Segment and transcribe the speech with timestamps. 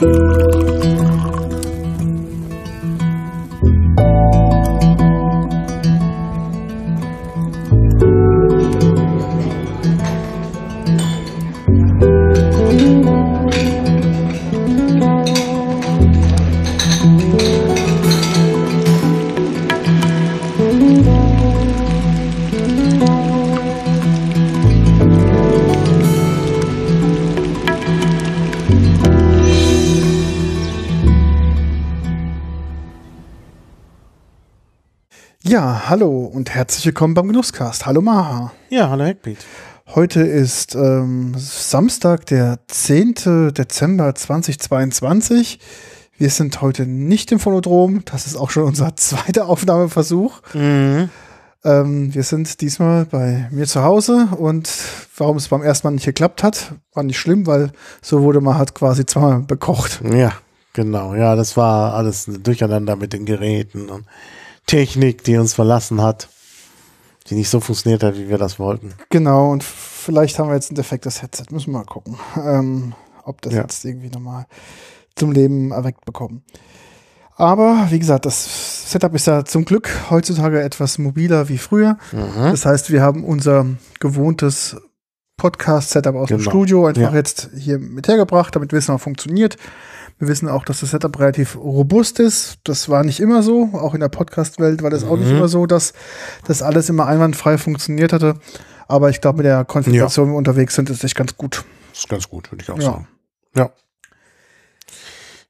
[0.00, 0.27] Ja,
[35.88, 37.86] hallo und herzlich willkommen beim Genusscast.
[37.86, 38.52] Hallo Maha.
[38.68, 39.38] Ja, hallo Heckbeat.
[39.94, 43.54] Heute ist ähm, Samstag, der 10.
[43.54, 45.58] Dezember 2022.
[46.18, 48.02] Wir sind heute nicht im Phonodrom.
[48.04, 50.42] Das ist auch schon unser zweiter Aufnahmeversuch.
[50.52, 51.08] Mhm.
[51.64, 54.68] Ähm, wir sind diesmal bei mir zu Hause und
[55.16, 58.58] warum es beim ersten Mal nicht geklappt hat, war nicht schlimm, weil so wurde man
[58.58, 60.02] halt quasi zweimal bekocht.
[60.04, 60.32] Ja,
[60.74, 61.14] genau.
[61.14, 64.04] Ja, das war alles durcheinander mit den Geräten und
[64.68, 66.28] Technik, die uns verlassen hat,
[67.28, 68.94] die nicht so funktioniert hat, wie wir das wollten.
[69.10, 71.44] Genau, und vielleicht haben wir jetzt ein defektes Headset.
[71.50, 72.94] Müssen wir mal gucken, ähm,
[73.24, 73.62] ob das Ja.
[73.62, 74.46] jetzt irgendwie nochmal
[75.16, 76.44] zum Leben erweckt bekommen.
[77.36, 81.96] Aber wie gesagt, das Setup ist ja zum Glück heutzutage etwas mobiler wie früher.
[82.12, 82.50] Mhm.
[82.50, 83.66] Das heißt, wir haben unser
[84.00, 84.76] gewohntes
[85.36, 86.50] Podcast-Setup aus dem Genau.
[86.50, 87.14] Studio einfach Ja.
[87.14, 89.56] jetzt hier mit hergebracht, damit wissen wir, funktioniert.
[90.18, 92.58] Wir wissen auch, dass das Setup relativ robust ist.
[92.64, 93.70] Das war nicht immer so.
[93.72, 95.36] Auch in der Podcast-Welt war das auch nicht Mhm.
[95.36, 95.92] immer so, dass
[96.46, 98.34] das alles immer einwandfrei funktioniert hatte.
[98.88, 101.64] Aber ich glaube, mit der Konfiguration, wie wir unterwegs sind, ist es echt ganz gut.
[101.90, 102.82] Das ist ganz gut, würde ich auch Ja.
[102.84, 103.08] sagen.
[103.54, 103.70] Ja.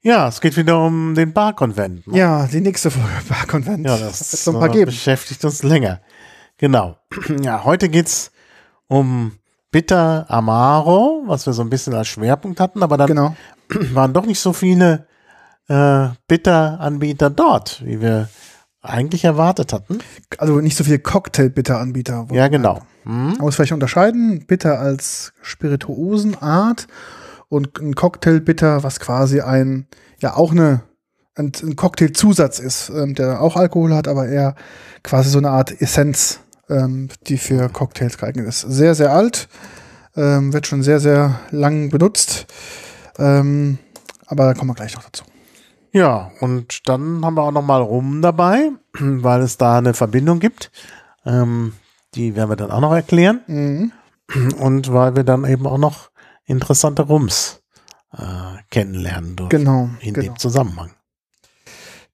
[0.00, 2.06] Ja, es geht wieder um den Barkonvent.
[2.06, 2.16] ne?
[2.18, 3.84] Ja, die nächste Folge Barkonvent.
[3.86, 4.86] Ja, das noch ein paar äh, geben.
[4.86, 6.00] beschäftigt uns länger.
[6.58, 6.96] Genau.
[7.42, 8.30] Ja, heute geht's
[8.86, 9.32] um
[9.70, 13.36] Bitter Amaro, was wir so ein bisschen als Schwerpunkt hatten, aber dann Genau.
[13.92, 15.06] waren doch nicht so viele
[15.68, 18.28] äh, Bitter-Anbieter dort, wie wir
[18.82, 19.98] eigentlich erwartet hatten.
[20.38, 22.28] Also nicht so viele Cocktail-Bitter-Anbieter.
[22.32, 22.80] Ja, genau.
[23.04, 23.28] Hm?
[23.28, 26.86] Man muss vielleicht unterscheiden, Bitter als Spirituosenart
[27.48, 29.86] und ein Cocktail-Bitter, was quasi ein,
[30.20, 30.82] ja auch eine,
[31.34, 34.54] ein, ein Cocktailzusatz ist, ähm, der auch Alkohol hat, aber eher
[35.02, 38.60] quasi so eine Art Essenz, ähm, die für Cocktails geeignet ist.
[38.60, 39.48] Sehr, sehr alt,
[40.16, 42.46] ähm, wird schon sehr, sehr lang benutzt,
[43.18, 43.78] ähm,
[44.26, 45.24] aber da kommen wir gleich noch dazu.
[45.92, 50.38] Ja, und dann haben wir auch noch mal Rum dabei, weil es da eine Verbindung
[50.38, 50.70] gibt.
[51.24, 51.74] Ähm,
[52.14, 53.40] die werden wir dann auch noch erklären.
[53.46, 53.92] Mhm.
[54.58, 56.10] Und weil wir dann eben auch noch
[56.44, 57.62] interessante Rums
[58.12, 60.26] äh, kennenlernen dürfen Genau, in genau.
[60.34, 60.90] dem Zusammenhang.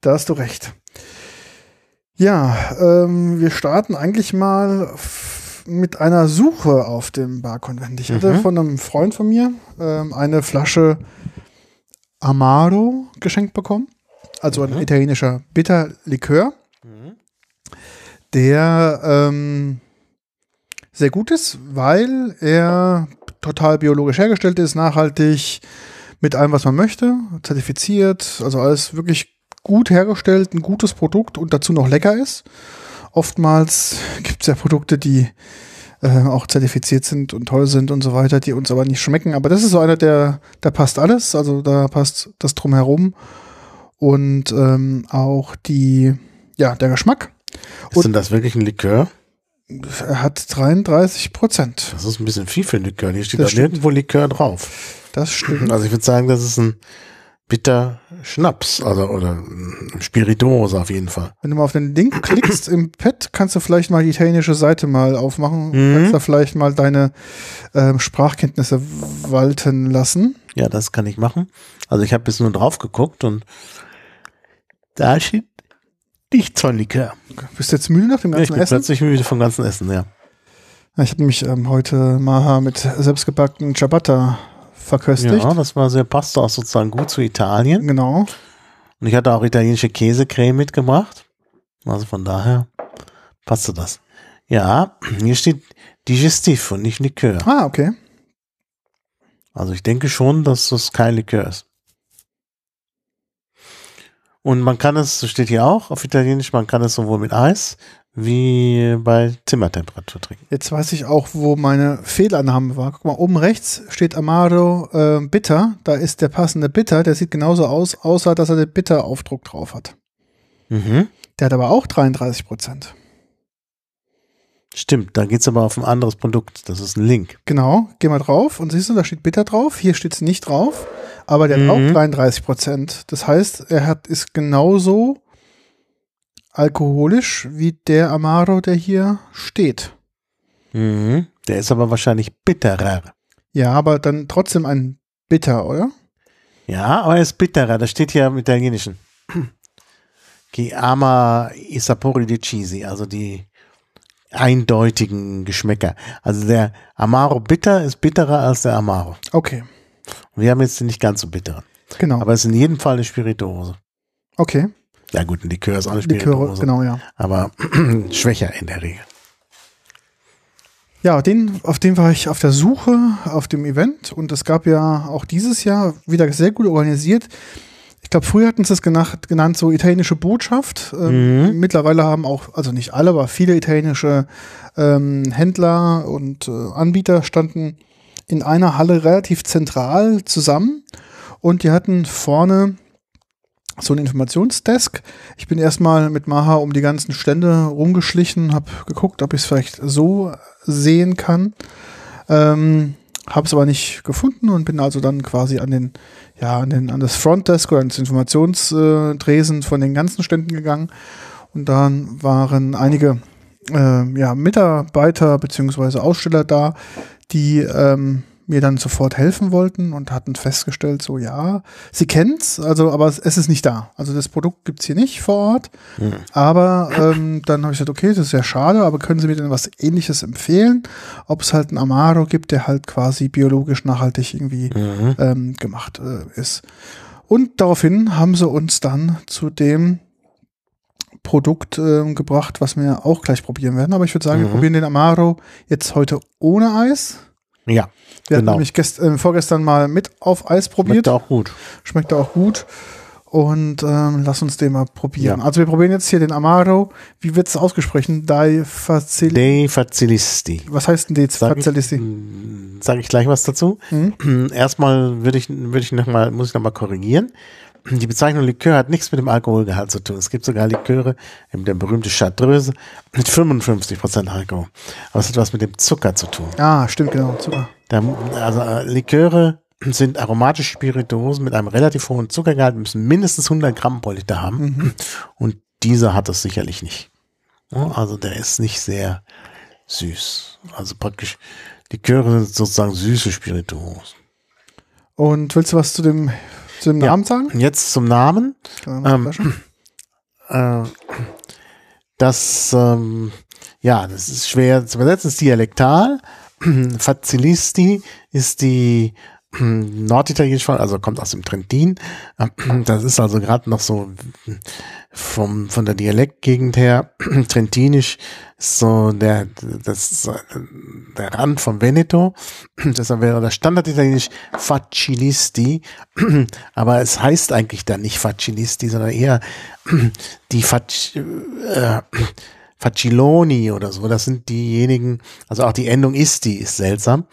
[0.00, 0.75] Da hast du recht.
[2.16, 4.92] Ja, ähm, wir starten eigentlich mal
[5.67, 8.01] mit einer Suche auf dem Barkonvent.
[8.01, 8.41] Ich hatte Mhm.
[8.41, 10.99] von einem Freund von mir ähm, eine Flasche
[12.21, 13.89] Amaro geschenkt bekommen.
[14.41, 14.81] Also ein Mhm.
[14.81, 16.53] italienischer Bitterlikör,
[18.33, 19.81] der ähm,
[20.93, 23.09] sehr gut ist, weil er
[23.41, 25.61] total biologisch hergestellt ist, nachhaltig,
[26.21, 31.53] mit allem, was man möchte, zertifiziert, also alles wirklich gut hergestellt, ein gutes Produkt und
[31.53, 32.45] dazu noch lecker ist.
[33.15, 35.29] Oftmals gibt es ja Produkte, die
[36.03, 39.35] äh, auch zertifiziert sind und toll sind und so weiter, die uns aber nicht schmecken.
[39.35, 43.15] Aber das ist so einer, der, da passt alles, also da passt das drumherum
[43.99, 46.15] und ähm, auch die,
[46.57, 47.33] ja, der Geschmack.
[47.91, 49.09] Ist denn das wirklich ein Likör?
[49.69, 51.93] Er hat 33 Prozent.
[51.93, 53.13] Das ist ein bisschen viel für ein Likör.
[53.13, 55.09] Hier steht da nirgendwo Likör drauf.
[55.13, 55.71] Das stimmt.
[55.71, 56.75] Also ich würde sagen, das ist ein
[57.49, 61.32] bitter Schnaps, also oder ein Spirituose auf jeden Fall.
[61.43, 64.55] Wenn du mal auf den Link klickst im Pad, kannst du vielleicht mal die italienische
[64.55, 65.69] Seite mal aufmachen.
[65.69, 65.94] Mhm.
[65.94, 67.12] Kannst da vielleicht mal deine
[67.75, 68.81] ähm, Sprachkenntnisse
[69.28, 70.37] walten lassen.
[70.54, 71.50] Ja, das kann ich machen.
[71.88, 73.44] Also ich habe bis nur drauf geguckt und
[74.94, 75.44] da steht
[76.33, 77.12] nicht so ein Likör.
[77.56, 78.75] Bist du jetzt müde nach dem Ja, ich ganzen bin Essen?
[78.77, 80.04] plötzlich müde vom ganzen Essen, ja.
[80.97, 84.39] Ich habe mich ähm, heute Maha mit selbstgebackenen Ciabatta
[84.84, 85.42] verköstigt.
[85.42, 87.86] Ja, das war sehr, passte auch sozusagen gut zu Italien.
[87.86, 88.27] Genau.
[89.01, 91.25] Und ich hatte auch italienische Käsecreme mitgebracht.
[91.84, 92.66] Also von daher
[93.45, 94.01] passte das.
[94.48, 95.63] Ja, hier steht
[96.09, 97.39] Digestiv und nicht Likör.
[97.47, 97.92] Ah, okay.
[99.53, 101.66] Also ich denke schon, dass das kein Likör ist.
[104.42, 107.33] Und man kann es, so steht hier auch auf Italienisch, man kann es sowohl mit
[107.33, 107.78] Eis
[108.15, 110.47] wie bei Zimmertemperatur trinken.
[110.51, 112.93] Jetzt weiß ich auch, wo meine Fehlannahme war.
[112.93, 115.75] Guck mal, oben rechts steht Amaro äh, Bitter.
[115.84, 117.03] Da ist der passende Bitter.
[117.03, 119.97] Der sieht genauso aus, außer dass er den Bitter-Aufdruck drauf hat.
[120.69, 121.09] Mhm.
[121.39, 122.95] Der hat aber auch 33 Prozent.
[124.77, 126.69] Stimmt, da geht's aber auf ein anderes Produkt.
[126.69, 127.39] Das ist ein Link.
[127.45, 129.78] Genau, geh mal drauf und siehst du, da steht Bitter drauf.
[129.78, 130.87] Hier steht es nicht drauf.
[131.27, 131.71] aber der hat Mhm.
[131.71, 133.05] auch 33 Prozent.
[133.07, 135.22] Das heißt, er hat, ist genauso
[136.54, 139.95] alkoholisch wie der Amaro, der hier steht.
[140.72, 141.27] Mhm.
[141.48, 143.03] Der ist aber wahrscheinlich bitterer.
[143.53, 144.98] Ja, aber dann trotzdem ein
[145.28, 145.91] Bitter, oder?
[146.66, 147.77] Ja, aber er ist bitterer.
[147.78, 148.98] Das steht hier im Italienischen.
[150.53, 153.45] Che ama i sapori decisi, also die
[154.30, 155.95] eindeutigen Geschmäcker.
[156.22, 159.16] Also der Amaro bitter ist bitterer als der Amaro.
[159.33, 159.65] Okay,
[160.34, 161.65] Und wir haben jetzt den nicht ganz so bitteren.
[161.98, 162.21] genau.
[162.21, 163.77] Aber es ist in jedem Fall eine Spirituose.
[164.36, 164.68] okay,
[165.15, 166.61] Ja gut, ein Likör ist auch eine Spirituose.
[166.61, 166.99] genau, ja.
[167.16, 167.51] Aber
[168.11, 169.01] schwächer in der Regel.
[171.03, 174.66] Ja, den, auf den war ich auf der Suche auf dem Event und es gab
[174.66, 177.28] ja auch dieses Jahr wieder sehr gut organisiert.
[178.03, 180.95] Ich glaube, früher hatten sie es genannt, genannt so italienische Botschaft.
[180.99, 181.60] Ähm, Mhm.
[181.60, 184.27] Mittlerweile haben auch, also nicht alle, aber viele italienische
[184.77, 187.77] ähm, Händler und äh, Anbieter standen
[188.27, 190.84] in einer Halle relativ zentral zusammen
[191.41, 192.77] und die hatten vorne
[193.80, 195.03] so ein Informationsdesk.
[195.36, 199.47] Ich bin erstmal mit Maha um die ganzen Stände rumgeschlichen, habe geguckt, ob ich es
[199.47, 200.32] vielleicht so
[200.62, 201.54] sehen kann.
[202.28, 202.94] Ähm,
[203.28, 205.92] habe es aber nicht gefunden und bin also dann quasi an den,
[206.41, 210.91] ja, an den, an das Frontdesk oder ans Informationsdresen von den ganzen Ständen gegangen.
[211.54, 213.21] Und dann waren einige
[213.71, 216.74] äh, ja, Mitarbeiter beziehungsweise Aussteller da,
[217.30, 221.63] die ähm, mir dann sofort helfen wollten und hatten festgestellt, so ja,
[221.93, 223.91] sie kennt's, also aber es, ist nicht da.
[223.97, 225.71] Also das Produkt gibt's hier nicht vor Ort.
[225.99, 226.13] Mhm.
[226.33, 229.37] Aber ähm, dann habe ich gesagt, okay, das ist ja schade, aber können Sie mir
[229.37, 230.83] denn was ähnliches empfehlen?
[231.27, 235.17] Ob es halt einen Amaro gibt, der halt quasi biologisch nachhaltig irgendwie Mhm.
[235.19, 236.63] ähm, gemacht äh, ist.
[237.27, 240.01] Und daraufhin haben sie uns dann zu dem
[241.23, 243.95] Produkt ähm, gebracht, was wir auch gleich probieren werden.
[243.95, 244.53] Aber ich würde sagen, wir Mhm.
[244.53, 245.39] probieren den Amaro
[245.69, 247.17] jetzt heute ohne Eis.
[247.66, 247.89] Ja,
[248.28, 248.53] Wir hatten Genau.
[248.53, 251.07] nämlich gest äh, vorgestern mal mit auf Eis probiert.
[251.07, 251.53] schmeckt auch gut.
[251.83, 252.66] Schmeckt auch gut.
[253.25, 255.41] Und ähm, lass uns den mal probieren.
[255.41, 255.45] Ja.
[255.45, 256.90] Also wir probieren jetzt hier den Amaro.
[257.21, 258.26] Wie wird es ausgesprochen?
[258.26, 260.62] Dai Facil Dei Fazilisti.
[260.69, 261.99] Was heißt denn ich, Facilisti?
[261.99, 263.78] mm, sag ich gleich was dazu.
[263.90, 264.50] Mhm.
[264.55, 267.33] Erstmal würde ich, würde ich noch mal, muss ich nochmal korrigieren.
[267.90, 270.16] Die Bezeichnung Likör hat nichts mit dem Alkoholgehalt zu tun.
[270.16, 271.16] Es gibt sogar Liköre,
[271.52, 272.73] eben der berühmte Chartreuse,
[273.12, 274.69] mit 55% Alkohol.
[275.11, 276.49] Aber es hat was mit dem Zucker zu tun.
[276.57, 277.35] Ah, stimmt, genau.
[277.35, 277.69] Zucker.
[277.88, 278.02] Da,
[278.40, 284.00] also äh, Liköre sind aromatische Spirituosen mit einem relativ hohen Zuckergehalt, müssen mindestens 100 Gramm
[284.00, 284.95] pro Liter haben.
[285.37, 287.11] Und dieser hat es sicherlich nicht.
[287.71, 289.23] Also der ist nicht sehr
[289.87, 290.61] süß.
[290.75, 291.38] Also praktisch,
[291.92, 294.16] Liköre sind sozusagen süße Spirituosen.
[295.16, 296.31] Und willst du was zu dem,
[296.85, 297.07] zu dem Ja.
[297.09, 297.47] Namen sagen?
[297.52, 298.54] Und Jetzt zum Namen.
[298.87, 299.31] Ähm?
[300.47, 300.83] Äh,
[302.19, 303.33] das, ähm,
[303.81, 306.21] ja, das ist schwer zu übersetzen, ist dialektal.
[306.99, 309.14] Facilisti ist die
[309.61, 311.97] norditalienische, also kommt aus dem Trentin.
[312.85, 314.11] Das ist also gerade noch so
[315.11, 317.14] vom, von der Dialektgegend her.
[317.49, 318.18] Trentinisch
[318.59, 319.47] so der,
[319.85, 320.28] das
[321.18, 322.35] der Rand vom Veneto.
[322.83, 325.83] Deshalb wäre das Standarditalienisch Facilisti.
[326.75, 329.40] Aber es heißt eigentlich dann nicht Facilisti, sondern eher
[330.52, 332.00] die Fac, äh,
[332.78, 334.06] Faciloni oder so.
[334.09, 337.25] Das sind diejenigen, also auch die Endung isti ist seltsam.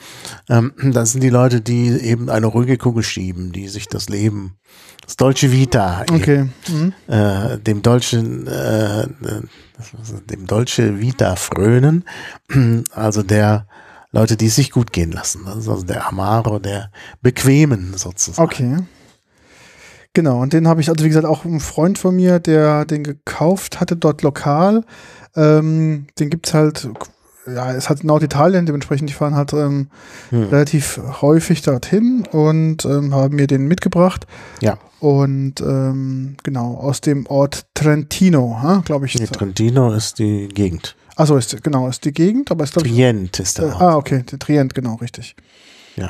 [0.49, 4.57] Ähm, das sind die Leute, die eben eine ruhige Kugel schieben, die sich das Leben,
[5.03, 6.47] das Dolce Vita, Okay.
[6.69, 6.93] Mhm.
[7.07, 9.07] äh, dem Dolce, äh,
[10.29, 12.05] dem Dolce Vita frönen.
[12.91, 13.67] Also der
[14.11, 15.41] Leute, die es sich gut gehen lassen.
[15.45, 18.45] Das ist also der Amaro, der Bequemen sozusagen.
[18.45, 18.77] Okay.
[20.13, 23.03] Genau, und den habe ich, also wie gesagt, auch ein Freund von mir, der den
[23.03, 24.83] gekauft hatte, dort lokal.
[25.35, 26.89] Ähm, den gibt's halt,
[27.47, 29.87] ja, ist halt Norditalien, dementsprechend, die fahren halt ähm,
[30.29, 30.43] Hm.
[30.49, 34.27] relativ häufig dorthin und ähm, haben mir den mitgebracht.
[34.61, 34.77] Ja.
[34.99, 39.17] Und ähm, genau, aus dem Ort Trentino, glaube ich.
[39.17, 40.95] Nee, Trentino ist die Gegend.
[41.15, 43.81] Achso, ist, genau, ist die Gegend, aber ist, glaube ich, Trient ist Äh, der Ort.
[43.81, 45.35] ah, okay, der Trient, genau, richtig.
[45.95, 46.07] Ja.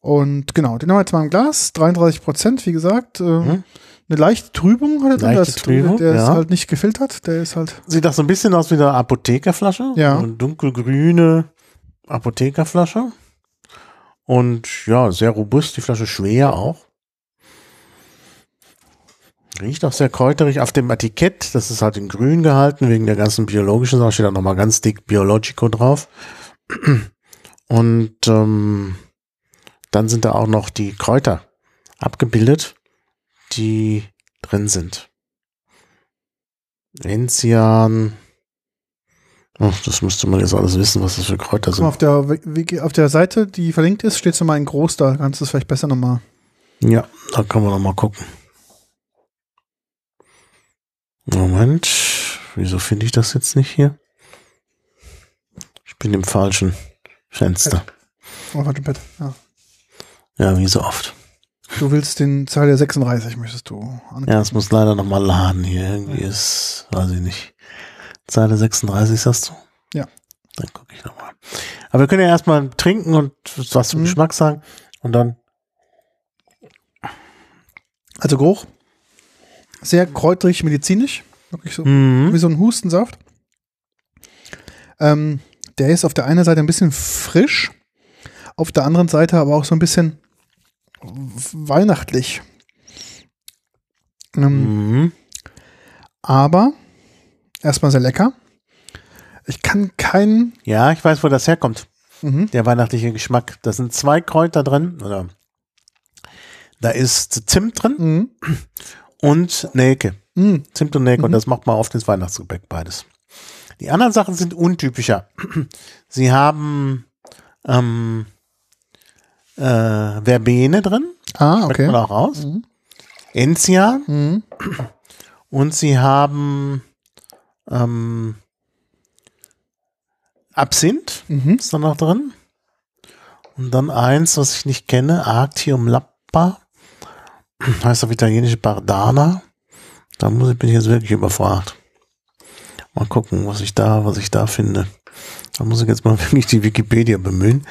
[0.00, 3.20] Und genau, den haben wir jetzt mal im Glas, 33 Prozent, wie gesagt.
[3.20, 3.62] Äh, Mhm.
[4.10, 6.28] Eine leichte Trübung hat er drin, Leichte das- Trübung, der ist ja.
[6.34, 9.92] halt nicht gefiltert, der ist halt, Sieht auch so ein bisschen aus wie eine Apothekerflasche.
[9.96, 10.18] Ja.
[10.18, 11.50] Eine dunkelgrüne
[12.06, 13.12] Apothekerflasche.
[14.24, 16.86] Und ja, sehr robust, die Flasche schwer auch.
[19.60, 21.54] Riecht auch sehr kräuterig auf dem Etikett.
[21.54, 24.12] Das ist halt in grün gehalten, wegen der ganzen biologischen Sache.
[24.12, 26.08] Steht da nochmal ganz dick Biologico drauf.
[27.68, 28.96] Und ähm,
[29.90, 31.42] dann sind da auch noch die Kräuter
[31.98, 32.76] abgebildet,
[33.52, 34.04] die
[34.42, 35.10] drin sind.
[37.02, 38.16] Enzian.
[39.58, 41.84] Ach, das müsste man jetzt alles wissen, was das für Kräuter sind.
[41.84, 42.24] auf der,
[42.82, 45.50] auf der Seite, die verlinkt ist, steht es nochmal in groß, da kannst du es
[45.50, 46.20] vielleicht besser nochmal.
[46.80, 48.24] Ja, da können wir noch mal gucken.
[51.24, 53.98] Moment, wieso finde ich das jetzt nicht hier?
[55.84, 56.74] Ich bin im falschen
[57.28, 57.84] Fenster.
[58.54, 59.00] Oh, warte, Bett.
[59.18, 59.34] Ja.
[60.38, 61.14] Ja, wie so oft.
[61.78, 63.80] Du willst den Zeile 36, möchtest du
[64.10, 64.32] anklicken.
[64.32, 65.82] Ja, es muss leider noch mal laden hier.
[65.88, 67.54] Irgendwie ist, weiß ich nicht.
[68.26, 69.98] Zeile 36 sagst du?
[69.98, 70.06] Ja.
[70.56, 71.32] Dann gucke ich noch mal.
[71.90, 73.32] Aber wir können ja erstmal trinken und
[73.72, 74.04] was zum Mhm.
[74.04, 74.62] Geschmack sagen
[75.00, 75.36] und dann
[78.18, 78.66] Also Geruch.
[79.80, 81.22] Sehr kräuterig, medizinisch.
[81.50, 81.84] Wirklich so.
[81.84, 82.32] Mhm.
[82.32, 83.16] Wie so ein Hustensaft.
[84.98, 85.38] Ähm,
[85.78, 87.70] der ist auf der einen Seite ein bisschen frisch,
[88.56, 90.18] auf der anderen Seite aber auch so ein bisschen
[91.02, 92.42] weihnachtlich.
[94.36, 95.12] Ähm, Mhm.
[96.22, 96.72] Aber
[97.62, 98.32] erstmal sehr lecker.
[99.46, 100.52] Ich kann keinen.
[100.64, 101.88] Ja, ich weiß, wo das herkommt.
[102.22, 102.50] Mhm.
[102.50, 103.58] Der weihnachtliche Geschmack.
[103.62, 105.00] Da sind zwei Kräuter drin.
[105.02, 105.28] Oder
[106.80, 108.30] da ist Zimt drin Mhm.
[109.22, 110.14] und Nelke.
[110.34, 110.64] Mhm.
[110.74, 111.22] Zimt und Nelke.
[111.22, 111.34] Und Mhm.
[111.34, 113.06] das macht man oft ins Weihnachtsgebäck beides.
[113.80, 115.28] Die anderen Sachen sind untypischer.
[116.08, 117.06] Sie haben
[117.66, 118.26] ähm,
[119.58, 121.04] äh, Verbene drin.
[121.36, 121.86] Ah, Schmeckt okay.
[121.86, 122.44] man auch raus.
[122.44, 122.64] Mhm.
[123.32, 124.02] Enzian.
[124.06, 124.42] Mhm.
[125.50, 126.82] Und sie haben
[127.70, 128.36] ähm,
[130.54, 131.24] Absinth.
[131.28, 131.56] Mhm.
[131.56, 132.32] ist da noch drin.
[133.56, 136.60] Und dann eins, was ich nicht kenne, Arctium Lappa.
[137.84, 139.42] Heißt auf Italienisch Bardana.
[140.18, 141.76] Da muss ich, bin ich jetzt wirklich überfragt.
[142.94, 144.86] Mal gucken, was ich da, was ich da finde.
[145.56, 147.66] Da muss ich jetzt mal wirklich die Wikipedia bemühen.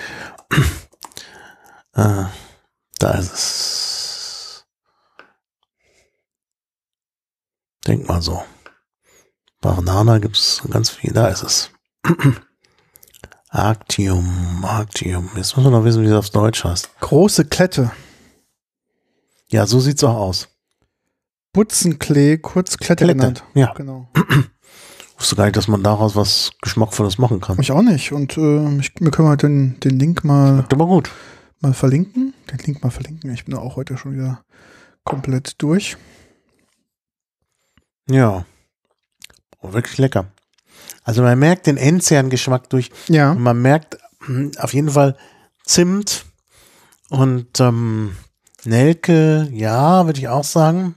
[1.98, 2.25] äh,
[3.00, 4.66] da ist es.
[7.86, 8.44] Denk mal so.
[9.62, 11.13] Bardana gibt's ganz viel.
[11.13, 11.72] Da ist es.
[13.50, 15.30] Arctium, Arctium.
[15.36, 17.00] Jetzt muss man noch wissen, wie das auf Deutsch heißt.
[17.00, 17.92] Große Klette.
[19.50, 20.50] Ja, so sieht's auch aus.
[21.54, 23.44] Butzenklee, kurz Klette, Klette, genannt.
[23.54, 23.74] ja.
[23.74, 24.10] Genau.
[25.18, 27.58] Wusste gar nicht, dass man daraus was Geschmackvolles machen kann.
[27.60, 28.12] Ich auch nicht.
[28.12, 31.10] Und äh, ich, wir können mal den, den Link mal, Aber gut.
[31.60, 32.34] Mal verlinken.
[32.52, 33.34] Den Link mal verlinken.
[33.34, 34.44] Ich bin da auch heute schon wieder
[35.04, 35.98] komplett durch.
[38.10, 38.46] Ja.
[39.60, 40.32] Oh, wirklich lecker.
[41.04, 42.92] Also man merkt den Enzian-Geschmack durch.
[43.08, 43.32] Ja.
[43.32, 45.18] Und man merkt hm, auf jeden Fall
[45.66, 46.26] Zimt
[47.10, 48.16] und ähm,
[48.64, 50.96] Nelke, ja, würde ich auch sagen.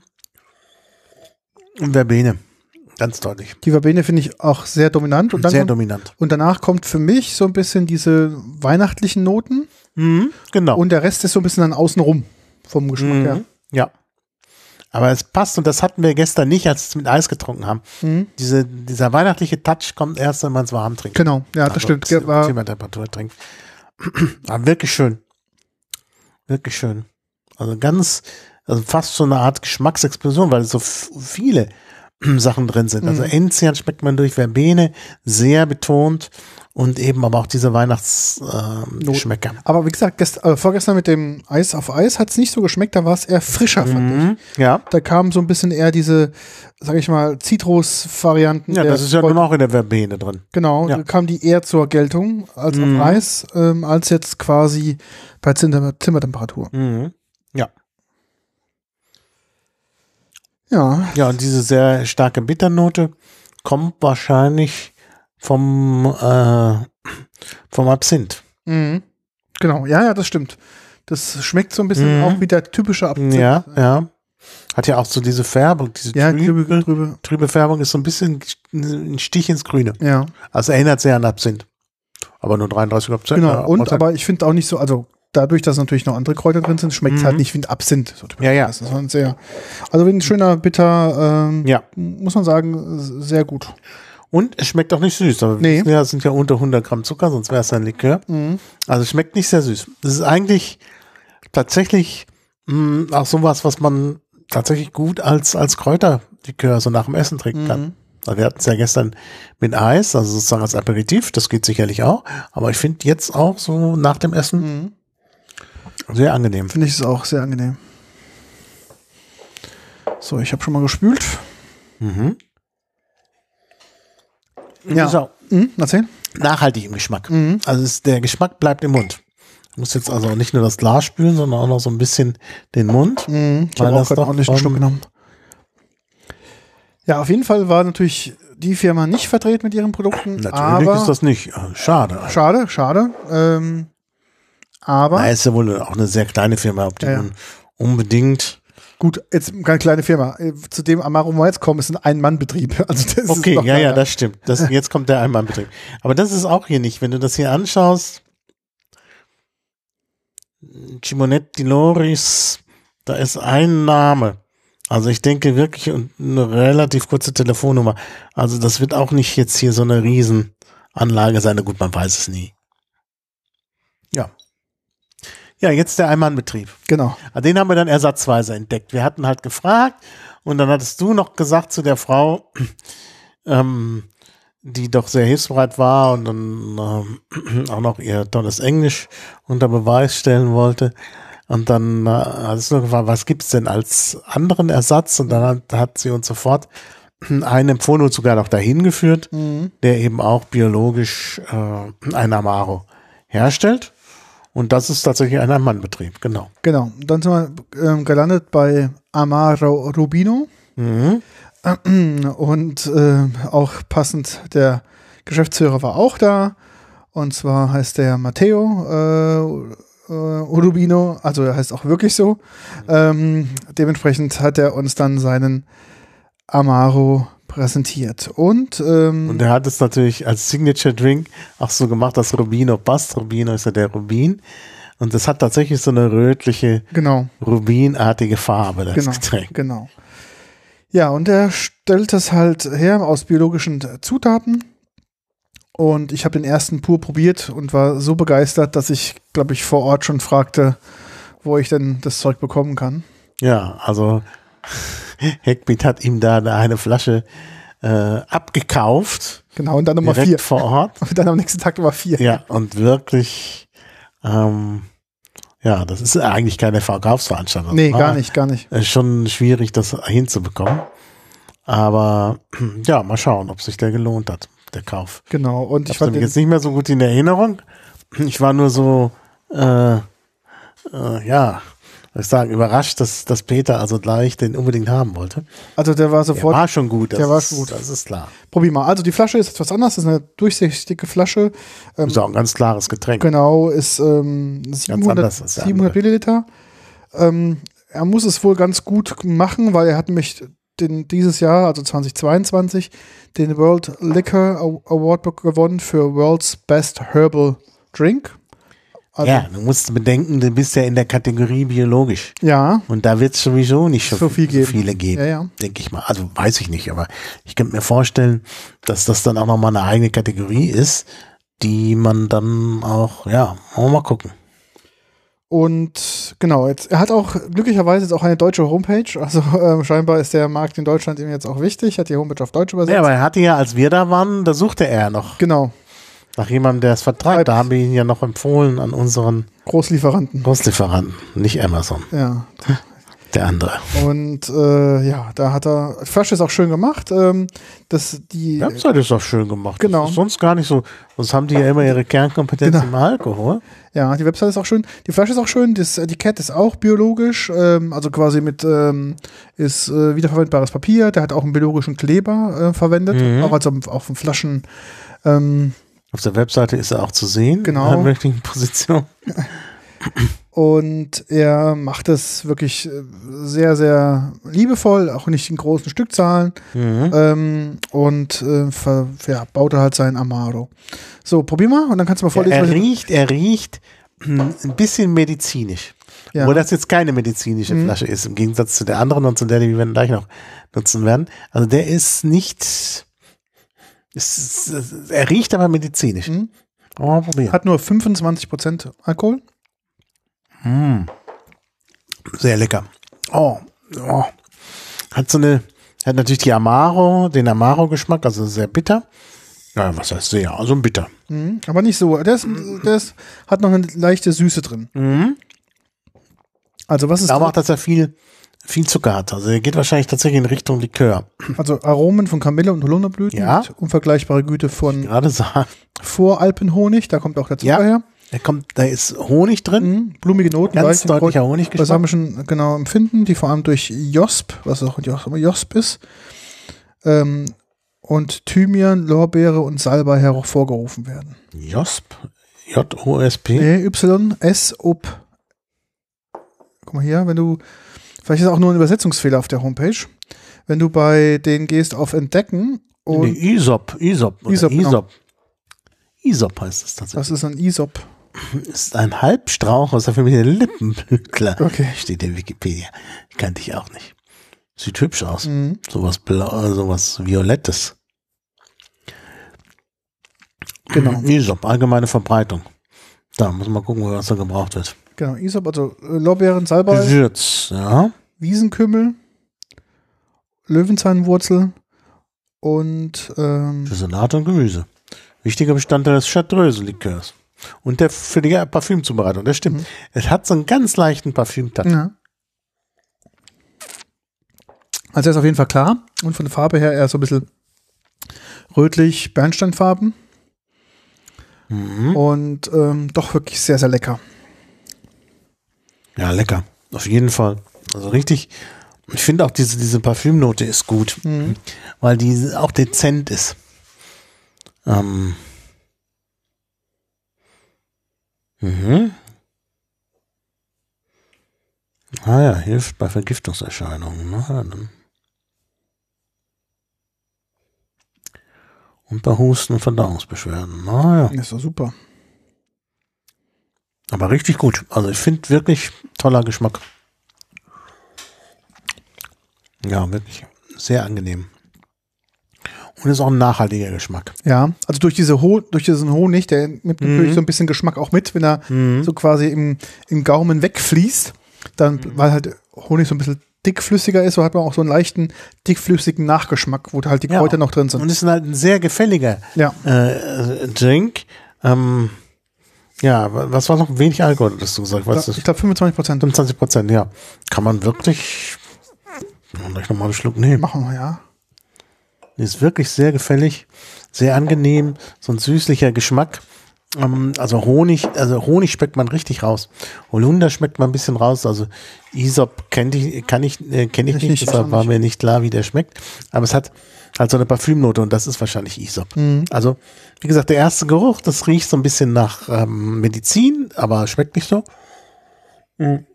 [1.79, 2.37] Und Verbene.
[3.01, 3.55] Ganz deutlich.
[3.63, 5.33] Die Verbene finde ich auch sehr dominant.
[5.33, 6.13] Und, dann Sehr kommt, dominant.
[6.19, 8.31] und danach kommt für mich so ein bisschen diese
[8.61, 9.67] weihnachtlichen Noten.
[9.95, 10.77] Mhm, genau.
[10.77, 12.25] Und der Rest ist so ein bisschen dann außenrum
[12.67, 13.23] vom Geschmack Mhm.
[13.23, 13.41] her.
[13.71, 13.91] Ja.
[14.91, 17.65] Aber es passt und das hatten wir gestern nicht, als wir es mit Eis getrunken
[17.65, 17.81] haben.
[18.03, 18.27] Mhm.
[18.37, 21.17] Diese, dieser weihnachtliche Touch kommt erst, wenn man es warm trinkt.
[21.17, 22.05] Genau, ja, das Also, stimmt.
[22.05, 23.33] z- War, Zimmertemperatur trinkt.
[24.47, 25.17] Aber wirklich schön.
[26.47, 27.05] Wirklich schön.
[27.57, 28.21] Also ganz,
[28.65, 31.69] also fast so eine Art Geschmacksexplosion, weil so f- viele
[32.37, 33.07] Sachen drin sind.
[33.07, 33.29] Also Mhm.
[33.29, 34.91] Enzian schmeckt man durch Verbene
[35.23, 36.29] sehr betont
[36.73, 39.49] und eben aber auch diese Weihnachtsgeschmäcker.
[39.49, 42.51] Äh, aber wie gesagt, gest, äh, vorgestern mit dem Eis auf Eis hat es nicht
[42.53, 44.17] so geschmeckt, da war es eher frischer, fand ich.
[44.17, 44.37] Mhm.
[44.57, 44.81] Ja.
[44.89, 46.31] Da kam so ein bisschen eher diese,
[46.79, 48.73] sag ich mal, Zitrus-Varianten.
[48.73, 50.41] Ja, das ist ja nun auch in der Verbene drin.
[50.53, 50.97] Genau, Ja.
[50.97, 52.99] da kam die eher zur Geltung als Mhm.
[53.01, 54.97] auf Eis, ähm, als jetzt quasi
[55.41, 56.69] bei Zimmer Zimmertemperatur.
[56.71, 57.11] Mhm.
[60.71, 61.07] Ja.
[61.15, 63.11] Ja, und diese sehr starke Bitternote
[63.63, 64.93] kommt wahrscheinlich
[65.37, 67.09] vom, äh,
[67.69, 68.43] vom Absinth.
[68.65, 69.03] mhm.
[69.59, 70.57] genau, ja, ja, das stimmt.
[71.05, 72.23] Das schmeckt so ein bisschen Mhm.
[72.23, 73.33] auch wie der typische Absinth.
[73.33, 74.07] Ja, ja.
[74.75, 77.19] Hat ja auch so diese Färbung, diese Ja, trübe, drüber.
[77.21, 78.39] trübe Färbung ist so ein bisschen
[78.73, 79.93] ein Stich ins Grüne.
[79.99, 81.65] Ja, Also erinnert sehr an Absinth.
[82.39, 83.41] Aber nur 33 Prozent.
[83.41, 83.67] genau.
[83.67, 86.77] Und aber ich finde auch nicht so, also dadurch, dass natürlich noch andere Kräuter drin
[86.77, 87.25] sind, schmeckt es Mhm.
[87.27, 88.13] halt nicht wie ein Absinth.
[88.17, 88.27] So.
[88.41, 88.67] Ja, ja.
[88.67, 89.35] Das ist ein sehr,
[89.91, 91.83] also wie ein schöner Bitter, ähm, Ja.
[91.95, 93.73] muss man sagen, sehr gut.
[94.29, 95.43] Und es schmeckt auch nicht süß.
[95.43, 95.83] Aber Nee.
[95.85, 98.21] ja, es sind ja unter 100 Gramm Zucker, sonst wäre es ein Likör.
[98.27, 98.59] Mhm.
[98.87, 99.87] Also es schmeckt nicht sehr süß.
[100.01, 100.79] Das ist eigentlich
[101.51, 102.27] tatsächlich
[102.67, 104.19] mh, auch sowas, was man
[104.49, 107.81] tatsächlich gut als, als Kräuterlikör so nach dem Essen trinken kann.
[107.81, 107.93] Mhm.
[108.27, 109.15] Also wir hatten es ja gestern
[109.59, 112.23] mit Eis, also sozusagen als Aperitif, das geht sicherlich auch.
[112.51, 114.91] Aber ich finde jetzt auch so nach dem Essen Mhm.
[116.13, 116.69] Sehr angenehm.
[116.69, 117.77] Finde ich es auch sehr angenehm.
[120.19, 121.23] So, ich habe schon mal gespült.
[121.99, 122.37] Mhm.
[124.87, 125.05] Ja.
[125.05, 126.03] Ist auch Mhm, erzähl.
[126.37, 127.29] nachhaltig im Geschmack.
[127.29, 127.59] Mhm.
[127.65, 129.21] Also es, der Geschmack bleibt im Mund.
[129.75, 132.37] Du musst jetzt also nicht nur das Glas spülen, sondern auch noch so ein bisschen
[132.75, 133.27] den Mund.
[133.27, 135.01] Mhm, ich habe auch gerade ordentlich einen Schluck genommen.
[137.05, 140.35] Ja, auf jeden Fall war natürlich die Firma nicht vertreten mit ihren Produkten.
[140.35, 141.51] Natürlich aber ist das nicht.
[141.73, 142.19] Schade.
[142.29, 143.09] schade, schade.
[143.29, 143.87] Ähm,
[144.81, 147.23] aber Na, ist ja wohl auch eine sehr kleine Firma, ob die Ja,
[147.77, 148.61] unbedingt.
[148.99, 150.35] Gut, jetzt eine kleine Firma.
[150.37, 152.75] Äh, Zu dem Amaro kommen, ist ein Ein-Mann-Betrieb.
[152.87, 154.37] Also das Okay, ist ja, ja, das stimmt.
[154.45, 155.67] Das, jetzt kommt der Einmannbetrieb.
[156.01, 157.01] Aber das ist auch hier nicht.
[157.01, 158.21] Wenn du das hier anschaust,
[161.03, 162.59] Chimonetti Loris,
[163.05, 164.37] da ist ein Name.
[164.87, 167.95] Also ich denke wirklich eine relativ kurze Telefonnummer.
[168.33, 171.55] Also das wird auch nicht jetzt hier so eine Riesenanlage sein.
[171.55, 172.53] Na gut, man weiß es nie.
[174.13, 174.29] Ja.
[175.61, 176.69] Ja, jetzt der Einmannbetrieb.
[176.87, 177.15] Genau.
[177.33, 178.93] Ah, Den haben wir dann ersatzweise entdeckt.
[178.93, 180.03] Wir hatten halt gefragt
[180.43, 182.51] und dann hattest du noch gesagt zu der Frau,
[183.45, 184.03] ähm,
[184.63, 186.77] die doch sehr hilfsbereit war und dann
[187.39, 189.07] ähm, auch noch ihr tolles Englisch
[189.47, 190.93] unter Beweis stellen wollte.
[191.47, 195.19] Und dann äh, hattest du gefragt, was gibt's denn als anderen Ersatz?
[195.19, 196.69] Und dann hat, hat sie uns sofort
[197.29, 199.71] einen empfohlen und sogar noch dahin geführt, Mhm.
[199.83, 202.85] der eben auch biologisch äh, ein Amaro
[203.27, 203.93] herstellt.
[204.53, 206.49] Und das ist tatsächlich ein Ein-Mann-Betrieb, genau.
[206.61, 206.91] Genau.
[207.05, 207.51] Dann sind wir
[207.89, 210.47] ähm, gelandet bei Amaro Rubino.
[210.75, 211.21] Mhm.
[212.37, 214.81] Und äh, auch passend, der
[215.25, 216.55] Geschäftsführer war auch da.
[217.11, 222.37] Und zwar heißt der Matteo äh, äh, Rubino, also er heißt auch wirklich so.
[222.87, 225.65] Ähm, dementsprechend hat er uns dann seinen
[226.47, 228.29] Amaro präsentiert.
[228.33, 231.27] Und, ähm, Und er hat es natürlich als Signature Drink
[231.59, 233.17] auch so gemacht, dass Rubino passt.
[233.17, 234.41] Rubino ist ja der Rubin.
[234.99, 239.53] Und das hat tatsächlich so eine rötliche, genau, rubinartige Farbe, das genau, Getränk.
[239.53, 239.89] genau.
[240.91, 244.63] Ja, und er stellt das halt her aus biologischen Zutaten.
[245.71, 249.63] Und ich habe den ersten pur probiert und war so begeistert, dass ich, glaube ich,
[249.63, 250.77] vor Ort schon fragte,
[251.43, 253.03] wo ich denn das Zeug bekommen kann.
[253.39, 254.21] Ja, also
[255.41, 257.23] Heckbeat hat ihm da eine Flasche
[257.81, 260.39] äh, abgekauft, Genau, und dann Nummer vier.
[260.39, 261.01] vor Ort.
[261.09, 262.21] Und dann am nächsten Tag Nummer vier.
[262.21, 263.67] Ja, und wirklich,
[264.23, 264.83] ähm,
[265.61, 267.75] ja, das ist eigentlich keine Verkaufsveranstaltung.
[267.75, 268.71] Nee, gar nicht, gar nicht.
[268.71, 270.79] Ist schon schwierig, das hinzubekommen.
[271.65, 272.39] Aber
[272.85, 275.21] ja, mal schauen, ob sich der gelohnt hat, der Kauf.
[275.29, 275.63] Genau.
[275.63, 277.61] Und Ich ich fand jetzt nicht mehr so gut in Erinnerung.
[278.19, 279.11] Ich war nur so,
[279.53, 279.99] äh, äh,
[281.27, 281.61] ja,
[282.19, 285.45] ich sagen, überrascht, dass, dass Peter also gleich den unbedingt haben wollte.
[285.77, 287.13] also der war Der sofort, war schon gut.
[287.13, 287.71] Das der war schon gut.
[287.71, 288.27] Das ist klar.
[288.51, 288.85] probier mal.
[288.85, 291.51] Also die Flasche ist etwas anders, das ist eine durchsichtige Flasche.
[291.97, 293.21] Ähm, Ist auch ein ganz klares Getränk.
[293.21, 296.45] Genau, ist ähm, 700, anders als der 700 Milliliter.
[297.13, 297.57] Ähm,
[297.89, 300.43] er muss es wohl ganz gut machen, weil er hat mich
[300.79, 302.91] den, dieses Jahr, also 2022,
[303.37, 307.55] den World Liquor Award gewonnen für World's Best Herbal
[307.93, 308.35] Drink.
[309.13, 312.33] Also, ja, du musst bedenken, du bist ja in der Kategorie biologisch.
[312.41, 314.65] ja, Und da wird es sowieso nicht so, So viel geben.
[314.65, 315.49] viele geben, ja, ja.
[315.61, 316.03] denke ich mal.
[316.05, 317.07] Also weiß ich nicht, aber
[317.43, 318.41] ich könnte mir vorstellen,
[318.85, 321.07] dass das dann auch nochmal eine eigene Kategorie ist,
[321.61, 324.31] die man dann auch, ja, mal gucken.
[325.49, 329.19] Und genau, jetzt, er hat auch glücklicherweise jetzt auch eine deutsche Homepage.
[329.19, 332.41] Also ähm, scheinbar ist der Markt in Deutschland ihm jetzt auch wichtig, hat die Homepage
[332.41, 332.93] auf Deutsch übersetzt.
[332.93, 335.71] Ja, aber er hatte ja, als wir da waren, da suchte er noch genau,
[336.37, 337.47] nach jemandem, der es vertreibt.
[337.47, 340.43] Da haben wir ihn ja noch empfohlen an unseren Großlieferanten.
[340.43, 342.45] Großlieferanten, nicht Amazon, Ja,
[343.33, 343.71] der andere.
[344.05, 345.95] Und äh, ja, da hat er.
[346.03, 347.11] Flasche ist auch schön gemacht.
[347.11, 347.47] Ähm,
[347.87, 349.79] das, die, Website ist auch schön gemacht.
[349.79, 350.07] Genau.
[350.07, 350.83] Sonst gar nicht so.
[351.15, 352.83] Sonst haben die ja immer ihre Kernkompetenz Genau.
[352.87, 353.61] im Alkohol.
[353.93, 354.85] ja, die Website ist auch schön.
[355.07, 355.73] Die Flasche ist auch schön.
[355.75, 357.49] Das Etikett ist auch biologisch.
[357.55, 359.15] Ähm, also quasi mit ähm,
[359.55, 361.11] ist äh, wiederverwendbares Papier.
[361.11, 363.21] Der hat auch einen biologischen Kleber äh, verwendet.
[363.21, 363.43] Mhm.
[363.43, 364.63] Auch also auf den Flaschen.
[365.23, 365.73] Ähm,
[366.13, 367.63] Auf der Webseite ist er auch zu sehen.
[367.63, 367.87] Genau.
[367.87, 369.05] In einer möglichen Position.
[370.51, 373.03] und er macht es wirklich äh,
[373.43, 376.51] sehr, sehr liebevoll, auch nicht in großen Stückzahlen.
[376.73, 377.11] Mhm.
[377.13, 380.69] Ähm, und äh, ver, ja, baut er halt sein Amaro.
[381.23, 382.57] So, probier mal und dann kannst du mal Ja, vorlesen.
[382.57, 383.81] er was ich- riecht, er riecht
[384.21, 385.93] hm, ein bisschen medizinisch.
[386.33, 386.43] Ja.
[386.43, 387.85] Obwohl das jetzt keine medizinische Mhm.
[387.85, 390.27] Flasche ist, im Gegensatz zu der anderen und zu der, die wir gleich noch
[390.75, 391.27] nutzen werden.
[391.51, 393.05] Also der ist nicht.
[394.13, 396.27] Ist, ist, er riecht aber medizinisch.
[396.27, 396.49] Mhm.
[396.99, 397.51] Oh, probieren.
[397.51, 399.41] Hat nur 25% Alkohol.
[400.63, 401.05] Mm.
[402.37, 402.85] Sehr lecker.
[403.31, 403.59] Oh,
[403.97, 404.23] oh.
[405.13, 405.63] Hat so eine,
[406.05, 409.07] hat natürlich die Amaro, den Amaro-Geschmack, also sehr bitter.
[409.75, 410.51] Ja, was heißt sehr?
[410.51, 411.07] Also ein bitter.
[411.29, 411.61] Mhm.
[411.67, 412.17] Aber nicht so.
[412.21, 413.15] Der ist,
[413.47, 414.89] hat noch eine leichte Süße drin.
[414.93, 415.37] Mhm.
[416.87, 418.15] Also was ist Da macht, dass er viel,
[418.65, 419.33] viel Zucker hat.
[419.33, 421.25] Also er geht wahrscheinlich tatsächlich in Richtung Likör.
[421.57, 423.39] Also Aromen von Kamille und Holunderblüten.
[423.39, 423.63] Ja.
[423.77, 425.07] Unvergleichbare Güte von.
[426.01, 427.07] Voralpenhonig.
[427.07, 427.79] Da kommt auch der Zucker Ja.
[427.81, 428.03] her.
[428.31, 429.83] Da kommt, da ist Honig drin.
[429.89, 430.13] Mhm.
[430.21, 430.75] Blumige Noten.
[430.75, 431.79] Ganz deutlicher Honiggeschmack.
[431.79, 435.99] balsamischen genau, Empfinden, die vor allem durch Josp, was auch Jos- Josp ist,
[437.03, 437.45] ähm,
[437.99, 441.35] und Thymian, Lorbeere und Salbei hervorgerufen werden.
[441.53, 442.05] Josp.
[442.67, 443.57] J-O-S-P.
[443.57, 445.25] E, Y, S, Up,
[446.85, 447.57] guck mal hier, wenn du,
[448.23, 449.97] vielleicht ist auch nur ein Übersetzungsfehler auf der Homepage.
[450.67, 454.89] Wenn du bei denen gehst auf Entdecken und nee, Isop, Isop, oder Isop, genau.
[454.89, 455.09] Isop.
[456.23, 457.29] Isop heißt es tatsächlich.
[457.29, 457.99] das ist ein ISOP.
[458.67, 461.57] ist ein Halbstrauch aus der Familie Lippenblütler.
[461.59, 461.87] Okay.
[461.97, 462.87] Steht in Wikipedia.
[463.37, 464.15] Kannte ich auch nicht.
[464.75, 465.47] Sieht hübsch aus.
[465.47, 465.79] Mhm.
[465.89, 467.95] Sowas blau, sowas Violettes.
[470.85, 471.21] Genau.
[471.21, 472.61] Isop, allgemeine Verbreitung.
[473.37, 474.95] Da muss man gucken, was da gebraucht wird.
[475.21, 478.09] Genau, ISOP, also äh, Lorbeeren, Salbei, Gewürz, ja.
[478.39, 479.13] Wiesenkümmel,
[480.65, 481.73] Löwenzahnwurzel
[482.59, 484.87] und ähm, Für Salat und Gemüse.
[485.43, 487.35] Wichtiger Bestandteil des Chartreuse-Likörs.
[487.83, 489.85] Und der für die Parfümzubereitung, das stimmt.
[490.11, 491.85] Es hat so einen ganz leichten Parfüm-Touch.
[491.85, 492.09] ja.
[495.13, 497.21] Also er ist auf jeden Fall klar und von der Farbe her eher so ein
[497.21, 497.45] bisschen
[498.75, 500.15] rötlich Bernsteinfarben
[501.69, 502.15] Mhm.
[502.15, 504.19] und ähm, doch wirklich sehr, sehr lecker.
[506.17, 506.63] Ja, lecker.
[506.91, 507.57] Auf jeden Fall.
[507.93, 508.49] Also richtig.
[509.13, 511.55] Ich finde auch diese, diese Parfümnote ist gut, Mhm.
[511.99, 513.55] weil die auch dezent ist.
[514.85, 515.35] Ähm.
[518.59, 519.11] Mhm.
[522.23, 524.31] Ah ja, hilft bei Vergiftungserscheinungen.
[524.31, 524.89] Ja, dann.
[529.05, 530.83] Und bei Husten und Verdauungsbeschwerden.
[530.85, 531.41] Na ja.
[531.41, 531.93] Ist doch super.
[534.11, 534.85] Aber richtig gut.
[534.89, 536.79] Also ich finde wirklich toller Geschmack.
[539.85, 540.45] Ja, wirklich
[540.77, 541.45] sehr angenehm.
[543.03, 544.31] Und ist auch ein nachhaltiger Geschmack.
[544.45, 547.97] Ja, also durch diese Ho durch diesen Honig, der nimmt natürlich so ein bisschen Geschmack
[547.97, 548.61] auch mit, wenn er
[549.03, 549.77] so quasi im,
[550.09, 551.33] im Gaumen wegfließt,
[551.77, 554.89] dann, weil halt Honig so ein bisschen dickflüssiger ist, so hat man auch so einen
[554.89, 555.33] leichten,
[555.67, 557.39] dickflüssigen Nachgeschmack, wo halt die Ja.
[557.39, 558.01] Kräuter noch drin sind.
[558.01, 559.73] Und ist halt ein sehr gefälliger Ja.
[559.83, 561.21] äh, Drink.
[561.63, 562.09] Ähm,
[563.01, 563.87] ja, wa- was war noch?
[563.97, 565.05] Wenig Alkohol, hast du gesagt.
[565.07, 566.21] Was ich ist glaube 25 Prozent.
[566.21, 567.07] 25 Prozent, ja.
[567.49, 568.57] Kann man wirklich
[569.73, 570.61] gleich nochmal einen Schluck nehmen.
[570.61, 571.19] Machen wir, ja.
[572.37, 573.67] Ist wirklich sehr gefällig,
[574.11, 576.41] sehr angenehm, so ein süßlicher Geschmack.
[576.97, 579.69] Ähm, also Honig, also Honig schmeckt man richtig raus.
[580.11, 581.45] Holunder schmeckt man ein bisschen raus.
[581.45, 581.67] Also
[582.13, 585.41] Isop kennt ich, kann ich, äh, kenne ich Ich nicht, deshalb war mir nicht klar,
[585.41, 585.99] wie der schmeckt.
[586.31, 586.71] Aber es hat
[587.21, 589.15] halt so eine Parfümnote und das ist wahrscheinlich Isop.
[589.15, 589.45] Mhm.
[589.51, 589.77] Also,
[590.19, 594.35] wie gesagt, der erste Geruch, das riecht so ein bisschen nach ähm, Medizin, aber schmeckt
[594.35, 594.63] nicht so.
[595.77, 596.05] Mhm.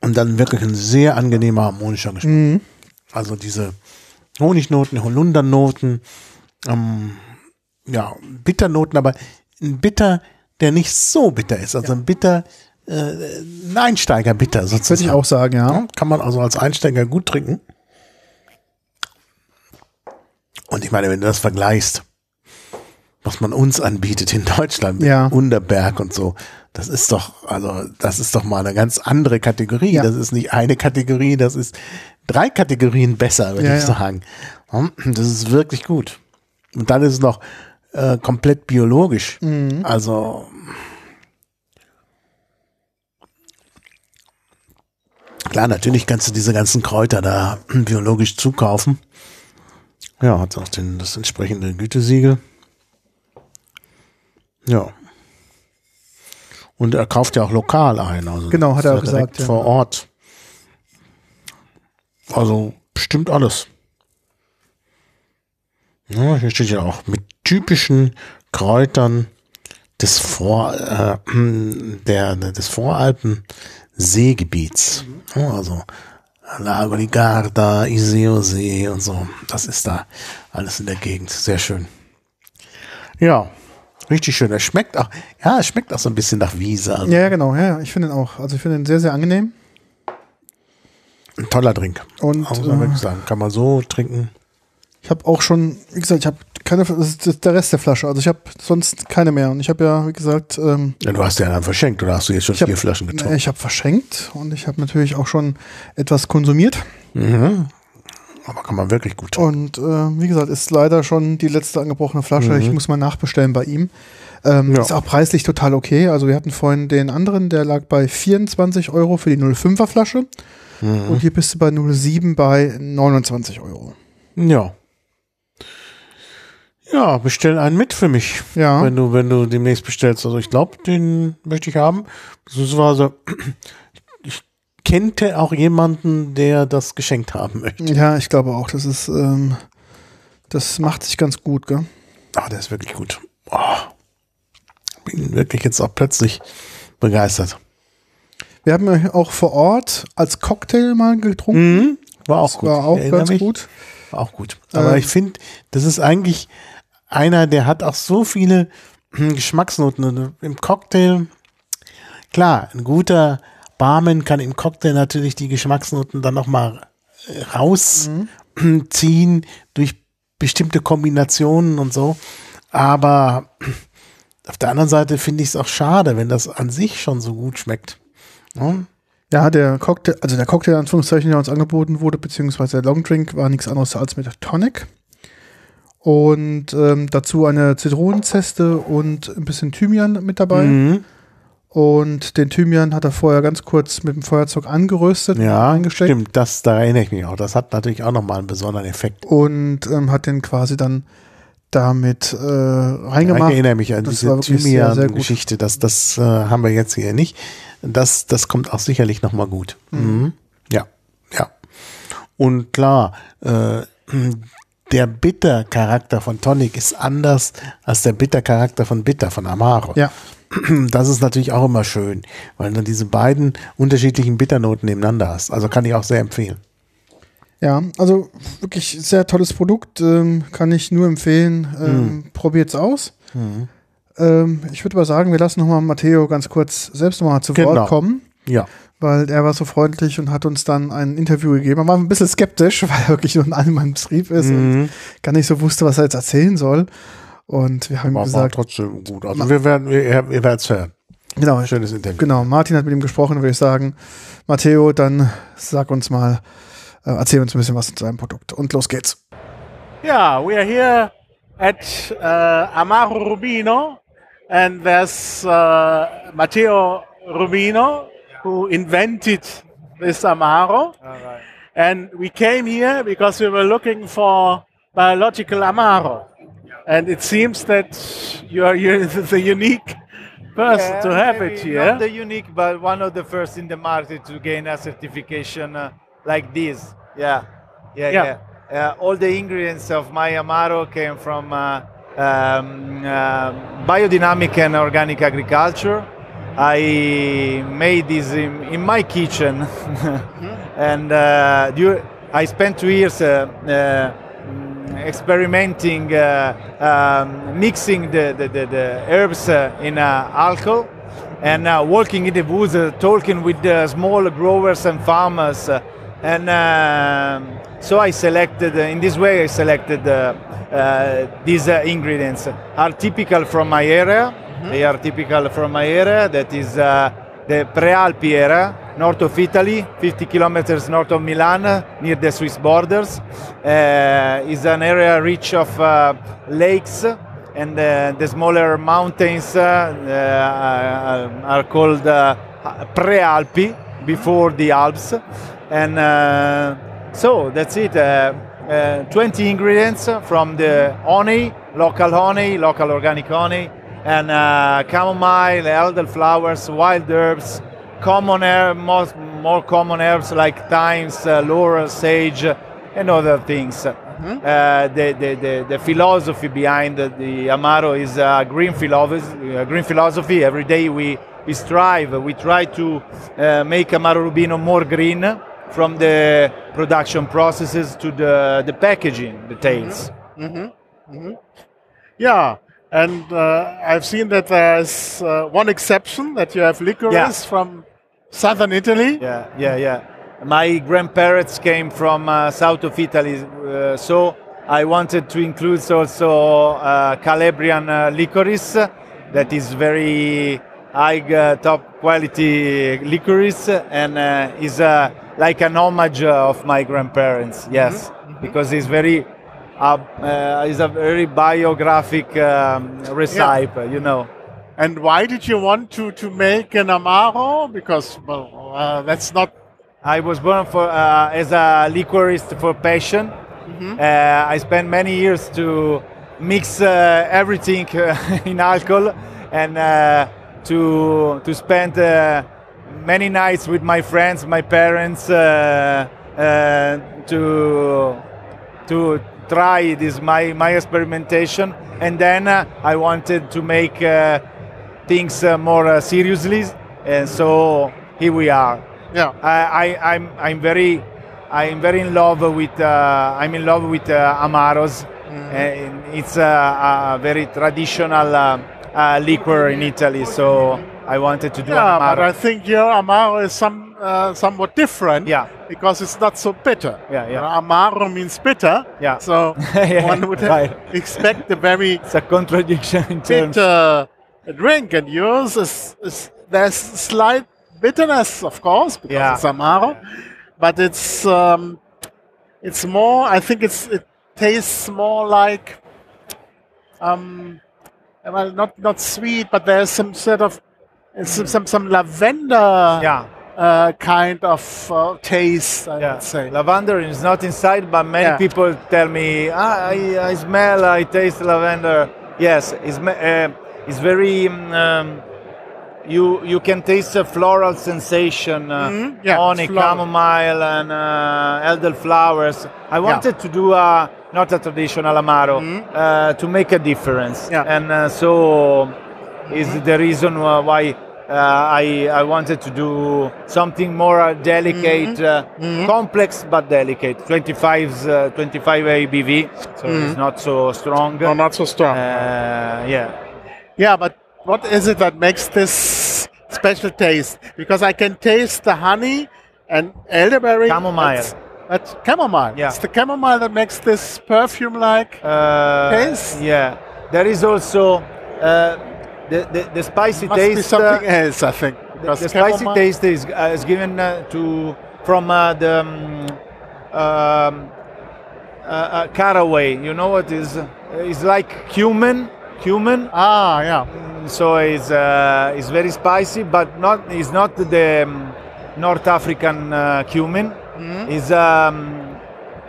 [0.00, 2.32] Und dann wirklich ein sehr angenehmer harmonischer Geschmack.
[2.32, 2.60] Mhm.
[3.12, 3.74] Also diese
[4.38, 6.00] Honignoten, Holundernoten,
[6.66, 7.16] ähm,
[7.86, 8.14] ja,
[8.44, 9.14] Bitternoten, aber
[9.60, 10.22] ein Bitter,
[10.60, 11.76] der nicht so bitter ist.
[11.76, 12.44] Also ein Bitter,
[12.86, 15.02] äh, ein Einsteiger-Bitter Würde sozusagen.
[15.02, 15.70] ich auch sagen, ja.
[15.70, 17.60] Ja, kann man also als Einsteiger gut trinken.
[20.68, 22.02] Und ich meine, wenn du das vergleichst,
[23.22, 25.26] was man uns anbietet in Deutschland mit Ja.
[25.26, 26.34] Unterberg und so,
[26.72, 29.92] das ist doch, also das ist doch mal eine ganz andere Kategorie.
[29.92, 30.02] Ja.
[30.02, 31.76] Das ist nicht eine Kategorie, das ist
[32.26, 34.22] drei Kategorien besser, würde Ja, ich sagen.
[34.68, 36.20] Hm, Das ist wirklich gut.
[36.74, 37.40] Und dann ist es noch
[37.92, 39.38] äh, komplett biologisch.
[39.40, 39.80] Mhm.
[39.84, 40.46] Also
[45.50, 48.98] Klar, natürlich kannst du diese ganzen Kräuter da biologisch zukaufen.
[50.22, 52.38] Ja, hat auch den, das entsprechende Gütesiegel.
[54.66, 54.92] Ja.
[56.76, 58.28] Und er kauft ja auch lokal ein.
[58.28, 59.44] Also Genau, hat er auch gesagt, ja.
[59.44, 60.08] Vor Ort.
[62.32, 63.66] Also bestimmt alles.
[66.08, 68.14] Ja, hier steht ja auch mit typischen
[68.52, 69.26] Kräutern
[70.00, 71.18] des Vor, äh,
[72.06, 73.44] der, des Voralpen
[73.92, 75.04] Seegebiets.
[75.34, 75.82] Also
[76.58, 79.26] Lago di Garda, Iseo-See und so.
[79.48, 80.06] Das ist da
[80.52, 81.30] alles in der Gegend.
[81.30, 81.86] Sehr schön.
[83.18, 83.50] Ja,
[84.10, 84.50] richtig schön.
[84.50, 85.08] Er schmeckt auch,
[85.44, 86.98] ja, es schmeckt auch so ein bisschen nach Wiese.
[86.98, 88.38] Also Ja, genau, ja, ich finde ihn auch.
[88.38, 89.52] Also ich finde ihn sehr, sehr angenehm.
[91.38, 92.04] ein toller Drink.
[92.20, 93.22] Und man äh, sagen.
[93.26, 94.30] Kann man so trinken.
[95.02, 96.36] ich habe auch schon, wie gesagt, ich habe
[96.70, 98.06] keine, das ist der Rest der Flasche.
[98.06, 99.50] Also ich habe sonst keine mehr.
[99.50, 102.28] Und ich habe ja, wie gesagt, ähm, Ja, du hast ja dann verschenkt oder hast
[102.28, 103.36] du jetzt schon hab- vier Flaschen getrunken?
[103.36, 105.56] ich habe verschenkt und ich habe natürlich auch schon
[105.96, 106.78] etwas konsumiert.
[107.14, 107.66] Mhm.
[108.46, 109.64] Aber kann man wirklich gut trinken.
[109.64, 112.56] Und äh, wie gesagt, ist leider schon die letzte angebrochene Flasche.
[112.58, 113.90] Ich muss mal nachbestellen bei ihm.
[114.44, 114.80] Ähm, Ja.
[114.80, 116.08] Ist auch preislich total okay.
[116.08, 120.24] Also wir hatten vorhin den anderen, der lag bei 24 Euro für die 05er Flasche.
[120.80, 123.92] Und hier bist du bei 07 bei 29 Euro.
[124.36, 124.72] Ja.
[126.92, 128.42] Ja, bestell einen mit für mich.
[128.54, 128.82] Ja.
[128.82, 130.24] Wenn du, wenn du demnächst bestellst.
[130.26, 132.04] Also ich glaube, den möchte ich haben.
[132.44, 133.14] Beziehungsweise
[134.24, 134.42] ich
[134.84, 137.84] kennte auch jemanden, der das geschenkt haben möchte.
[137.92, 138.70] Ja, ich glaube auch.
[138.70, 139.56] Das ist, ähm,
[140.48, 141.84] das macht sich ganz gut, gell?
[142.34, 143.20] Ah, der ist wirklich gut.
[143.50, 143.56] Oh.
[145.04, 146.40] Bin wirklich jetzt auch plötzlich
[146.98, 147.58] begeistert.
[148.64, 151.76] Wir haben ja auch vor Ort als Cocktail mal getrunken.
[151.76, 151.98] Mhm.
[152.26, 152.68] War auch Das gut.
[152.68, 153.38] war auch ganz mich.
[153.38, 153.68] gut.
[154.10, 154.58] War auch gut.
[154.72, 155.38] Aber Ähm, ich finde,
[155.70, 156.48] das ist eigentlich
[157.10, 158.68] einer, der hat auch so viele
[159.12, 160.04] hm, Geschmacksnoten.
[160.04, 161.26] Und Im Cocktail,
[162.32, 163.40] klar, ein guter
[163.76, 166.86] Barman kann im Cocktail natürlich die Geschmacksnoten dann nochmal
[167.54, 170.04] rausziehen durch
[170.38, 172.16] bestimmte Kombinationen und so.
[172.70, 173.56] Aber
[174.46, 177.34] auf der anderen Seite finde ich es auch schade, wenn das an sich schon so
[177.34, 178.00] gut schmeckt.
[178.54, 178.74] Ja?
[179.32, 183.36] Ja, der Cocktail, also der Cocktail, in Anführungszeichen, der uns angeboten wurde, beziehungsweise der Longdrink,
[183.36, 184.88] war nichts anderes als mit Tonic.
[186.02, 190.64] Und ähm, dazu eine Zitronenzeste und ein bisschen Thymian mit dabei.
[190.64, 191.04] Mhm.
[191.68, 196.30] Und den Thymian hat er vorher ganz kurz mit dem Feuerzeug angeröstet, Ja, eingesteckt stimmt,
[196.32, 197.36] das, da erinnere ich mich auch.
[197.36, 199.24] Das hat natürlich auch nochmal einen besonderen Effekt.
[199.26, 201.04] und ähm, hat den quasi dann
[201.70, 203.50] damit äh, Ja, reingemacht.
[203.50, 204.40] ich erinnere mich an Das diese.
[204.40, 205.58] Thymian-Geschichte.
[205.58, 207.36] Das, das äh, haben wir jetzt hier nicht.
[207.82, 209.76] Das, das kommt auch sicherlich nochmal gut.
[209.92, 210.32] Mhm.
[210.72, 210.86] Ja,
[211.32, 211.50] ja.
[212.36, 213.82] Und klar, äh,
[214.92, 217.52] der Bitter-Charakter von Tonic ist anders
[217.84, 219.92] als der Bitter-Charakter von Bitter, von Amaro.
[219.96, 220.10] Ja,
[220.90, 222.22] Das ist natürlich auch immer schön,
[222.56, 225.52] weil du diese beiden unterschiedlichen Bitternoten nebeneinander hast.
[225.52, 226.56] Also kann ich auch sehr empfehlen.
[227.60, 231.68] ja, also wirklich sehr tolles Produkt, ähm, kann ich nur empfehlen.
[231.80, 233.12] Ähm, Probiert's aus.
[234.18, 237.74] Ähm, ich würde aber sagen, wir lassen nochmal Matteo ganz kurz selbst nochmal zu Genau.
[237.76, 238.66] Wort kommen, Ja.
[239.00, 241.80] Weil er war so freundlich und hat uns dann ein Interview gegeben.
[241.80, 244.72] Er war ein bisschen skeptisch, weil er wirklich nur in allem im Betrieb ist und
[244.82, 244.88] Mhm.
[245.22, 246.86] gar nicht so wusste, was er jetzt erzählen soll.
[247.46, 249.24] Und wir haben ihm War, war gesagt, trotzdem gut.
[249.26, 250.92] Also wir werden, wir, ihr werdet es hören.
[251.34, 252.18] genau, Schönes Interview.
[252.18, 253.94] genau, Martin hat mit ihm gesprochen, würde ich sagen,
[254.46, 256.40] Matteo, dann sag uns mal,
[257.04, 258.52] äh, erzähl uns ein bisschen was zu seinem Produkt.
[258.52, 259.24] Und los geht's.
[260.04, 261.10] Yeah, we are here
[261.58, 261.76] at
[262.20, 263.98] uh, Amaro Rubino,
[264.48, 268.06] and there's uh, Matteo Rubino
[268.42, 269.42] who invented
[269.98, 270.94] this Amaro.
[271.74, 276.26] And we came here because we were looking for biological Amaro.
[276.86, 279.94] And it seems that you are u- the unique
[280.56, 281.86] person Yeah, to have it here.
[281.86, 285.76] Not the unique, but one of the first in the market to gain a certification
[285.76, 285.92] uh,
[286.24, 286.94] like this.
[287.16, 287.44] Yeah,
[287.94, 288.24] yeah, Yeah.
[288.24, 288.38] yeah.
[288.70, 291.82] Uh, all the ingredients of my Amaro came from uh,
[292.16, 293.52] um, uh,
[293.86, 296.06] biodynamic and organic agriculture.
[296.56, 299.62] I made this in, in my kitchen,
[300.76, 301.72] and uh,
[302.32, 309.04] I spent two years uh, uh, mm, experimenting, uh, um, mixing the, the, the, the
[309.08, 310.88] herbs uh, in uh, alcohol
[311.42, 315.68] and walking in the woods, talking with the small growers and farmers.
[316.22, 316.50] and
[317.80, 320.34] so I selected, in this way, I selected uh,
[320.70, 322.46] uh, these ingredients.
[322.76, 324.34] Are typical from my area.
[324.68, 327.10] They are typical from my area, that is uh,
[327.48, 333.18] the Prealpi area, north of Italy, 50 kilometers north of Milan, near the Swiss borders.
[333.64, 336.14] Uh, is an area rich of uh,
[336.48, 337.04] lakes
[337.54, 342.02] and uh, the smaller mountains uh, uh, are called
[342.94, 345.14] Prealpi, before the Alps.
[345.70, 345.96] And
[347.12, 347.96] so that's it.
[348.70, 353.68] Uh, 20 ingredients from the honey, local honey, local organic honey,
[354.04, 357.60] and uh, chamomile, elderflowers, wild herbs,
[358.00, 363.86] common herb, most, more common herbs like thymes, uh, laurel, sage, and other things.
[363.86, 369.64] Uh, the, the, the, the philosophy behind the, the Amaro is uh, green philosophy.
[369.64, 370.44] Green philosophy.
[370.44, 373.02] Every day we, we strive, we try to
[373.38, 375.24] uh, make Amaro Rubino more green
[375.70, 380.10] from the production processes to the, the packaging details.
[382.18, 382.56] Yeah,
[382.92, 387.30] and uh, I've seen that there's uh, one exception that you have licorice Yeah.
[387.48, 387.84] from
[388.30, 389.18] southern Italy.
[389.20, 390.00] Yeah, yeah, yeah.
[390.44, 394.34] My grandparents came from uh, south of Italy, uh, so
[394.68, 396.30] I wanted to include also
[396.78, 398.88] uh, Calabrian uh, licorice
[399.32, 400.60] that is very
[400.92, 406.82] high uh, top quality licorice and uh, is uh, like an homage uh, of my
[406.82, 407.68] grandparents.
[407.70, 409.24] Yes, because it's very
[409.80, 414.28] uh, is a very biographic um, recipe, you know.
[414.76, 417.72] And why did you want to, to make an Amaro?
[417.72, 419.54] Because well, uh, that's not.
[420.02, 423.30] I was born for uh, as a liquorist for passion.
[423.98, 426.02] Uh, I spent many years to
[426.38, 429.14] mix uh, everything uh, in alcohol
[429.52, 430.28] and uh,
[430.64, 432.42] to to spend uh,
[433.04, 438.16] many nights with my friends, my parents, uh, uh, to
[438.86, 439.20] to
[439.54, 441.74] try this my my experimentation.
[442.00, 444.40] And then uh, I wanted to make uh,
[445.06, 446.64] things uh, more uh, seriously,
[447.04, 448.76] and so here we are.
[449.12, 449.32] Yeah.
[449.42, 451.02] I, I, I'm, I'm very,
[451.50, 455.04] I'm very in love with, uh, I'm in love with uh, Amaros.
[455.30, 458.58] And it's a, a very traditional uh,
[458.94, 462.16] uh, liquor in Italy, so I wanted to do Yeah, Amaro.
[462.16, 465.28] but I think your Amaro is some uh, somewhat different.
[465.28, 465.48] Yeah.
[465.68, 466.98] Because it's not so bitter.
[467.10, 467.46] Yeah, yeah.
[467.46, 468.84] Uh, Amaro means bitter.
[469.00, 469.18] Yeah.
[469.18, 470.76] So Yeah, one would right.
[470.94, 473.56] expect a very it's a contradiction in terms.
[473.56, 474.08] bitter
[474.56, 477.46] drink, and yours is, is there's slight
[477.80, 479.34] bitterness, of course, because Yeah.
[479.34, 479.96] it's Amaro,
[480.58, 481.78] but it's um,
[482.62, 483.26] it's more.
[483.28, 485.78] I think it's it tastes more like
[487.00, 487.60] um,
[488.24, 490.60] well, not not sweet, but there's some sort of
[491.24, 493.26] some some, some lavender Yeah.
[493.60, 495.86] Uh, kind of uh, taste.
[495.88, 496.50] I Yeah, would say.
[496.50, 498.38] lavender is not inside, but many Yeah.
[498.38, 502.08] people tell me, ah, I, I smell, I taste lavender.
[502.38, 503.48] Yes, it's, uh,
[503.88, 504.48] it's very.
[504.48, 505.06] mm, Um,
[506.08, 509.90] you you can taste a floral sensation, uh, Mhm, yeah, it's floral.
[509.90, 512.58] chamomile, and uh, elderflowers.
[512.90, 517.52] I wanted to do a not a traditional amaro uh, to make a difference, Mm-hmm.
[517.52, 517.64] Yeah.
[517.64, 517.76] Mm-hmm.
[517.76, 518.30] and uh, so
[519.52, 520.94] is the reason why
[521.34, 525.84] I I wanted to do something more uh, delicate, Mm-hmm.
[525.84, 527.18] uh, complex but delicate.
[527.18, 531.14] 25's, uh, 25 ABV, so it's not so strong.
[531.14, 531.24] Mm-hmm.
[531.24, 531.96] No, not so strong.
[531.96, 533.08] Uh, yeah.
[533.76, 537.38] Yeah, but what is it that makes this special taste?
[537.56, 539.28] Because I can taste the honey
[539.68, 540.68] and elderberry.
[540.68, 541.16] Chamomile.
[541.16, 541.34] That's,
[541.68, 542.54] that's chamomile.
[542.58, 542.68] Yeah.
[542.68, 545.20] It's the chamomile that makes this perfume-like.
[545.22, 546.40] Uh, Taste?
[546.42, 546.76] Yeah.
[547.12, 547.98] There is also
[548.40, 548.76] uh,
[549.30, 550.68] the, the the spicy Must be taste.
[550.68, 551.76] something uh, else, I think.
[552.02, 556.26] the, the spicy taste is, uh, is given uh, to from uh, the um,
[556.92, 557.70] um,
[558.64, 559.76] uh, uh, caraway.
[559.82, 560.58] You know what is?
[560.92, 562.28] It's like cumin.
[562.62, 563.08] Cumin.
[563.12, 564.26] Ah, yeah.
[564.26, 568.34] so it's uh, it's very spicy, but not it's not the um,
[568.76, 570.52] North African uh, cumin.
[571.08, 572.16] It's um,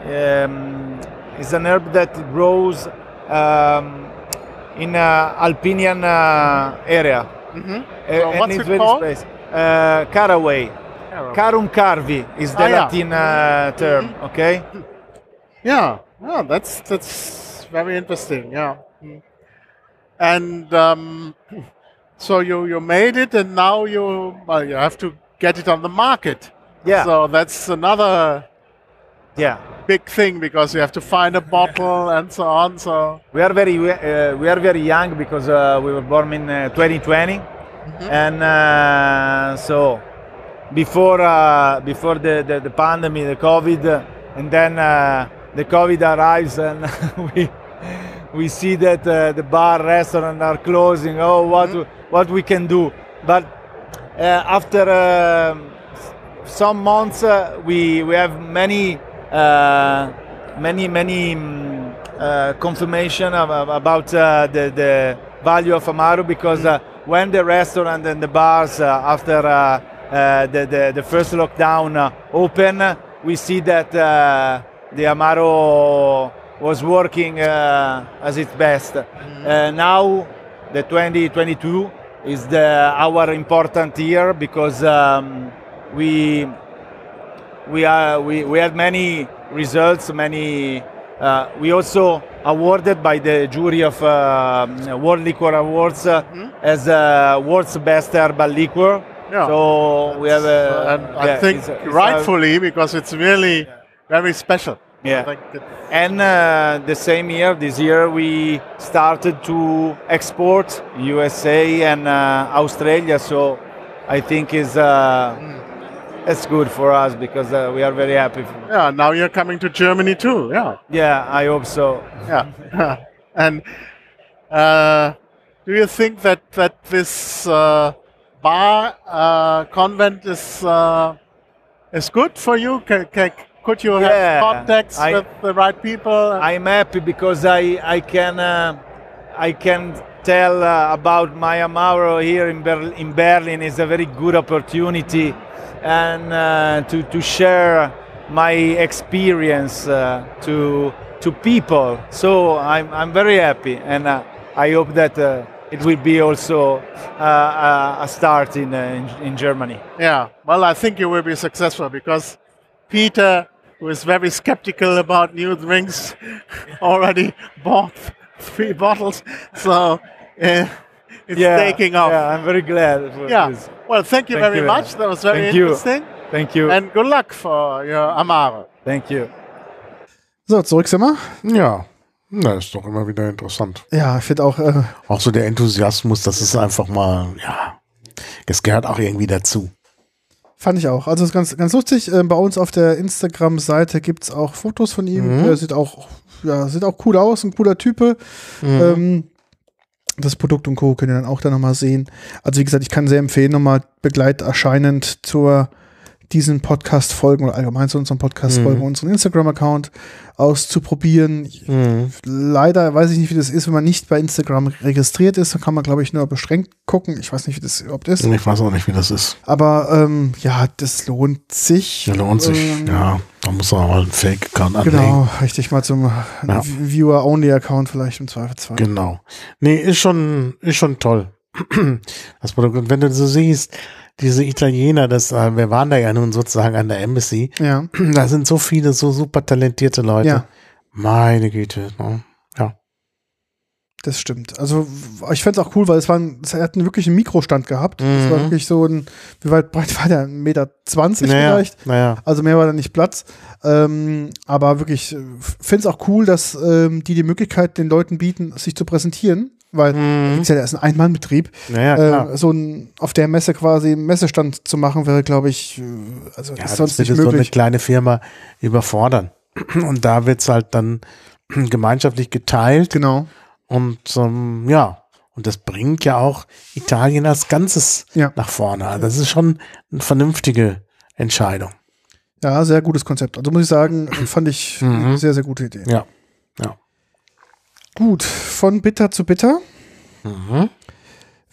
[0.05, 0.99] um,
[1.37, 2.87] it's an herb that grows
[3.29, 4.10] um,
[4.77, 7.25] in uh, Alpinian uh, area.
[7.53, 7.83] Mhm.
[7.83, 9.03] Uh, So and what's it called?
[9.03, 10.71] Uh, caraway.
[11.35, 12.81] Carum carvi is the Ah, yeah.
[12.83, 14.05] Latin uh, term.
[14.23, 14.61] Okay.
[15.63, 15.97] Yeah.
[16.23, 18.51] Yeah, that's that's very interesting.
[18.51, 18.75] Yeah.
[19.03, 19.21] Mm.
[20.19, 21.35] And um,
[22.17, 25.81] so you you made it, and now you well you have to get it on
[25.81, 26.51] the market.
[26.85, 27.03] Yeah.
[27.03, 28.43] So that's another
[29.37, 29.57] Yeah.
[29.91, 32.77] Big thing because you have to find a bottle and so on.
[32.85, 32.93] So
[33.33, 36.69] We are very uh, we are very young because uh, we were born in uh,
[36.69, 37.41] 2020,
[38.21, 39.77] and uh, so
[40.73, 43.83] before uh, before the, the the pandemic, the COVID,
[44.37, 45.27] and then uh,
[45.59, 46.79] the COVID arrives, and
[47.27, 47.49] we
[48.39, 51.19] we see that uh, the bar, restaurant are closing.
[51.19, 51.69] Oh, what
[52.15, 52.83] what we can do?
[53.31, 53.43] But
[54.17, 55.55] uh, after um
[56.45, 58.83] some months, uh, we we have many
[59.31, 66.65] many many mm, uh, confirmation of, of- about uh, the the value of Amaro because
[66.65, 69.51] uh, when the restaurant and the bars uh, after uh,
[70.11, 74.61] uh, the, the the first lockdown uh, open, uh, we see that uh,
[74.93, 78.95] the Amaro was working uh, as its best.
[78.97, 80.27] Uh, now
[80.73, 81.89] the 2022
[82.25, 85.51] is the our important year because um,
[85.95, 86.45] we
[87.69, 90.81] we are we, we had many results many
[91.19, 94.67] uh, we also awarded by the jury of uh,
[94.99, 96.23] world liquor awards uh,
[96.63, 99.47] as uh, world's best herbal liquor Yeah.
[99.47, 100.61] so we have a,
[100.93, 103.65] and I think it's it's a- rightfully because it's really
[104.09, 104.75] very special.
[105.03, 105.21] Yeah.
[105.21, 105.63] I think it-
[106.03, 109.57] And uh, the same year, this year, we started to
[110.09, 110.67] export
[110.99, 113.17] USA and uh, Australia.
[113.19, 113.57] So
[114.17, 114.83] I think is uh,
[116.27, 118.41] it's good for us because uh, we are very happy.
[118.69, 118.91] yeah.
[118.91, 120.49] Now you're coming to Germany too.
[120.53, 120.77] Yeah.
[120.89, 122.03] Yeah, I hope so.
[122.27, 122.97] Yeah.
[123.35, 123.61] and
[124.49, 125.13] uh,
[125.65, 127.93] do you think that that this uh,
[128.41, 131.15] bar uh, convent is uh,
[131.93, 132.81] is good for you?
[132.81, 133.07] Can,
[133.63, 136.31] could you Yeah, have contacts I- with the right people?
[136.41, 138.79] I'm happy because I I can uh,
[139.37, 144.05] I can tell uh, about my Amaro here in, Ber- in Berlin is a very
[144.05, 145.33] good opportunity
[145.83, 147.91] and uh, to to share
[148.29, 151.99] my experience uh, to to people.
[152.09, 154.23] So I'm I'm very happy and uh,
[154.55, 156.77] I hope that uh, it will be also
[157.19, 159.79] uh, a- start in, in in Germany.
[159.99, 160.29] yeah.
[160.45, 162.37] Well, I think you will be successful because
[162.89, 163.47] Peter,
[163.79, 166.13] who is very skeptical about new drinks,
[166.81, 167.93] already bought
[168.41, 169.23] three bottles.
[169.55, 169.99] So uh,
[171.27, 172.11] it's yeah, taking off.
[172.11, 173.13] Yeah, I'm very glad.
[173.13, 173.49] For Yeah.
[173.49, 173.69] This.
[173.87, 174.65] Well, thank you Thank very you.
[174.67, 174.95] much.
[174.95, 175.63] That was very Thank you.
[175.67, 176.03] interesting.
[176.31, 176.71] Thank you.
[176.71, 178.65] And good luck for your Amaro.
[178.85, 179.27] Thank you.
[180.47, 181.15] So, zurück sind wir.
[181.43, 181.85] Ja,
[182.29, 183.83] na, ist doch immer wieder interessant.
[183.91, 187.79] Ja, ich finde auch, äh, Auch so der Enthusiasmus, das ist einfach mal, ja,
[188.45, 189.69] es gehört auch irgendwie dazu.
[190.61, 191.07] Fand ich auch.
[191.07, 192.13] Also ist ganz, ganz lustig.
[192.13, 195.39] Äh, bei uns auf der Instagram-Seite gibt es auch Fotos von ihm.
[195.39, 195.45] Mhm.
[195.45, 196.07] Er sieht auch,
[196.43, 198.15] ja, sieht auch cool aus, ein cooler Type.
[198.61, 199.23] Ähm,
[200.17, 200.93] das Produkt und Co.
[200.93, 202.07] könnt ihr dann auch da nochmal sehen.
[202.43, 205.71] Also wie gesagt, ich kann sehr empfehlen, nochmal begleiterscheinend zur
[206.33, 208.63] diesen Podcast folgen oder allgemein zu unserem Podcast Mhm.
[208.63, 209.91] folgen, unseren Instagram-Account
[210.37, 211.47] auszuprobieren.
[211.67, 212.11] Mhm.
[212.25, 215.53] leider weiß ich nicht, wie das ist, wenn man nicht bei Instagram registriert ist.
[215.53, 217.17] Dann kann man, glaube ich, nur beschränkt gucken.
[217.19, 218.23] Ich weiß nicht, wie das überhaupt ist.
[218.25, 219.37] Ich weiß auch nicht, wie das ist.
[219.43, 222.07] Aber ähm, ja, das lohnt sich.
[222.07, 222.57] Ja, lohnt sich.
[222.57, 224.97] Ähm, Ja, da muss man mal einen Fake-Account anlegen.
[224.97, 226.03] Genau, richtig mal zum
[226.47, 226.61] Ja.
[226.63, 228.77] Viewer-Only-Account vielleicht im Zweifelsfall.
[228.77, 229.19] Genau.
[229.59, 231.27] Nee, ist schon, ist schon toll.
[232.41, 232.77] Das Produkt.
[232.77, 233.77] Und wenn du so siehst,
[234.19, 238.27] diese Italiener, das, äh, wir waren da ja nun sozusagen an der Embassy, Ja, da
[238.27, 240.27] sind so viele so super talentierte Leute.
[240.27, 240.45] Ja.
[240.93, 241.87] Meine Güte.
[241.97, 242.21] Ne?
[242.57, 242.75] Ja.
[244.03, 244.59] das stimmt.
[244.59, 244.87] Also
[245.31, 247.67] ich fände es auch cool, weil es war ein, es hat einen wirklich einen Mikrostand
[247.67, 248.01] gehabt.
[248.01, 248.43] Es war Mhm.
[248.43, 249.05] wirklich so ein,
[249.41, 250.21] wie weit breit war der?
[250.21, 251.85] Ein Meter zwanzig Naja, vielleicht.
[251.85, 252.17] naja.
[252.25, 253.25] Also mehr war da nicht Platz.
[253.63, 258.53] Ähm, aber wirklich, finde es auch cool, dass ähm, die die Möglichkeit den Leuten bieten,
[258.57, 259.51] sich zu präsentieren.
[259.73, 260.39] Weil, Mhm.
[260.39, 261.49] das ist ein Ein-Mann-Betrieb.
[261.69, 262.31] Naja, klar.
[262.33, 265.83] Äh, so ein, auf der Messe quasi einen Messestand zu machen, wäre, glaube ich, äh,
[266.35, 267.51] also ja, ist das sonst wird nicht so eine möglich.
[267.51, 268.19] kleine Firma
[268.59, 269.31] überfordern.
[269.75, 270.99] Und da wird's halt dann
[271.49, 272.91] gemeinschaftlich geteilt.
[272.93, 273.27] Genau.
[273.67, 274.97] Und ähm, ja,
[275.33, 276.45] und das bringt ja auch
[276.75, 278.33] Italien als Ganzes Ja.
[278.35, 278.85] nach vorne.
[278.87, 279.59] Also Das ist schon
[279.91, 280.81] eine vernünftige
[281.15, 281.71] Entscheidung.
[282.43, 283.37] Ja, sehr gutes Konzept.
[283.37, 285.05] Also muss ich sagen, fand ich Mhm.
[285.05, 285.83] eine sehr, sehr gute Idee.
[285.87, 285.93] Ja.
[285.99, 286.05] Ja.
[287.95, 289.59] Gut, von bitter zu bitter.
[290.23, 290.69] Mhm.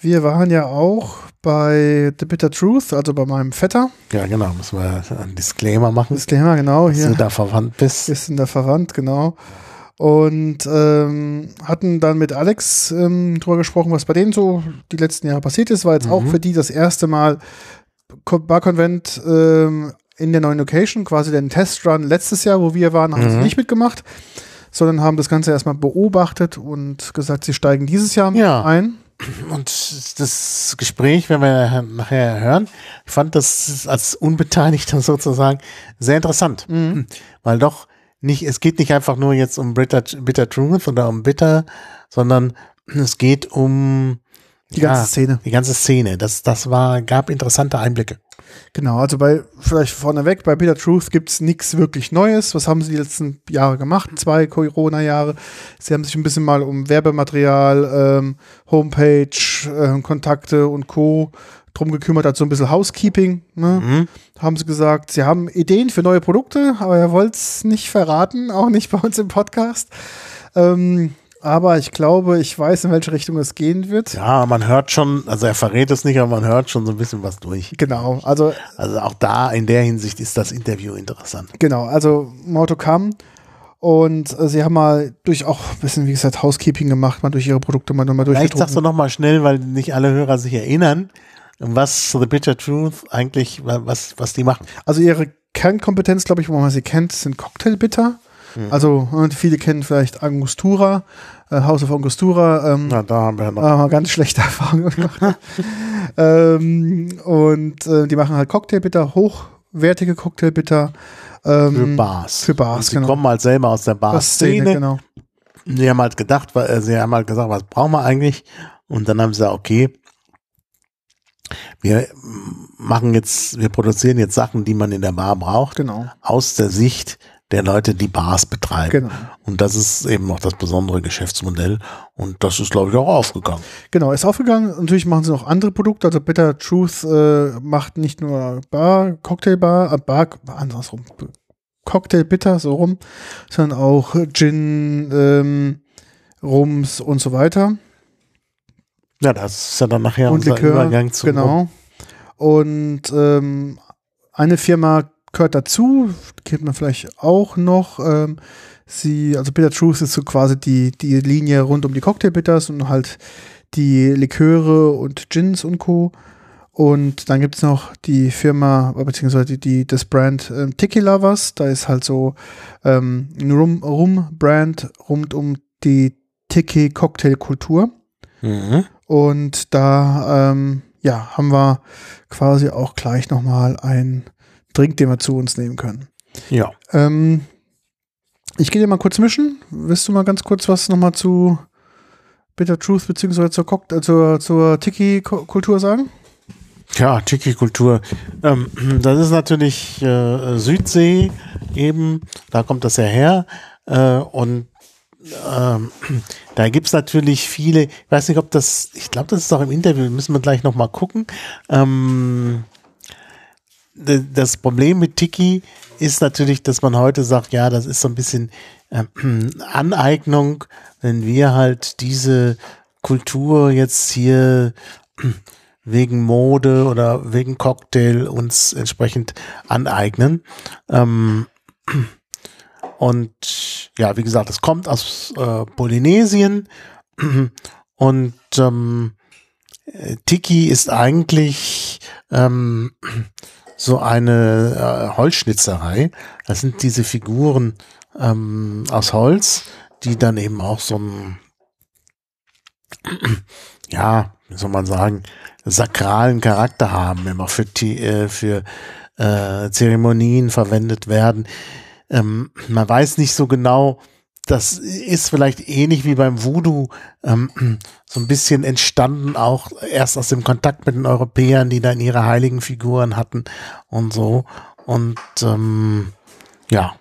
[0.01, 3.91] Wir waren ja auch bei The Bitter Truth, also bei meinem Vetter.
[4.13, 4.53] Ja, genau.
[4.55, 8.09] Müssen wir einen Disclaimer machen, Disclaimer, genau, dass hier du da verwandt bist.
[8.09, 9.37] ist in der Verwandt, genau.
[9.99, 14.63] Und ähm, hatten dann mit Alex ähm, drüber gesprochen, was bei denen so
[14.93, 15.85] die letzten Jahre passiert ist.
[15.85, 16.29] War jetzt auch Mhm.
[16.31, 17.39] für die das erste Mal
[18.25, 23.13] Ko- Bar-Convent ähm, in der neuen Location, quasi den Testrun letztes Jahr, wo wir waren,
[23.13, 23.43] haben sie Mhm.
[23.43, 24.05] nicht mitgemacht,
[24.71, 28.65] sondern haben das Ganze erstmal beobachtet und gesagt, sie steigen dieses Jahr Ja.
[28.65, 28.95] ein.
[29.51, 32.69] Und das Gespräch, wenn wir nachher hören,
[33.05, 35.59] ich fand das als Unbeteiligter sozusagen
[35.99, 36.67] sehr interessant.
[36.69, 37.07] Mhm.
[37.43, 37.89] Weil doch
[38.21, 41.65] nicht, es geht nicht einfach nur jetzt um Bitter, Bitter Truth oder um Bitter,
[42.09, 42.53] sondern
[42.87, 44.21] es geht um
[44.71, 45.41] Die ganze Szene.
[45.45, 46.17] Die ganze Szene.
[46.17, 48.19] Das, das war, gab interessante Einblicke.
[48.73, 52.55] Genau, also bei, vielleicht vorneweg, bei Bitter Truth gibt es nichts wirklich Neues.
[52.55, 54.11] Was haben sie die letzten Jahre gemacht?
[54.17, 55.35] Zwei Corona-Jahre.
[55.79, 58.37] Sie haben sich ein bisschen mal um Werbematerial, ähm,
[58.71, 59.29] Homepage,
[59.67, 61.33] ähm, Kontakte und Co.
[61.75, 63.81] drum gekümmert, hat so ein bisschen Housekeeping, ne?
[63.81, 64.09] Mhm.
[64.39, 65.13] haben sie gesagt.
[65.13, 68.99] Sie haben Ideen für neue Produkte, aber er wollte es nicht verraten, auch nicht bei
[68.99, 69.89] uns im Podcast.
[70.57, 74.15] Ähm, aber ich glaube, ich weiß, in welche Richtung es gehen wird.
[74.15, 76.99] Ja, man hört schon, also er verrät es nicht, aber man hört schon so ein
[76.99, 77.73] bisschen was durch.
[77.79, 81.51] Genau, also Also auch da in der Hinsicht ist das Interview interessant.
[81.59, 83.11] Genau, also More to come.
[83.81, 87.47] Und äh, sie haben mal durch auch ein bisschen, wie gesagt, Housekeeping gemacht, mal durch
[87.47, 88.85] ihre Produkte mal nochmal Vielleicht sagst du durchgedrungen.
[88.85, 91.11] noch mal schnell, weil nicht alle Hörer sich erinnern,
[91.61, 94.67] was The Bitter Truth eigentlich, wa- was, was die machen.
[94.85, 98.19] Also ihre Kernkompetenz, glaube ich, wo man sie kennt, sind Cocktailbitter.
[98.71, 101.03] Also äh, viele kennen vielleicht Angostura,
[101.51, 102.75] äh, House of Angostura.
[102.75, 103.63] Ähm, Na, da haben wir noch.
[103.63, 105.39] wir ganz schlechte Erfahrungen gemacht.
[106.17, 110.93] ähm, und äh, die machen halt Cocktailbitter, hochwertige Cocktailbitter.
[111.45, 112.45] Ähm, Für Bars.
[112.45, 113.07] Für Bars, Und sie genau.
[113.07, 114.99] kommen halt selber aus der Bar-Szene, genau.
[115.65, 118.45] Sie haben halt gedacht, weil, äh, sie haben halt gesagt, was brauchen wir eigentlich?
[118.89, 119.93] Und dann haben sie gesagt, okay,
[121.81, 122.07] wir
[122.79, 126.07] machen jetzt, wir produzieren jetzt Sachen, die man in der Bar braucht, Genau.
[126.21, 127.19] aus der Sicht
[127.51, 128.91] der Leute, die Bars betreiben.
[128.91, 129.11] Genau.
[129.45, 131.79] Und das ist eben auch das besondere Geschäftsmodell.
[132.15, 133.63] Und das ist, glaube ich, auch aufgegangen.
[133.91, 134.69] Genau, ist aufgegangen.
[134.79, 136.09] Natürlich machen sie noch andere Produkte.
[136.09, 141.05] Also Bitter Truth äh, macht nicht nur Bar, Cocktailbar, äh, Bar, andersrum,
[141.85, 142.99] Cocktail Bitter, so rum,
[143.49, 145.81] sondern auch Gin, ähm,
[146.43, 147.79] Rums und so weiter.
[149.23, 150.73] Ja, das ist ja dann nachher und unser Likör.
[150.73, 151.69] Übergang zu Genau.
[152.37, 153.81] Und ähm,
[154.33, 156.11] eine Firma gehört dazu,
[156.45, 157.99] kennt man vielleicht auch noch.
[157.99, 158.37] Ähm,
[158.87, 162.89] sie, also Bitter Truth ist so quasi die, die Linie rund um die Cocktailbitters und
[162.89, 163.19] halt
[163.75, 166.13] die Liköre und Gins und Co.
[166.71, 171.55] Und dann gibt es noch die Firma, beziehungsweise die, die, das Brand ähm, Tiki Lovers.
[171.55, 172.35] Da ist halt so
[172.85, 176.17] ähm, ein Rum- Rum-Brand rund um die
[176.49, 177.91] Tiki-Cocktail-Kultur.
[178.43, 178.85] Mhm.
[179.07, 181.81] Und da ähm, ja, haben wir
[182.29, 184.25] quasi auch gleich nochmal einen
[184.75, 186.09] Drink, den wir zu uns nehmen können.
[186.51, 186.73] Ja.
[186.93, 187.43] Ähm,
[188.57, 189.61] ich gehe dir mal kurz mischen.
[189.71, 191.59] Willst du mal ganz kurz was nochmal zu
[192.57, 196.11] Bitter Truth beziehungsweise zur, Cock äh, zur, zur Tiki-Kultur sagen?
[196.97, 198.01] Ja, Tiki-Kultur.
[198.43, 201.31] Ähm, das ist natürlich äh, Südsee
[201.75, 203.47] eben, da kommt das ja her.
[203.87, 204.67] Äh, und
[205.49, 205.93] ähm,
[206.55, 209.71] da gibt's natürlich viele, ich weiß nicht, ob das, ich glaube, das ist auch im
[209.71, 211.27] Interview, müssen wir gleich nochmal gucken.
[211.69, 212.65] Ähm,
[213.99, 215.63] das Problem mit Tiki
[215.99, 218.51] ist natürlich, dass man heute sagt, ja, das ist so ein bisschen
[218.91, 220.65] ähm, Aneignung,
[221.01, 222.57] wenn wir halt diese
[223.03, 224.73] Kultur jetzt hier
[225.85, 229.35] wegen Mode oder wegen Cocktail uns entsprechend
[229.67, 230.45] aneignen.
[230.89, 231.47] Ähm,
[232.99, 236.69] und ja, wie gesagt, es kommt aus äh, Polynesien
[237.97, 239.13] und ähm,
[239.87, 242.93] äh, Tiki ist eigentlich ähm,
[243.79, 246.11] so eine äh, Holzschnitzerei.
[246.47, 247.75] Das sind diese Figuren
[248.19, 249.65] ähm, aus Holz,
[250.03, 251.39] die dann eben auch so ein,
[253.89, 255.23] ja, wie soll man sagen,
[255.65, 258.65] sakralen Charakter haben, immer für, äh, für
[259.17, 261.47] äh, Zeremonien verwendet werden.
[262.11, 264.01] Ähm, man weiß nicht so genau,
[264.51, 266.89] das ist vielleicht ähnlich wie beim Voodoo
[267.23, 272.01] ähm, so ein bisschen entstanden, auch erst aus dem Kontakt mit den Europäern, die dann
[272.01, 273.45] ihre heiligen Figuren hatten
[273.89, 274.45] und so.
[274.87, 276.13] Und ähm,
[276.71, 276.95] ja.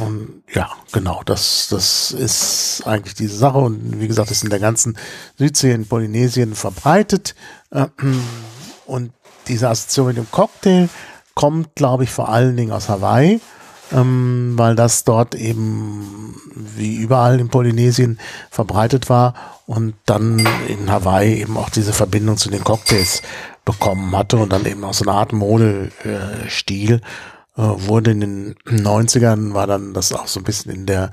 [0.00, 3.58] Und ja, genau, das, das ist eigentlich diese Sache.
[3.58, 4.96] Und wie gesagt, ist in der ganzen
[5.36, 7.34] Südsee in Polynesien verbreitet.
[7.70, 7.88] Äh,
[8.86, 9.12] Und
[9.48, 10.88] diese Assoziation mit dem Cocktail
[11.34, 13.40] kommt, glaube ich, vor allen Dingen aus Hawaii
[13.94, 18.18] ähm, weil das dort eben wie überall in Polynesien
[18.50, 19.34] verbreitet war
[19.66, 23.22] und dann in Hawaii eben auch diese Verbindung zu den Cocktails
[23.64, 27.00] bekommen hatte und dann eben auch so eine Art Modestil
[27.56, 31.10] äh, wurde in den 90ern, war dann das auch so ein bisschen in der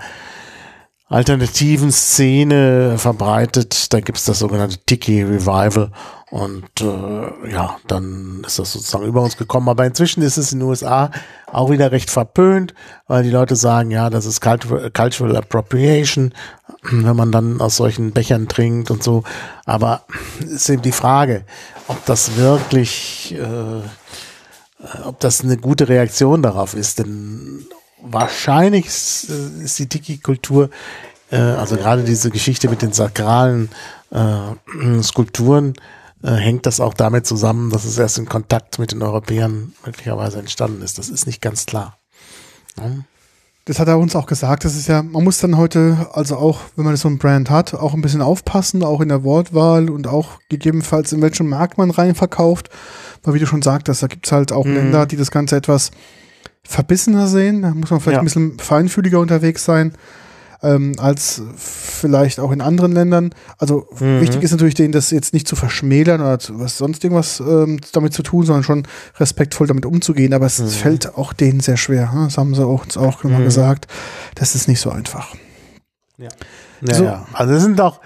[1.09, 3.91] alternativen Szene verbreitet.
[3.91, 5.91] Da gibt's das sogenannte Tiki Revival
[6.29, 9.67] und äh, ja, dann ist das sozusagen über uns gekommen.
[9.67, 11.09] Aber inzwischen ist es in den USA
[11.51, 12.75] auch wieder recht verpönt,
[13.07, 16.33] weil die Leute sagen, ja, das ist Cultural, Appropriation,
[16.83, 19.23] wenn man dann aus solchen Bechern trinkt und so.
[19.65, 20.03] Aber
[20.39, 21.45] ist eben die Frage,
[21.87, 23.81] ob das wirklich, äh,
[25.03, 26.99] ob das eine gute Reaktion darauf ist.
[26.99, 27.58] Denn
[28.11, 30.69] wahrscheinlich ist, äh, ist die Tiki-Kultur,
[31.31, 33.69] äh, also gerade diese Geschichte mit den sakralen
[34.11, 35.73] äh, Skulpturen,
[36.23, 40.39] äh, hängt das auch damit zusammen, dass es erst in Kontakt mit den Europäern möglicherweise
[40.39, 40.97] entstanden ist.
[40.97, 41.97] Das ist nicht ganz klar.
[43.65, 44.65] Das hat er uns auch gesagt.
[44.65, 47.73] Das ist ja, man muss dann heute, also auch, wenn man so ein Brand hat,
[47.75, 51.91] auch ein bisschen aufpassen, auch in der Wortwahl und auch gegebenenfalls in welchem Markt man
[51.91, 52.69] rein verkauft.
[53.23, 54.75] Weil wie du schon sagtest, da gibt's halt auch Mhm.
[54.75, 55.91] Länder, die das Ganze etwas
[56.67, 57.61] verbissener sehen.
[57.61, 58.19] Da muss man vielleicht Ja.
[58.21, 59.93] ein bisschen feinfühliger unterwegs sein.
[60.61, 63.29] Ähm, als vielleicht auch in anderen Ländern.
[63.57, 64.19] Also Mhm.
[64.19, 67.79] wichtig ist natürlich denen, das jetzt nicht zu verschmälern oder zu, was sonst irgendwas ähm,
[67.93, 68.83] damit zu tun, sondern schon
[69.19, 70.33] respektvoll damit umzugehen.
[70.33, 70.67] Aber es Mhm.
[70.67, 72.11] fällt auch denen sehr schwer.
[72.11, 72.25] hm?
[72.25, 73.41] Das haben sie auch, uns auch Mhm.
[73.45, 73.87] gesagt.
[74.35, 75.33] Das ist nicht so einfach.
[76.17, 76.27] Ja,
[76.93, 77.03] So.
[77.05, 77.25] ja.
[77.31, 78.01] Also es sind auch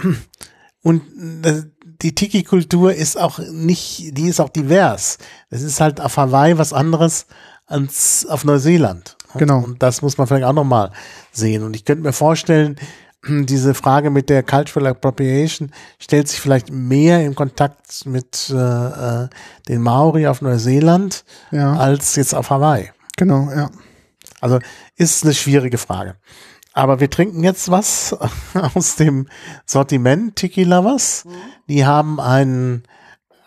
[0.82, 1.02] und
[1.42, 1.66] das,
[2.02, 5.18] die Tiki-Kultur ist auch nicht, die ist auch divers.
[5.50, 7.26] Es ist halt auf Hawaii was anderes
[7.72, 9.16] als auf Neuseeland.
[9.34, 9.58] Genau.
[9.60, 10.90] Und das muss man vielleicht auch nochmal
[11.32, 11.62] sehen.
[11.64, 12.76] Und ich könnte mir vorstellen,
[13.26, 18.54] diese Frage mit der Cultural Appropriation stellt sich vielleicht mehr in Kontakt mit äh,
[19.24, 19.28] äh,
[19.68, 22.90] den Maori auf Neuseeland Ja, als jetzt auf Hawaii.
[23.16, 23.70] genau, ja.
[24.40, 24.58] Also
[24.96, 26.16] ist eine schwierige Frage.
[26.74, 28.16] Aber wir trinken jetzt was
[28.74, 29.28] aus dem
[29.66, 31.24] Sortiment Tiki Lovers.
[31.68, 32.82] Die haben einen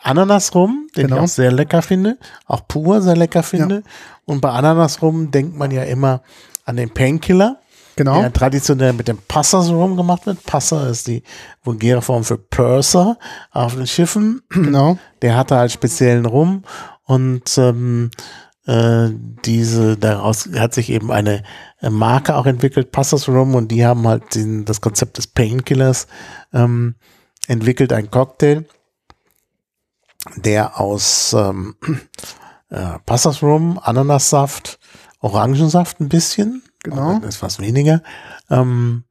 [0.03, 1.15] Ananasrum, den Genau.
[1.17, 3.83] ich auch sehr lecker finde, auch pur sehr lecker finde.
[4.25, 6.21] Und bei Ananasrum denkt man ja immer
[6.65, 7.59] an den Painkiller,
[7.95, 8.19] Genau.
[8.19, 10.43] der traditionell mit dem Passers Rum gemacht wird.
[10.43, 11.23] Passer ist die
[11.63, 13.17] vulgäre Form für Purser
[13.51, 14.41] auf den Schiffen.
[14.49, 14.97] Genau.
[15.21, 16.63] Der hatte halt speziellen Rum
[17.05, 18.11] und ähm,
[18.65, 19.09] äh,
[19.45, 21.43] diese daraus hat sich eben eine
[21.81, 26.07] äh, Marke auch entwickelt, Passers Rum, und die haben halt den, das Konzept des Painkillers
[26.51, 26.95] ähm,
[27.47, 28.65] entwickelt, ein Cocktail,
[30.35, 31.75] der aus ähm,
[32.75, 34.79] äh, Passers Rum, Ananassaft,
[35.21, 37.15] Orangensaft ein bisschen, Genau.
[37.15, 38.01] aber etwas weniger,
[38.51, 39.03] ähm,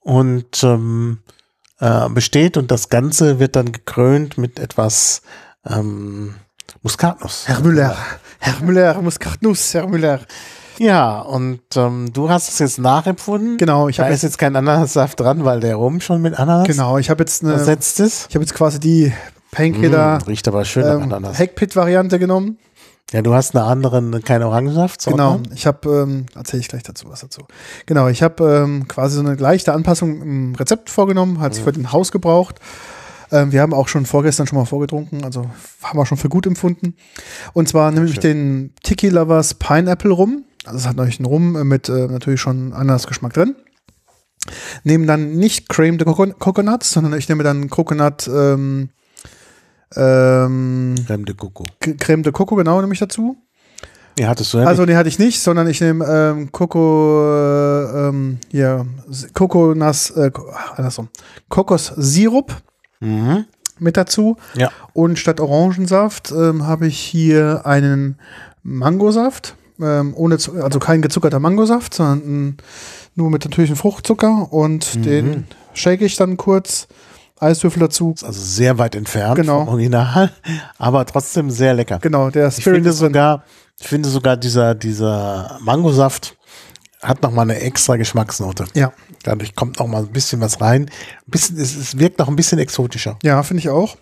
[0.00, 1.20] und ähm,
[1.78, 5.22] äh, besteht und das Ganze wird dann gekrönt mit etwas
[5.68, 6.34] ähm,
[6.82, 7.44] Muskatnuss.
[7.46, 7.96] Herr Müller.
[8.40, 10.20] Herr Müller, Muskatnuss, Herr Müller.
[10.78, 13.58] Ja, und ähm, du hast es jetzt nachempfunden.
[13.58, 16.98] Genau, ich habe ist jetzt kein Ananassaft dran, weil der Rum schon mit Ananas genau,
[16.98, 18.26] ich habe jetzt eine, ersetzt ist.
[18.30, 19.12] ich habe jetzt quasi die
[19.52, 21.38] Painkiller Mm, riecht aber schön ähm, Ananas.
[21.38, 22.58] Heckpit-Variante genommen.
[23.10, 25.04] Ja, du hast eine andere, keine Orangensaft.
[25.04, 27.42] Genau, ich habe, ähm, erzähle ich gleich dazu was dazu.
[27.84, 31.92] Genau, ich habe ähm, quasi so eine leichte Anpassung im Rezept vorgenommen, hat für den
[31.92, 32.58] Haus gebraucht.
[33.30, 35.50] Ähm, wir haben auch schon vorgestern schon mal vorgetrunken, also
[35.82, 36.94] haben wir schon für gut empfunden.
[37.52, 40.44] Und zwar nehme ich den Tiki Lovers Pineapple Rum.
[40.64, 43.56] Also es hat natürlich einen Rum mit äh, natürlich schon Ananasgeschmack drin.
[44.84, 48.90] Nehme dann nicht Creme de Coco Coconut, sondern ich nehme dann Coconut ähm,
[49.96, 51.64] ähm, Creme de Coco.
[51.98, 53.36] Creme de Coco, genau, nehme ich dazu.
[54.18, 58.08] Ja, hattest du ja Also, den hatte ich nicht, sondern ich nehme ähm, Coco, äh,
[58.08, 58.38] ähm,
[59.10, 60.30] S- Kokonas, äh,
[60.76, 61.08] andersrum,
[61.48, 62.54] Kokossirup.
[63.00, 63.46] Mhm.
[63.80, 64.36] mit dazu.
[64.54, 64.70] Ja.
[64.92, 68.16] Und statt Orangensaft ähm, habe ich hier einen
[68.62, 72.58] Mangosaft, ähm, ohne, also kein gezuckerter Mangosaft, sondern
[73.16, 75.02] nur mit natürlichem Fruchtzucker und Mhm.
[75.02, 76.86] den shake ich dann kurz,
[77.42, 78.12] Eiswürfel dazu.
[78.14, 79.60] Ist also sehr weit entfernt Genau.
[79.64, 80.30] vom Original,
[80.78, 81.98] aber trotzdem sehr lecker.
[81.98, 83.08] Genau, der Ich Spirit finde ist drin.
[83.08, 83.44] sogar,
[83.80, 86.36] ich finde sogar dieser, dieser Mangosaft
[87.02, 88.66] hat noch mal eine extra Geschmacksnote.
[88.74, 88.92] Ja,
[89.24, 90.82] Dadurch kommt noch mal ein bisschen was rein.
[90.84, 90.90] Ein
[91.30, 93.18] bisschen, es, es wirkt noch ein bisschen exotischer.
[93.22, 93.96] ja, finde ich auch.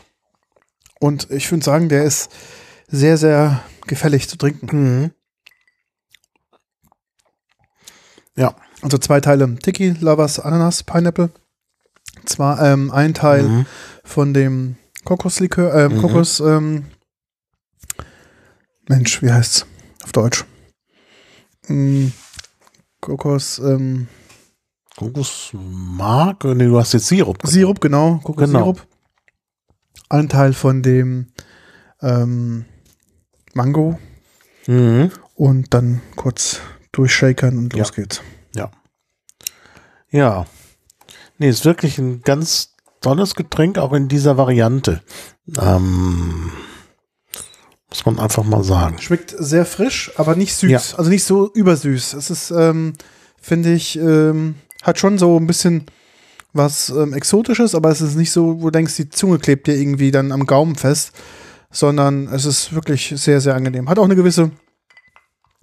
[0.98, 2.30] Und ich würde sagen, der ist
[2.88, 5.00] sehr, sehr gefällig zu trinken.
[5.02, 5.10] Mhm.
[8.36, 8.54] Ja.
[8.82, 11.30] Also zwei Teile Tiki, Lovers, Ananas, Pineapple.
[12.26, 13.66] Zwar ähm, ein Teil Mhm.
[14.04, 16.00] von dem Kokoslikör, ähm, Mhm.
[16.02, 16.84] Kokos, ähm,
[18.88, 19.66] Mensch, wie heißt's
[20.02, 20.44] auf Deutsch?
[21.68, 22.08] Mm,
[23.00, 24.08] Kokos, ähm,
[24.96, 26.44] Kokosmark?
[26.44, 27.38] Nee, du hast jetzt Sirup.
[27.38, 27.52] genommen.
[27.54, 28.76] Sirup, genau, Kokossirup.
[28.76, 28.86] Genau.
[30.08, 31.32] Ein Teil von dem
[32.02, 32.64] ähm,
[33.54, 33.98] Mango
[34.66, 35.10] Mhm.
[35.34, 36.60] und dann kurz
[36.92, 37.80] durchshakern und Ja.
[37.80, 38.20] los geht's.
[40.12, 40.44] Ja.
[41.40, 45.00] Nee, ist wirklich ein ganz tolles Getränk, auch in dieser Variante.
[45.58, 46.52] Ähm,
[47.88, 48.98] muss man einfach mal sagen.
[48.98, 50.70] Schmeckt sehr frisch, aber nicht süß.
[50.70, 50.82] Ja.
[50.98, 52.12] Also nicht so übersüß.
[52.12, 52.92] Es ist, ähm,
[53.40, 55.86] finde ich, ähm, hat schon so ein bisschen
[56.52, 59.76] was ähm, Exotisches, aber es ist nicht so, wo du denkst, die Zunge klebt dir
[59.76, 61.12] irgendwie dann am Gaumen fest,
[61.70, 63.88] sondern es ist wirklich sehr, sehr angenehm.
[63.88, 64.50] Hat auch eine gewisse,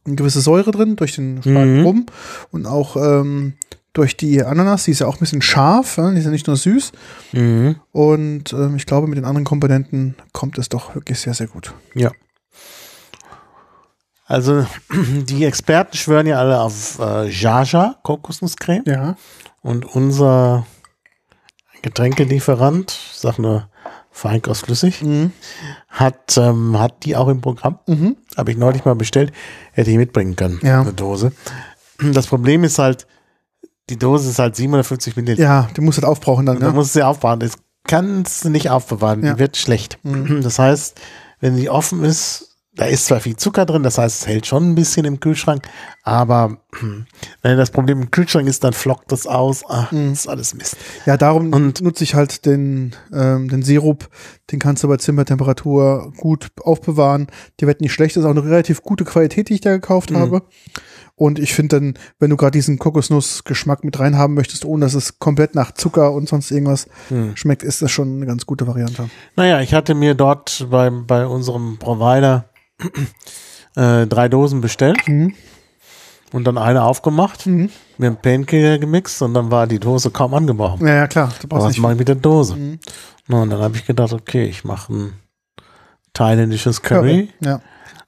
[0.07, 1.83] eine gewisse Säure drin durch den starken Mhm.
[1.85, 2.05] Rum
[2.51, 3.53] und auch ähm,
[3.93, 6.09] durch die Ananas, die ist ja auch ein bisschen scharf, ja?
[6.11, 6.91] die ist ja nicht nur süß.
[7.33, 7.75] Mhm.
[7.91, 11.73] Und ähm, ich glaube, mit den anderen Komponenten kommt es doch wirklich sehr, sehr gut.
[11.95, 12.11] Ja.
[14.25, 19.15] Also die Experten schwören ja alle auf äh, Jaja Kokosnusscreme Ja.
[19.61, 20.65] und unser
[21.81, 23.69] Getränkelieferant, ich sag nur
[24.17, 25.31] Feinkost flüssig, Mhm.
[25.87, 27.79] hat, ähm, hat die auch im Programm.
[27.87, 28.17] Mhm.
[28.35, 29.31] Habe ich neulich mal bestellt,
[29.73, 30.81] hätte ich mitbringen können, Ja.
[30.81, 31.31] eine Dose.
[32.13, 33.07] Das Problem ist halt,
[33.89, 35.43] die Dose ist halt 750 Milliliter.
[35.43, 37.39] Ja, du musst halt aufbrauchen dann, Und Da musst du sie aufbewahren.
[37.39, 37.53] Das
[37.85, 39.23] kannst du nicht aufbewahren.
[39.23, 39.33] Ja.
[39.33, 39.97] Die wird schlecht.
[40.03, 40.41] Mhm.
[40.41, 40.99] Das heißt,
[41.39, 42.46] wenn die offen ist,
[42.77, 45.67] da ist zwar viel Zucker drin, das heißt, es hält schon ein bisschen im Kühlschrank,
[46.03, 46.57] aber
[47.41, 49.63] wenn das Problem im Kühlschrank ist, dann flockt das aus.
[49.67, 50.09] Ach, Mhm.
[50.11, 50.77] das ist alles Mist.
[51.05, 54.09] Ja, darum Und- nutze ich halt den, ähm, den Sirup.
[54.51, 57.27] Den kannst du bei Zimmertemperatur gut aufbewahren.
[57.59, 58.15] Der wird nicht schlecht.
[58.15, 60.17] Das ist auch eine relativ gute Qualität, die ich da gekauft Mhm.
[60.17, 60.41] habe.
[61.15, 65.17] Und ich finde dann, wenn du gerade diesen Kokosnussgeschmack mit reinhaben möchtest, ohne dass es
[65.19, 67.35] komplett nach Zucker und sonst irgendwas Mhm.
[67.35, 69.09] schmeckt, ist das schon eine ganz gute Variante.
[69.35, 72.45] Naja, ich hatte mir dort bei, bei unserem Provider
[73.75, 75.33] äh, drei Dosen bestellt Mhm.
[76.33, 77.69] und dann eine aufgemacht, Mhm.
[77.97, 80.85] mir einen Pancake gemixt und dann war die Dose kaum angebrochen.
[80.87, 81.31] Ja, ja, klar.
[81.41, 82.55] Du brauchst Was nicht mache ich mit der Dose?
[82.55, 82.79] Mhm.
[83.27, 85.13] Na, und dann habe ich gedacht, okay, ich mache ein
[86.13, 87.29] thailändisches Curry.
[87.41, 87.61] Ja.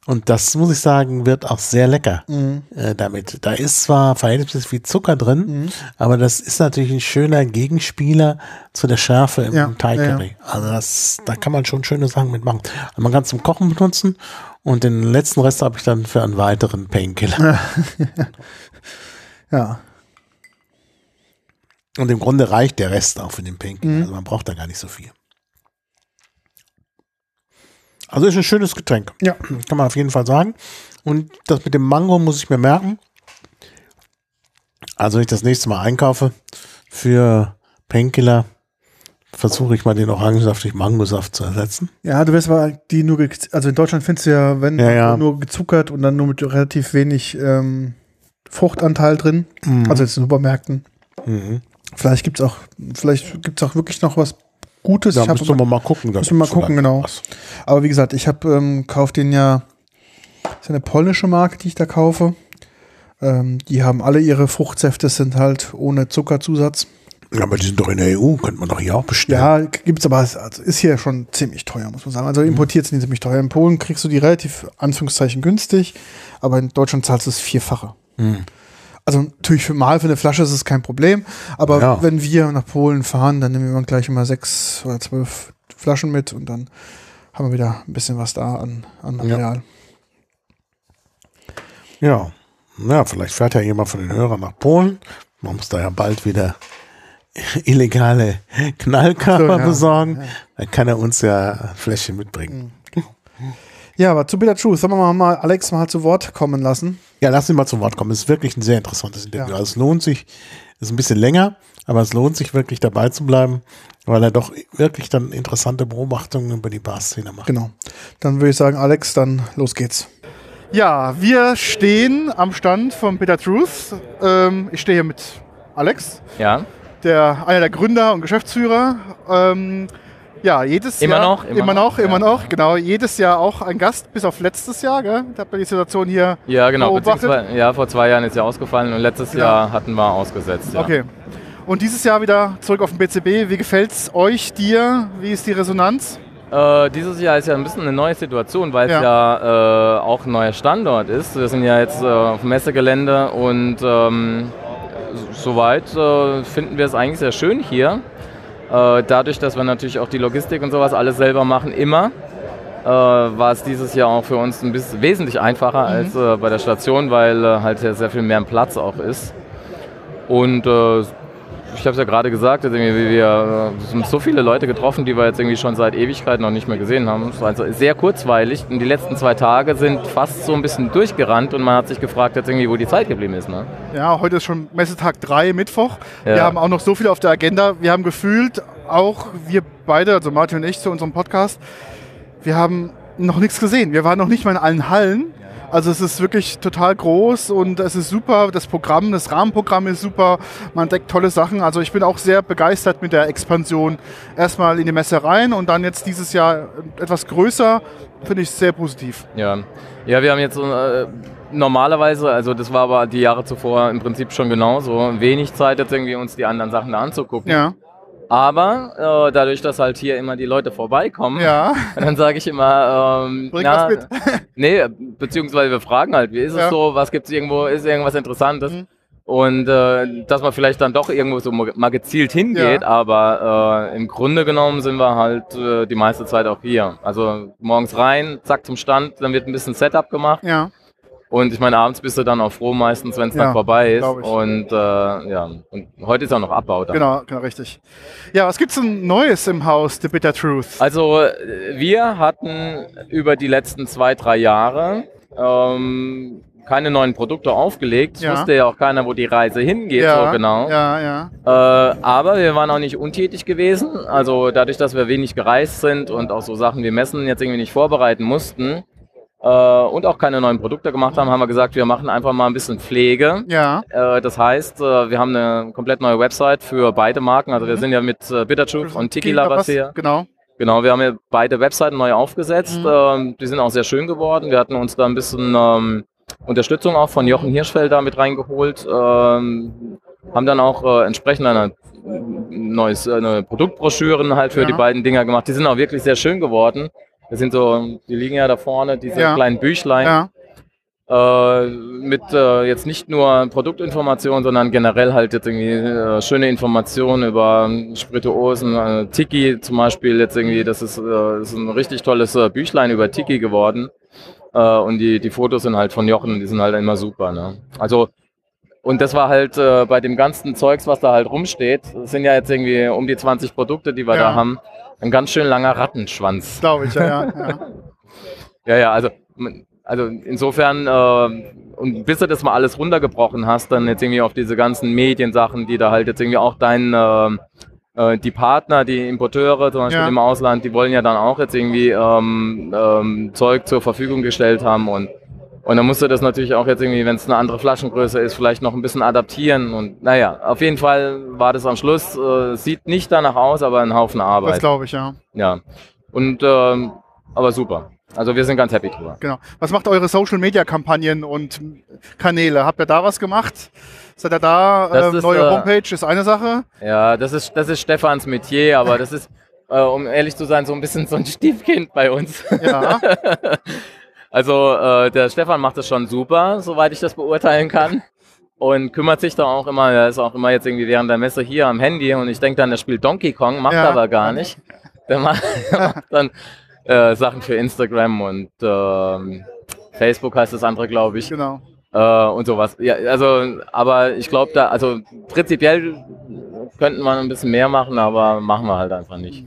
[0.06, 2.64] Und das, muss ich sagen, wird auch sehr lecker Mhm.
[2.76, 3.38] äh, damit.
[3.46, 5.70] Da ist zwar verhältnismäßig viel Zucker drin, Mhm.
[5.98, 8.40] aber das ist natürlich ein schöner Gegenspieler
[8.74, 10.36] zu der Schärfe im, Ja, Thai Curry.
[10.44, 12.62] Also das, da kann man schon schöne Sachen mitmachen.
[12.96, 14.16] Und man kann es zum Kochen benutzen
[14.64, 17.60] und den letzten Rest habe ich dann für einen weiteren Painkiller.
[19.52, 19.80] Ja.
[21.98, 23.94] Und im Grunde reicht der Rest auch für den Painkiller.
[23.94, 24.02] Mhm.
[24.02, 25.12] Also man braucht da gar nicht so viel.
[28.08, 29.14] Also ist ein schönes Getränk.
[29.22, 29.34] Ja.
[29.34, 30.56] Kann man auf jeden Fall sagen.
[31.04, 33.00] Und das mit dem Mango muss ich mir merken.
[34.96, 36.34] Also wenn ich das nächste Mal einkaufe
[36.90, 37.58] für
[37.88, 38.46] Painkiller,
[39.40, 41.90] versuche ich mal den Orangensaft durch Mangosaft zu ersetzen.
[42.04, 43.18] Ja, du wirst aber die nur,
[43.54, 45.18] also in Deutschland findest du ja, wenn Ja, ja.
[45.18, 47.94] nur gezuckert und dann nur mit relativ wenig ähm,
[48.50, 49.90] Fruchtanteil drin, Mhm.
[49.90, 50.84] also jetzt in Supermärkten.
[51.26, 51.62] Mhm.
[51.96, 52.58] Vielleicht gibt's auch,
[52.94, 54.36] vielleicht gibt's auch wirklich noch was
[54.84, 55.16] Gutes.
[55.16, 56.12] Da müssen wir mal gucken.
[56.12, 57.04] müssen wir mal gucken, genau.
[57.04, 57.22] was.
[57.66, 59.64] aber wie gesagt, ich habe ähm, kauf den ja,
[60.44, 62.34] das ist eine polnische Marke, die ich da kaufe.
[63.22, 66.88] Ähm, die haben alle ihre Fruchtsäfte, sind halt ohne Zuckerzusatz.
[67.32, 69.40] Ja, aber die sind doch in der EU, könnte man doch hier auch bestellen.
[69.40, 72.26] Ja, gibt's aber, also ist hier schon ziemlich teuer, muss man sagen.
[72.28, 73.40] Also importiert sind die ziemlich teuer.
[73.40, 75.94] In Polen kriegst du die relativ, Anführungszeichen, günstig,
[76.42, 77.94] aber in Deutschland zahlst du das Vierfache.
[78.18, 78.46] Hm.
[79.06, 81.24] Also natürlich für mal für eine Flasche ist es kein Problem,
[81.58, 82.02] aber Ja.
[82.04, 86.34] wenn wir nach Polen fahren, dann nehmen wir gleich immer sechs oder zwölf Flaschen mit
[86.34, 86.70] und dann
[87.34, 89.62] haben wir wieder ein bisschen was da an, an Material.
[92.00, 92.32] Ja.
[92.88, 95.00] Ja, vielleicht fährt ja jemand von den Hörern nach Polen.
[95.42, 96.56] Man muss da ja bald wieder
[97.66, 98.40] illegale
[98.78, 99.66] Knallkörper So, ja.
[99.66, 100.20] besorgen.
[100.58, 102.72] Dann kann er uns ja Fläschchen mitbringen.
[103.98, 107.00] Ja, aber zu Bitter Truth, sollen wir mal, mal Alex mal zu Wort kommen lassen?
[107.20, 108.12] Ja, lass ihn mal zu Wort kommen.
[108.12, 109.48] Es ist wirklich ein sehr interessantes Interview.
[109.48, 109.54] Ja.
[109.56, 110.26] Also es lohnt sich,
[110.80, 113.62] ist ein bisschen länger, aber es lohnt sich wirklich dabei zu bleiben,
[114.06, 117.48] weil er doch wirklich dann interessante Beobachtungen über die Bar-Szene macht.
[117.48, 117.72] Genau.
[118.22, 120.08] Dann würde ich sagen, Alex, dann los geht's.
[120.72, 123.96] Ja, wir stehen am Stand von Bitter Truth.
[124.22, 125.22] Ähm, ich stehe hier mit
[125.76, 126.66] Alex, Ja,
[127.04, 128.96] der, einer der Gründer und Geschäftsführer.
[129.30, 129.88] Ähm,
[130.42, 131.24] ja, jedes Immer Jahr.
[131.26, 132.20] noch, immer Immer noch, noch, immer ja.
[132.20, 132.48] noch.
[132.50, 135.04] Genau, jedes Jahr auch ein Gast, bis auf letztes Jahr.
[135.04, 135.24] Gell?
[135.36, 136.92] Da hat man die Situation hier ja genau.
[136.94, 137.52] beobachtet.
[137.56, 139.44] Ja, vor zwei Jahren ist ja ausgefallen und letztes Genau.
[139.44, 140.74] Jahr hatten wir ausgesetzt.
[140.74, 140.80] Ja.
[140.82, 141.04] Okay.
[141.66, 143.50] Und dieses Jahr wieder zurück auf den BCB.
[143.50, 145.10] Wie gefällt's euch, dir?
[145.20, 146.18] Wie ist die Resonanz?
[146.52, 149.04] Äh, dieses Jahr ist ja ein bisschen eine neue Situation, weil es Ja.
[149.04, 151.36] ja, äh, auch ein neuer Standort ist.
[151.38, 154.52] Wir sind ja jetzt äh, auf dem Messegelände und ähm,
[155.32, 158.02] soweit äh, finden wir es eigentlich sehr schön hier.
[158.72, 162.12] Äh, dadurch, dass wir natürlich auch die Logistik und sowas alles selber machen, immer,
[162.84, 166.50] äh, war es dieses Jahr auch für uns ein bisschen wesentlich einfacher als äh, bei
[166.50, 169.34] der Station, weil halt ja sehr viel mehr Platz auch ist.
[170.28, 170.68] Und
[171.76, 175.16] ich habe es ja gerade gesagt, also wir äh, sind so viele Leute getroffen, die
[175.16, 177.30] wir jetzt irgendwie schon seit Ewigkeiten noch nicht mehr gesehen haben.
[177.30, 178.66] Es war also sehr kurzweilig.
[178.70, 182.00] Und die letzten zwei Tage sind fast so ein bisschen durchgerannt und man hat sich
[182.00, 183.50] gefragt, jetzt irgendwie, wo die Zeit geblieben ist.
[183.50, 183.66] Ne?
[183.94, 185.98] Ja, heute ist schon Messetag 3, Mittwoch.
[186.26, 186.36] Ja.
[186.36, 187.76] Wir haben auch noch so viel auf der Agenda.
[187.80, 191.60] Wir haben gefühlt, auch wir beide, also Martin und ich zu unserem Podcast,
[192.44, 193.94] wir haben noch nichts gesehen.
[193.94, 195.34] Wir waren noch nicht mal in allen Hallen.
[195.72, 198.50] Also es ist wirklich total groß und es ist super.
[198.52, 200.40] Das Programm, das Rahmenprogramm ist super.
[200.74, 201.62] Man entdeckt tolle Sachen.
[201.62, 204.00] Also ich bin auch sehr begeistert mit der Expansion.
[204.36, 207.82] Erstmal in die Messe rein und dann jetzt dieses Jahr etwas größer.
[208.24, 209.26] Finde ich sehr positiv.
[209.36, 209.60] Ja.
[210.06, 211.08] ja, wir haben jetzt äh,
[211.52, 215.94] normalerweise, also das war aber die Jahre zuvor im Prinzip schon genauso, wenig Zeit jetzt
[215.94, 217.52] irgendwie uns die anderen Sachen da anzugucken.
[217.52, 217.74] Ja,
[218.30, 221.74] Aber äh, dadurch, dass halt hier immer die Leute vorbeikommen, ja.
[221.96, 224.08] dann sage ich immer, ähm, Bring na, was mit.
[224.56, 224.84] nee,
[225.18, 226.66] beziehungsweise wir fragen halt, wie ist Ja.
[226.66, 228.72] es so, was gibt's irgendwo, ist irgendwas Interessantes?
[228.72, 228.88] Mhm.
[229.26, 232.88] Und äh, dass man vielleicht dann doch irgendwo so mal gezielt hingeht, Ja.
[232.88, 236.98] aber äh, im Grunde genommen sind wir halt äh, die meiste Zeit auch hier.
[237.04, 240.44] Also morgens rein, zack zum Stand, dann wird ein bisschen Setup gemacht.
[240.44, 240.72] Ja,
[241.30, 243.94] Und ich meine, abends bist du dann auch froh meistens, wenn es Ja, dann vorbei
[243.94, 244.04] ist.
[244.04, 244.26] ich.
[244.28, 246.94] Und äh, ja, und heute ist auch noch Abbau da.
[246.94, 247.80] genau, genau, richtig.
[248.34, 250.66] Ja, was gibt's denn Neues im Haus The Bitter Truth?
[250.80, 251.22] Also
[251.76, 255.04] wir hatten über die letzten zwei, drei Jahre
[255.38, 258.18] ähm, keine neuen Produkte aufgelegt.
[258.18, 258.34] Es Ja.
[258.34, 260.70] wusste ja auch keiner, wo die Reise hingeht, so genau.
[260.70, 261.32] Ja, ja.
[261.94, 263.90] Äh, aber wir waren auch nicht untätig gewesen.
[264.08, 267.58] Also dadurch, dass wir wenig gereist sind und auch so Sachen wie Messen jetzt irgendwie
[267.60, 268.84] nicht vorbereiten mussten
[269.48, 272.54] und auch keine neuen Produkte gemacht haben, haben wir gesagt, wir machen einfach mal ein
[272.54, 273.44] bisschen Pflege.
[273.48, 277.54] Ja, Äh, das heißt, äh, wir haben eine komplett neue Website für beide Marken.
[277.54, 279.92] Also wir sind ja mit äh, Bitter Truth und Tiki Lovers hier.
[279.96, 280.26] Genau.
[280.58, 282.80] Genau, wir haben ja beide Webseiten neu aufgesetzt.
[282.82, 282.90] Mhm.
[282.92, 284.52] Ähm, die sind auch sehr schön geworden.
[284.52, 286.04] Wir hatten uns da ein bisschen ähm,
[286.46, 288.86] Unterstützung auch von Jochen Hirschfelder mit reingeholt.
[288.86, 289.98] Ähm,
[290.34, 291.72] haben dann auch äh, entsprechend eine,
[292.50, 294.68] neues, eine Produktbroschüren halt für Ja.
[294.68, 295.48] die beiden Dinger gemacht.
[295.48, 296.90] Die sind auch wirklich sehr schön geworden.
[297.30, 299.34] Das sind so, die liegen ja da vorne, diese Ja.
[299.36, 300.06] kleinen Büchlein.
[300.08, 300.30] Ja,
[301.12, 307.28] Äh, mit äh, jetzt nicht nur Produktinformationen, sondern generell halt jetzt irgendwie äh, schöne Informationen
[307.30, 308.76] über ähm, Spirituosen.
[308.76, 312.50] Äh, Tiki zum Beispiel jetzt irgendwie, das ist, äh, das ist ein richtig tolles äh,
[312.50, 313.90] Büchlein über Tiki geworden.
[314.54, 317.32] Äh, und die, die Fotos sind halt von Jochen, die sind halt immer super.
[317.32, 317.58] Ne?
[317.80, 318.10] Also
[318.84, 322.24] und das war halt äh, bei dem ganzen Zeugs, was da halt rumsteht, das sind
[322.24, 324.30] ja jetzt irgendwie um die 20 Produkte, die wir Ja.
[324.30, 324.60] da haben,
[325.00, 326.60] ein ganz schön langer Rattenschwanz.
[326.62, 327.26] glaube ich, ja, ja.
[327.26, 327.60] ja.
[328.66, 329.10] Ja, ja, also,
[329.84, 334.34] also insofern, äh, und bis du das mal alles runtergebrochen hast, dann jetzt irgendwie auf
[334.34, 337.30] diese ganzen Mediensachen, die da halt jetzt irgendwie auch dein, äh,
[337.96, 340.08] äh, die Partner, die Importeure zum Beispiel Ja.
[340.08, 344.64] im Ausland, die wollen ja dann auch jetzt irgendwie ähm, ähm, Zeug zur Verfügung gestellt
[344.64, 345.10] haben und
[345.64, 348.34] und dann musst du das natürlich auch jetzt irgendwie, wenn es eine andere Flaschengröße ist,
[348.34, 349.74] vielleicht noch ein bisschen adaptieren.
[349.74, 353.82] Und naja, auf jeden Fall war das am Schluss, äh, sieht nicht danach aus, aber
[353.82, 354.54] ein Haufen Arbeit.
[354.54, 355.14] Das glaube ich, ja.
[355.34, 355.60] Ja.
[356.12, 356.92] Und ähm,
[357.36, 357.92] aber super.
[358.16, 359.18] Also wir sind ganz happy drüber.
[359.20, 359.38] Genau.
[359.60, 361.62] Was macht eure Social-Media-Kampagnen und
[362.18, 362.66] Kanäle?
[362.66, 363.72] Habt ihr da was gemacht?
[364.16, 365.10] Seid ihr da?
[365.10, 366.64] Ähm, ist, neue äh, Homepage ist eine Sache.
[366.82, 369.30] Ja, das ist, das ist Stefans Metier, aber das ist,
[369.70, 372.44] äh, um ehrlich zu sein, so ein bisschen so ein Stiefkind bei uns.
[372.64, 373.00] Ja,
[374.32, 378.04] Also äh, der Stefan macht das schon super, soweit ich das beurteilen kann.
[378.58, 381.42] Und kümmert sich da auch immer, er ist auch immer jetzt irgendwie während der Messe
[381.42, 383.84] hier am Handy und ich denke dann, der spielt Donkey Kong, macht Ja.
[383.86, 384.58] er aber gar nicht.
[385.08, 386.30] Der macht, der macht dann
[386.84, 389.46] äh, Sachen für Instagram und ähm,
[389.94, 391.62] Facebook heißt das andere, glaube ich, genau.
[391.94, 392.76] äh, und sowas.
[392.80, 395.00] Ja, also, aber ich glaube da, also
[395.30, 395.96] prinzipiell
[396.78, 399.46] könnten wir ein bisschen mehr machen, aber machen wir halt einfach nicht.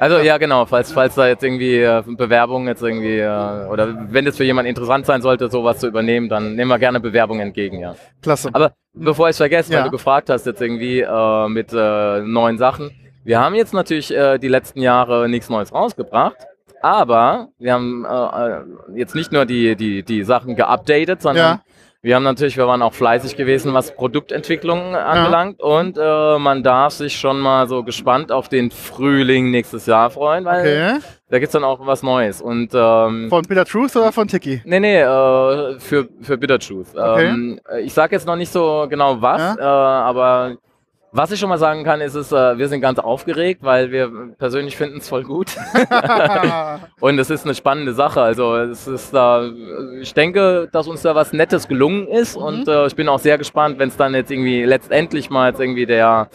[0.00, 4.26] Also ja genau, falls, falls da jetzt irgendwie äh, Bewerbungen jetzt irgendwie äh, oder wenn
[4.26, 7.78] es für jemanden interessant sein sollte, sowas zu übernehmen, dann nehmen wir gerne Bewerbungen entgegen,
[7.78, 7.94] ja.
[8.20, 8.50] Klasse.
[8.52, 9.78] Aber bevor ich es vergesse, Ja.
[9.78, 12.90] weil du gefragt hast jetzt irgendwie äh, mit äh, neuen Sachen.
[13.22, 16.36] Wir haben jetzt natürlich äh, die letzten Jahre nichts Neues rausgebracht,
[16.82, 18.08] aber wir haben äh,
[18.96, 21.62] äh, jetzt nicht nur die, die, die Sachen geupdatet, sondern Ja.
[22.04, 26.92] Wir haben natürlich, wir waren auch fleißig gewesen, was Produktentwicklung anbelangt und äh, man darf
[26.92, 30.98] sich schon mal so gespannt auf den Frühling nächstes Jahr freuen, weil Okay.
[31.30, 34.60] da gibt's dann auch was Neues und ähm, Von Bitter Truth oder von Tiki?
[34.66, 36.88] Nee, nee, äh, für, für Bitter Truth.
[36.94, 37.26] Okay.
[37.28, 39.54] Ähm, ich sage jetzt noch nicht so genau was, Ja?
[39.58, 39.62] äh,
[40.08, 40.56] aber
[41.16, 44.10] was ich schon mal sagen kann, ist, es, äh, wir sind ganz aufgeregt, weil wir
[44.36, 45.52] persönlich finden es voll gut.
[47.00, 48.20] Und es ist eine spannende Sache.
[48.20, 49.48] Also es ist da,
[50.00, 53.38] ich denke, dass uns da was Nettes gelungen ist und äh, ich bin auch sehr
[53.38, 56.28] gespannt, wenn es dann jetzt irgendwie letztendlich mal jetzt irgendwie der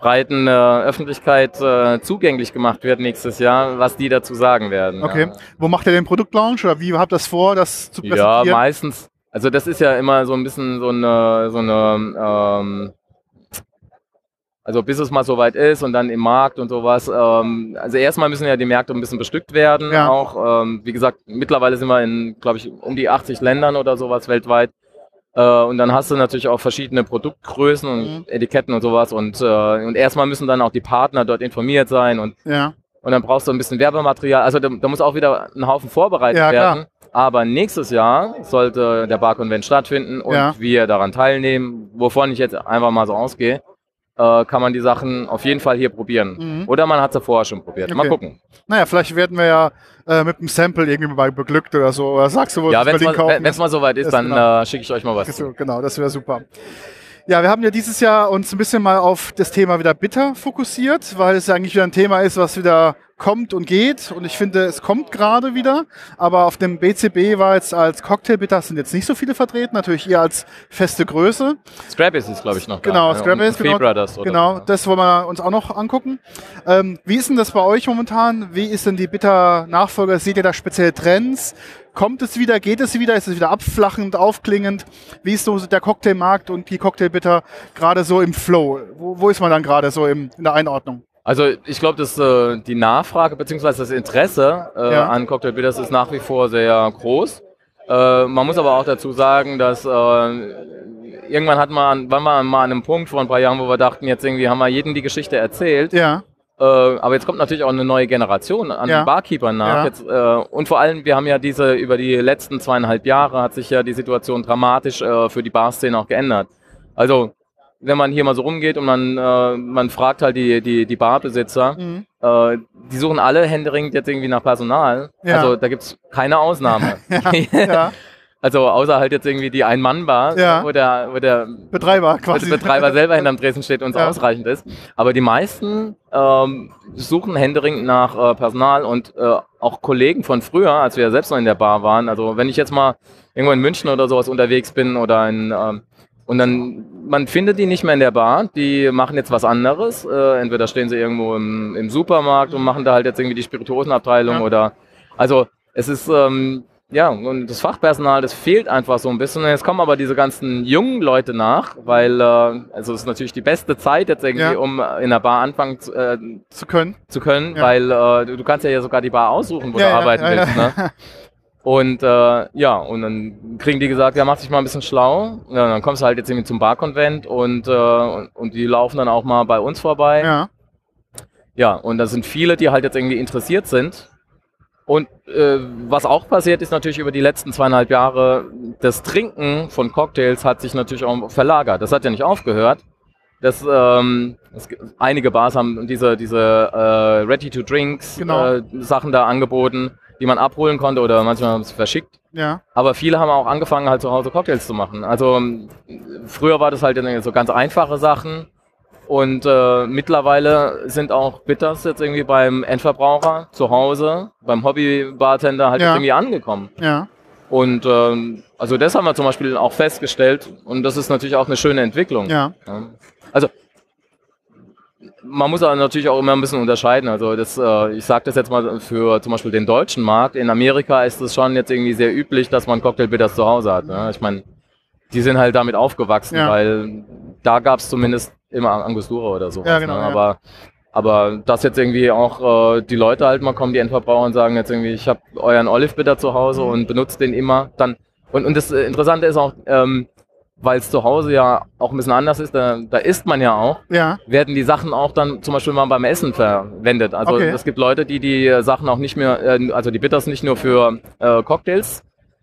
[0.00, 5.02] breiten äh, Öffentlichkeit äh, zugänglich gemacht wird nächstes Jahr, was die dazu sagen werden.
[5.02, 5.26] Okay.
[5.26, 5.32] Ja.
[5.58, 8.58] Wo macht ihr den Produktlaunch oder wie habt ihr das vor, das zu Ja, präsentieren?
[8.58, 9.10] meistens.
[9.32, 12.92] Also das ist ja immer so ein bisschen so eine, so eine ähm,
[14.64, 17.08] also bis es mal soweit ist und dann im Markt und sowas.
[17.08, 19.92] Ähm, also erstmal müssen ja die Märkte ein bisschen bestückt werden.
[19.92, 20.08] Ja.
[20.08, 23.96] Auch, ähm, wie gesagt, mittlerweile sind wir in, glaube ich, um die 80 Ländern oder
[23.96, 24.70] sowas weltweit.
[25.34, 28.24] Äh, und dann hast du natürlich auch verschiedene Produktgrößen und Mhm.
[28.26, 29.12] Etiketten und sowas.
[29.12, 29.44] Und, äh,
[29.86, 32.74] und erstmal müssen dann auch die Partner dort informiert sein und Ja.
[33.02, 34.42] und dann brauchst du ein bisschen Werbematerial.
[34.42, 36.86] Also da, da muss auch wieder ein Haufen vorbereitet Ja, werden.
[37.12, 42.90] Aber nächstes Jahr sollte der Bar-Convent stattfinden und wir daran teilnehmen, wovon ich jetzt einfach
[42.92, 43.62] mal so ausgehe,
[44.20, 46.36] äh, kann man die Sachen auf jeden Fall hier probieren.
[46.62, 46.68] Mhm.
[46.68, 47.92] Oder man hat sie vorher schon probiert.
[47.94, 48.08] Mal Okay.
[48.10, 48.40] gucken.
[48.66, 49.70] Naja, vielleicht werden wir ja
[50.06, 52.08] äh, mit einem Sample irgendwie mal beglückt oder so.
[52.14, 53.44] Oder sagst du, wo Ja, wenn es Berlin mal, kaufen?
[53.44, 54.60] wenn's mal soweit ist, Das dann genau.
[54.60, 55.34] äh, schicke ich euch mal was.
[55.34, 55.52] Zu.
[55.54, 56.42] genau, das wäre super.
[57.26, 60.34] Ja, wir haben ja dieses Jahr uns ein bisschen mal auf das Thema wieder bitter
[60.34, 64.10] fokussiert, weil es ja eigentlich wieder ein Thema ist, was wieder kommt und geht.
[64.10, 65.84] Und ich finde, es kommt gerade wieder.
[66.16, 70.10] Aber auf dem BCB war jetzt als Cocktailbitter sind jetzt nicht so viele vertreten, natürlich
[70.10, 71.56] eher als feste Größe.
[71.88, 73.18] Scrappies ist, glaube ich, noch Genau, da.
[73.20, 73.78] Scrappies, Free genau.
[73.78, 74.18] Brothers.
[74.18, 74.64] Oder Genau, so.
[74.64, 76.18] das wollen wir uns auch noch angucken.
[76.66, 78.48] Ähm, wie ist denn das bei euch momentan?
[78.52, 80.18] Wie ist denn die Bitter-Nachfolger?
[80.18, 81.54] Seht ihr da spezielle Trends?
[81.92, 82.58] Kommt es wieder?
[82.58, 83.16] Geht es wieder?
[83.16, 84.86] Ist es wieder abflachend, aufklingend?
[85.22, 87.42] Wie ist so der Cocktailmarkt und die Cocktailbitter
[87.74, 88.80] gerade so im Flow?
[88.96, 91.02] Wo, wo ist man dann gerade so im, in der Einordnung?
[91.22, 93.66] Also ich glaube, dass äh, die Nachfrage bzw.
[93.78, 95.08] das Interesse äh, Ja.
[95.08, 97.42] an Cocktail Bitters ist nach wie vor sehr groß.
[97.88, 99.88] Äh, man muss aber auch dazu sagen, dass äh,
[101.28, 103.76] irgendwann hat man, waren wir mal an einem Punkt vor ein paar Jahren, wo wir
[103.76, 105.92] dachten, jetzt irgendwie haben wir jedem die Geschichte erzählt.
[105.92, 106.22] Ja,
[106.58, 109.04] Äh, aber jetzt kommt natürlich auch eine neue Generation an Ja.
[109.04, 109.76] Barkeepern nach.
[109.76, 109.84] Ja.
[109.86, 113.54] Jetzt, äh, und vor allem, wir haben ja diese, über die letzten zweieinhalb Jahre hat
[113.54, 116.48] sich ja die Situation dramatisch äh, für die Barszene auch geändert.
[116.94, 117.32] Also,
[117.80, 120.96] wenn man hier mal so rumgeht und man, äh, man fragt halt die, die, die
[120.96, 122.06] Barbesitzer, Mhm.
[122.22, 122.58] äh,
[122.92, 125.10] die suchen alle händeringend jetzt irgendwie nach Personal.
[125.22, 125.36] Ja.
[125.36, 126.98] Also da gibt's keine Ausnahme.
[127.52, 127.92] ja.
[128.42, 130.64] also außer halt jetzt irgendwie die Ein-Mann-Bar, Ja.
[130.64, 132.48] wo der, wo der Betreiber quasi.
[132.50, 134.08] Betreiber selber hinterm Tresen steht und es Ja.
[134.08, 134.66] ausreichend ist.
[134.96, 140.72] Aber die meisten ähm, suchen händeringend nach äh, Personal und äh, auch Kollegen von früher,
[140.72, 142.08] als wir selbst noch in der Bar waren.
[142.08, 142.96] Also wenn ich jetzt mal
[143.34, 145.82] irgendwo in München oder sowas unterwegs bin oder in ähm,
[146.30, 150.04] und dann, man findet die nicht mehr in der Bar, die machen jetzt was anderes.
[150.04, 153.42] Äh, entweder stehen sie irgendwo im, im Supermarkt und machen da halt jetzt irgendwie die
[153.42, 154.40] Spirituosenabteilung Ja.
[154.42, 154.72] oder,
[155.16, 156.62] also es ist, ähm,
[156.92, 159.42] ja, und das Fachpersonal, das fehlt einfach so ein bisschen.
[159.42, 163.32] Und jetzt kommen aber diese ganzen jungen Leute nach, weil, äh, also es ist natürlich
[163.32, 164.58] die beste Zeit jetzt irgendwie, Ja.
[164.58, 166.16] um in der Bar anfangen zu, äh,
[166.50, 166.94] zu können.
[167.08, 167.62] zu können, Ja.
[167.62, 170.56] weil äh, du, kannst ja sogar die Bar aussuchen, wo Ja, du arbeiten willst.
[170.56, 170.92] Ne?
[171.62, 175.40] Und äh, ja, und dann kriegen die gesagt, ja, mach dich mal ein bisschen schlau.
[175.50, 178.96] Ja, dann kommst du halt jetzt irgendwie zum Barkonvent und, äh, und, und die laufen
[178.96, 180.22] dann auch mal bei uns vorbei.
[180.22, 180.48] Ja.
[181.54, 181.74] Ja.
[181.74, 184.08] und da sind viele, die halt jetzt irgendwie interessiert sind.
[184.86, 185.58] Und äh,
[185.88, 188.46] was auch passiert ist natürlich über die letzten zweieinhalb Jahre,
[188.80, 191.82] das Trinken von Cocktails hat sich natürlich auch verlagert.
[191.82, 192.80] Das hat ja nicht aufgehört.
[193.42, 194.36] Das, ähm,
[194.68, 196.38] gibt- einige Bars haben diese, diese
[196.72, 198.54] äh, Ready-to-Drinks Genau.
[198.54, 202.20] äh, Sachen da angeboten, die man abholen konnte oder manchmal haben es verschickt.
[202.32, 202.60] Ja.
[202.74, 205.02] Aber viele haben auch angefangen, halt zu Hause Cocktails zu machen.
[205.02, 205.68] Also ähm,
[206.26, 208.46] früher war das halt so ganz einfache Sachen.
[209.08, 215.82] Und äh, mittlerweile sind auch Bitters jetzt irgendwie beim Endverbraucher zu Hause, beim Hobby-Bartender halt
[215.82, 215.94] Ja.
[215.94, 216.68] irgendwie angekommen.
[216.78, 217.08] Ja.
[217.48, 220.48] Und ähm, also das haben wir zum Beispiel auch festgestellt.
[220.64, 222.30] Und das ist natürlich auch eine schöne Entwicklung.
[222.30, 222.52] Ja.
[223.32, 223.48] Also
[225.22, 227.08] man muss aber natürlich auch immer ein bisschen unterscheiden.
[227.08, 230.36] Also das, äh, ich sage das jetzt mal für zum Beispiel den deutschen Markt.
[230.36, 233.86] In Amerika ist es schon jetzt irgendwie sehr üblich, dass man Cocktailbitters zu Hause hat.
[233.86, 234.08] Ne?
[234.10, 234.42] Ich meine,
[235.12, 236.48] die sind halt damit aufgewachsen, Ja.
[236.48, 237.04] weil
[237.42, 239.64] da gab es zumindest immer Angostura oder so.
[239.64, 240.00] Ja, genau, Ne?
[240.00, 240.06] ja.
[240.08, 240.38] Aber
[240.92, 244.56] aber dass jetzt irgendwie auch äh, die Leute halt mal kommen, die Endverbraucher und sagen
[244.56, 246.68] jetzt irgendwie, ich habe euren Olive Bitter zu Hause Mhm.
[246.70, 247.96] und benutzt den immer, dann
[248.32, 250.08] und, und das Interessante ist auch, ähm,
[250.62, 253.54] weil es zu Hause ja auch ein bisschen anders ist, da, da isst man ja
[253.54, 254.18] auch, Ja.
[254.26, 257.14] werden die Sachen auch dann zum Beispiel mal beim Essen verwendet.
[257.14, 257.48] Also Okay.
[257.50, 260.56] es gibt Leute, die die Sachen auch nicht mehr, äh, also die Bitters nicht nur
[260.56, 262.02] für äh, Cocktails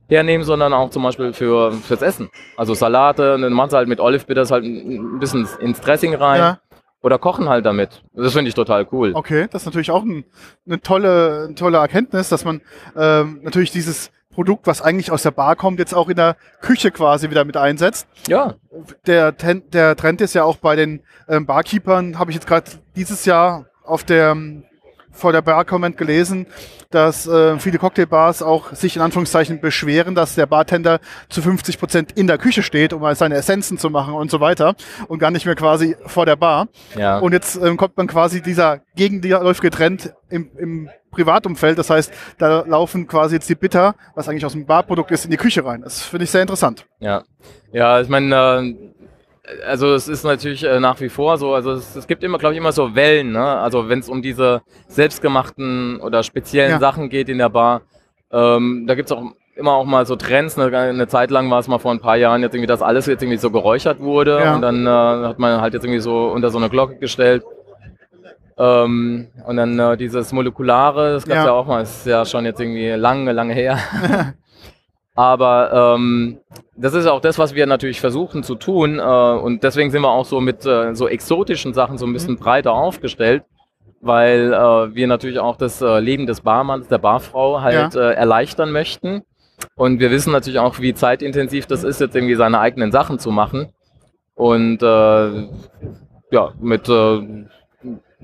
[0.10, 2.30] hernehmen, sondern auch zum Beispiel für fürs Essen.
[2.56, 6.16] Also Salate, dann machen sie halt mit Olive Bitters halt ein ein bisschen ins Dressing
[6.16, 6.60] rein Ja.
[7.04, 8.04] oder kochen halt damit.
[8.14, 9.12] Das finde ich total cool.
[9.14, 10.24] Okay, das ist natürlich auch ein,
[10.66, 12.62] eine tolle, eine tolle Erkenntnis, dass man
[12.98, 16.92] ähm, natürlich dieses Produkt, was eigentlich aus der Bar kommt, jetzt auch in der Küche
[16.92, 18.08] quasi wieder mit einsetzt.
[18.28, 18.54] Ja,
[19.08, 22.70] Der, Ten, der Trend ist ja auch bei den ähm, Barkeepern, habe ich jetzt gerade
[22.96, 24.38] dieses Jahr auf der
[25.12, 26.46] vor der Bar-Comment gelesen,
[26.92, 32.12] dass äh, viele Cocktailbars auch sich in Anführungszeichen beschweren, dass der Bartender zu 50 Prozent
[32.12, 34.76] in der Küche steht, um mal seine Essenzen zu machen und so weiter
[35.08, 36.68] und gar nicht mehr quasi vor der Bar.
[36.96, 37.18] ja.
[37.18, 41.78] Und jetzt ähm, kommt man quasi dieser gegenläufige Trend im, im Privatumfeld.
[41.78, 45.32] Das heißt, da laufen quasi jetzt die Bitter, was eigentlich aus dem Barprodukt ist, in
[45.32, 45.82] die Küche rein.
[45.82, 46.86] Das finde ich sehr interessant.
[47.00, 47.24] Ja,
[47.72, 48.74] ja, ich meine, äh,
[49.66, 52.54] also es ist natürlich äh, nach wie vor so, also es, es gibt immer, glaube
[52.54, 53.44] ich, immer so Wellen, ne?
[53.46, 56.80] Also wenn es um diese selbstgemachten oder speziellen Ja.
[56.80, 57.82] Sachen geht in der Bar,
[58.32, 59.24] ähm, da gibt's auch
[59.56, 60.58] immer auch mal so Trends.
[60.60, 63.06] Eine, eine Zeit lang war es mal vor ein paar Jahren jetzt irgendwie, dass alles
[63.08, 64.54] jetzt irgendwie so geräuchert wurde Ja.
[64.56, 64.90] und dann äh,
[65.28, 67.44] hat man halt jetzt irgendwie so unter so eine Glocke gestellt.
[68.60, 71.46] Ähm, und dann äh, dieses Molekulare, das gab's Ja.
[71.46, 71.52] ja.
[71.52, 73.78] auch mal, ist ja schon jetzt irgendwie lange, lange her.
[75.16, 76.38] Aber ähm,
[76.76, 79.00] das ist auch das, was wir natürlich versuchen zu tun.
[79.00, 82.38] Äh, und deswegen sind wir auch so mit äh, so exotischen Sachen so ein bisschen
[82.38, 83.44] breiter aufgestellt,
[84.02, 88.72] weil äh, wir natürlich auch das äh, Leben des Barmanns, der Barfrau halt äh, erleichtern
[88.72, 89.24] möchten.
[89.76, 93.32] Und wir wissen natürlich auch, wie zeitintensiv das ist, jetzt irgendwie seine eigenen Sachen zu
[93.32, 93.70] machen.
[94.36, 94.84] Und
[96.30, 96.88] ja, mit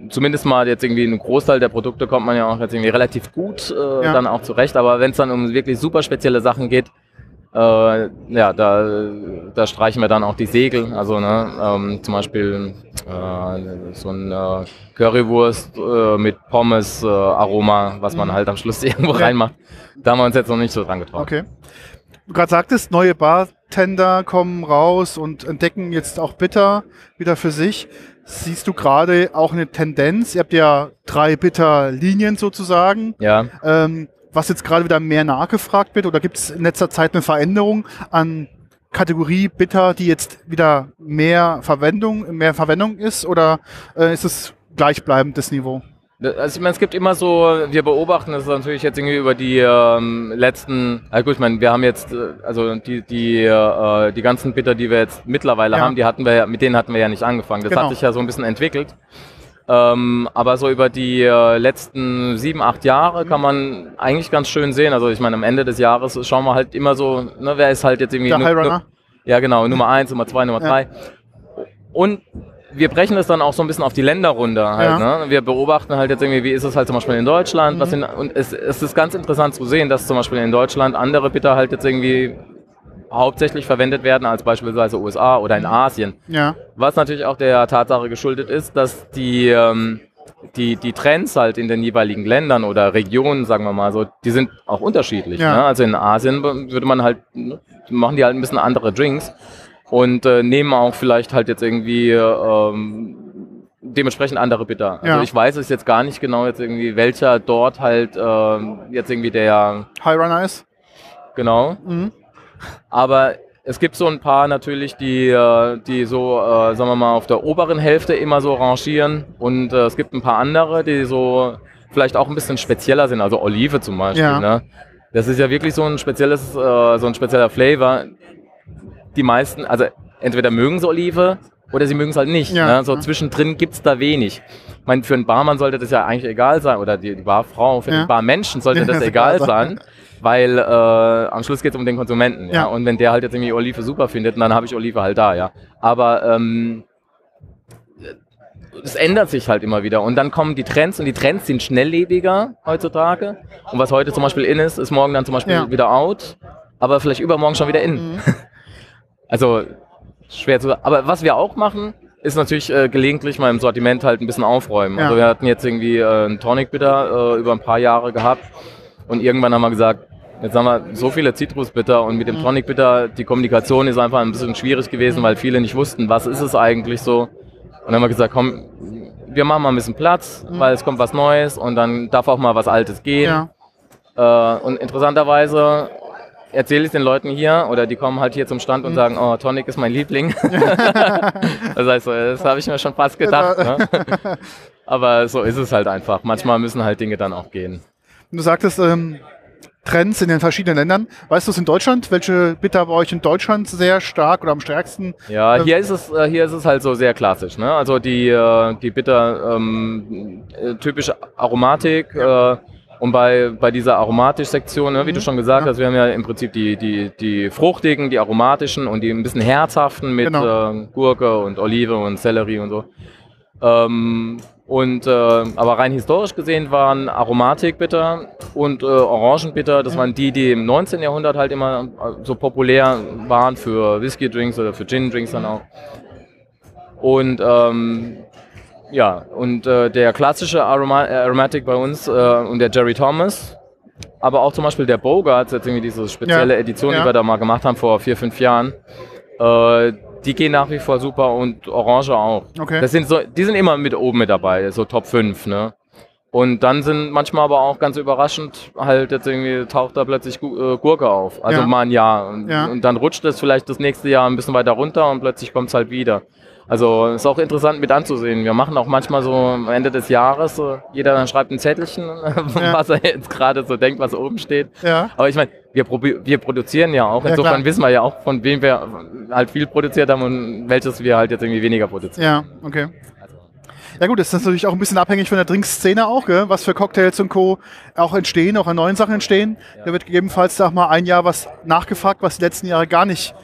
[0.09, 3.31] zumindest mal jetzt irgendwie einen Großteil der Produkte kommt man ja auch jetzt irgendwie relativ
[3.31, 4.13] gut äh, Ja.
[4.13, 4.75] dann auch zurecht.
[4.77, 6.87] Aber wenn es dann um wirklich super spezielle Sachen geht,
[7.53, 7.57] äh,
[8.29, 9.09] ja, da,
[9.53, 10.91] da streichen wir dann auch die Segel.
[10.93, 12.73] Also ne, ähm, zum Beispiel
[13.07, 14.65] äh, so ein äh,
[14.95, 18.33] Currywurst äh, mit Pommes äh, Aroma, was man Mhm.
[18.33, 19.25] halt am Schluss irgendwo Ja.
[19.25, 19.53] reinmacht.
[19.97, 21.21] Da haben wir uns jetzt noch nicht so dran getraut.
[21.21, 21.43] Okay.
[22.25, 26.83] Du gerade sagtest, neue Bartender kommen raus und entdecken jetzt auch Bitter
[27.17, 27.87] wieder für sich.
[28.25, 30.35] Siehst du gerade auch eine Tendenz?
[30.35, 33.15] Ihr habt ja drei Bitter-Linien sozusagen.
[33.19, 33.45] Ja.
[33.63, 36.05] ähm, was jetzt gerade wieder mehr nachgefragt wird?
[36.05, 38.47] Oder gibt es in letzter Zeit eine Veränderung an
[38.91, 43.25] Kategorie Bitter, die jetzt wieder mehr Verwendung, mehr Verwendung ist?
[43.25, 43.59] Oder
[43.95, 45.81] äh, ist es gleichbleibend das Niveau?
[46.23, 49.57] Also ich meine, es gibt immer so, wir beobachten das natürlich jetzt irgendwie über die
[49.59, 54.21] ähm, letzten, also gut, ich meine, wir haben jetzt, äh, also die, die, äh, die
[54.21, 55.83] ganzen Bitter, die wir jetzt mittlerweile Ja.
[55.83, 57.63] haben, die hatten wir ja, mit denen hatten wir ja nicht angefangen.
[57.63, 57.83] Das Genau.
[57.83, 58.95] hat sich ja so ein bisschen entwickelt.
[59.67, 64.71] Ähm, aber so über die äh, letzten sieben, acht Jahre kann man eigentlich ganz schön
[64.71, 64.93] sehen.
[64.93, 67.83] Also ich meine, am Ende des Jahres schauen wir halt immer so, ne, wer ist
[67.83, 68.83] halt jetzt irgendwie Der High Runner?
[69.25, 69.67] ja, genau.
[69.67, 70.67] Nummer eins, Nummer zwei, Nummer Ja.
[70.69, 70.87] drei.
[71.93, 72.21] Und
[72.75, 74.75] wir brechen das dann auch so ein bisschen auf die Länder runter.
[74.77, 75.19] Halt, Ja.
[75.19, 75.29] ne?
[75.29, 77.77] Wir beobachten halt jetzt irgendwie, wie ist es halt zum Beispiel in Deutschland.
[77.77, 77.81] Mhm.
[77.81, 80.95] Was in, und es, es ist ganz interessant zu sehen, dass zum Beispiel in Deutschland
[80.95, 82.35] andere Bitter halt jetzt irgendwie
[83.11, 85.61] hauptsächlich verwendet werden als beispielsweise USA oder Mhm.
[85.61, 86.13] in Asien.
[86.27, 89.99] Ja, Was natürlich auch der Tatsache geschuldet ist, dass die, ähm,
[90.55, 94.31] die, die Trends halt in den jeweiligen Ländern oder Regionen, sagen wir mal so, die
[94.31, 95.39] sind auch unterschiedlich.
[95.39, 95.57] Ja.
[95.57, 95.63] Ne?
[95.63, 97.59] Also in Asien würde man halt, ne,
[97.89, 99.31] machen die halt ein bisschen andere Drinks
[99.93, 103.15] und äh, nehmen auch vielleicht halt jetzt irgendwie ähm,
[103.81, 104.93] dementsprechend andere Bitter.
[105.03, 105.21] Also Ja.
[105.21, 109.29] ich weiß es jetzt gar nicht genau jetzt irgendwie, welcher dort halt ähm, jetzt irgendwie
[109.29, 110.65] der, High Runner ist.
[111.35, 112.11] genau, Mhm.
[112.89, 113.35] aber
[113.65, 117.27] es gibt so ein paar natürlich, die, äh, die so, äh, sagen wir mal, auf
[117.27, 119.23] der oberen Hälfte immer so rangieren.
[119.39, 121.53] Und äh, es gibt ein paar andere, die so
[121.91, 123.21] vielleicht auch ein bisschen spezieller sind.
[123.21, 124.23] Also Olive zum Beispiel.
[124.23, 124.39] Ja.
[124.41, 124.63] Ne?
[125.13, 128.03] Das ist ja wirklich so ein spezielles, äh, so ein spezieller Flavor.
[129.15, 129.85] Die meisten, also
[130.21, 131.37] entweder mögen sie Olive
[131.71, 132.53] oder sie mögen es halt nicht.
[132.53, 132.77] Ja.
[132.79, 132.83] Ne?
[132.83, 134.41] So zwischendrin gibt's da wenig.
[134.81, 137.81] Ich meine, für einen Barmann sollte das ja eigentlich egal sein, oder die, die Barfrau,
[137.81, 138.03] für Ja.
[138.03, 139.79] den Barmenschen sollte Ja, das das egal sein.
[140.21, 142.49] weil äh, am Schluss geht's um den Konsumenten.
[142.49, 142.65] Ja?
[142.65, 145.33] Und wenn der halt jetzt irgendwie Olive super findet, dann habe ich Olive halt da,
[145.35, 145.51] ja.
[145.81, 146.83] Aber ähm,
[148.83, 150.01] es ändert sich halt immer wieder.
[150.01, 153.37] Und dann kommen die Trends und die Trends sind schnelllebiger heutzutage.
[153.71, 156.37] Und was heute zum Beispiel in ist, ist morgen dann zum Beispiel wieder out,
[156.79, 158.19] aber vielleicht übermorgen schon wieder in.
[159.27, 159.63] Also
[160.29, 160.81] schwer zu sagen.
[160.83, 164.43] Aber was wir auch machen, ist natürlich äh, gelegentlich mal im Sortiment halt ein bisschen
[164.43, 164.97] aufräumen.
[164.97, 165.05] Ja.
[165.05, 168.43] Also wir hatten jetzt irgendwie äh, einen Tonic Bitter äh, über ein paar Jahre gehabt
[169.07, 170.07] und irgendwann haben wir gesagt,
[170.41, 174.19] jetzt haben wir so viele Zitrusbitter und mit dem Tonic Bitter, die Kommunikation ist einfach
[174.19, 177.23] ein bisschen schwierig gewesen, weil viele nicht wussten, was ist es eigentlich so.
[177.23, 178.63] Und dann haben wir gesagt, komm,
[179.27, 182.37] wir machen mal ein bisschen Platz, weil es kommt was Neues und dann darf auch
[182.37, 183.49] mal was Altes gehen.
[184.15, 184.55] Ja.
[184.55, 185.89] Äh, und interessanterweise
[186.53, 189.35] erzähle ich den Leuten hier oder die kommen halt hier zum Stand und sagen, oh,
[189.37, 190.33] Tonic ist mein Liebling.
[190.43, 193.57] das heißt, das habe ich mir schon fast gedacht.
[193.57, 194.37] Ne?
[194.85, 196.23] Aber so ist es halt einfach.
[196.23, 197.81] Manchmal müssen halt Dinge dann auch gehen.
[198.31, 199.19] Du sagtest ähm,
[199.85, 201.07] Trends in den verschiedenen Ländern.
[201.29, 202.09] Weißt du es in Deutschland?
[202.11, 205.13] Welche Bitter bei euch in Deutschland sehr stark oder am stärksten?
[205.27, 207.57] Ja, Ähm, hier ist es, äh, hier ist es halt so sehr klassisch.
[207.57, 207.71] Ne?
[207.71, 212.15] Also die, äh, die Bitter ähm, äh, typische Aromatik.
[212.15, 212.57] Äh,
[213.03, 215.65] und bei, bei dieser Aromatisch-Sektion, ne, wie du schon gesagt Mhm.
[215.67, 215.71] ja.
[215.71, 219.23] hast, wir haben ja im Prinzip die, die, die fruchtigen, die aromatischen und die ein
[219.23, 220.71] bisschen herzhaften mit Genau.
[220.71, 222.85] äh, Gurke und Olive und Sellerie und so.
[223.61, 224.37] Ähm,
[224.67, 230.53] und äh, aber rein historisch gesehen waren Aromatikbitter und äh, Orangenbitter, das waren die, die
[230.53, 231.01] im 19.
[231.01, 235.61] Jahrhundert halt immer äh, so populär waren für Whisky-Drinks oder für Gin-Drinks dann auch.
[237.01, 238.15] Und ähm,
[238.93, 243.57] ja, und äh, der klassische Aroma Aromatic bei uns äh, und der Jerry Thomas,
[244.19, 246.99] aber auch zum Beispiel der Bogart, jetzt irgendwie diese spezielle Ja, Edition, ja.
[246.99, 248.73] die wir da mal gemacht haben vor vier, fünf Jahren,
[249.39, 249.93] äh,
[250.25, 252.45] die gehen nach wie vor super und Orange auch.
[252.57, 252.79] Okay.
[252.79, 255.73] Das sind so, die sind immer mit oben mit dabei, so Top 5, ne?
[256.31, 260.77] Und dann sind manchmal aber auch ganz überraschend halt jetzt irgendwie taucht da plötzlich äh,
[260.77, 261.43] Gurke auf.
[261.45, 261.67] Also Ja.
[261.67, 262.29] mal ein Jahr.
[262.29, 265.53] Und, und dann rutscht es vielleicht das nächste Jahr ein bisschen weiter runter und plötzlich
[265.53, 266.23] kommt es halt wieder.
[266.67, 268.43] Also ist auch interessant mit anzusehen.
[268.43, 272.07] Wir machen auch manchmal so am Ende des Jahres, so, jeder dann schreibt ein Zettelchen,
[272.71, 274.69] was er jetzt gerade so denkt, was oben steht.
[274.81, 275.09] Ja.
[275.17, 275.85] Aber ich meine, wir,
[276.25, 277.23] wir produzieren ja auch.
[277.23, 277.65] Ja, Insofern klar.
[277.65, 278.87] wissen wir ja auch, von wem wir
[279.31, 282.23] halt viel produziert haben und welches wir halt jetzt irgendwie weniger produzieren.
[282.23, 282.87] Ja, okay.
[283.99, 286.49] Ja gut, das ist natürlich auch ein bisschen abhängig von der Trinkszene auch, gell?
[286.49, 287.59] was für Cocktails und Co.
[287.95, 289.57] auch entstehen, auch an neuen Sachen entstehen.
[289.85, 293.35] Da wird gegebenenfalls sag mal ein Jahr was nachgefragt, was die letzten Jahre gar nicht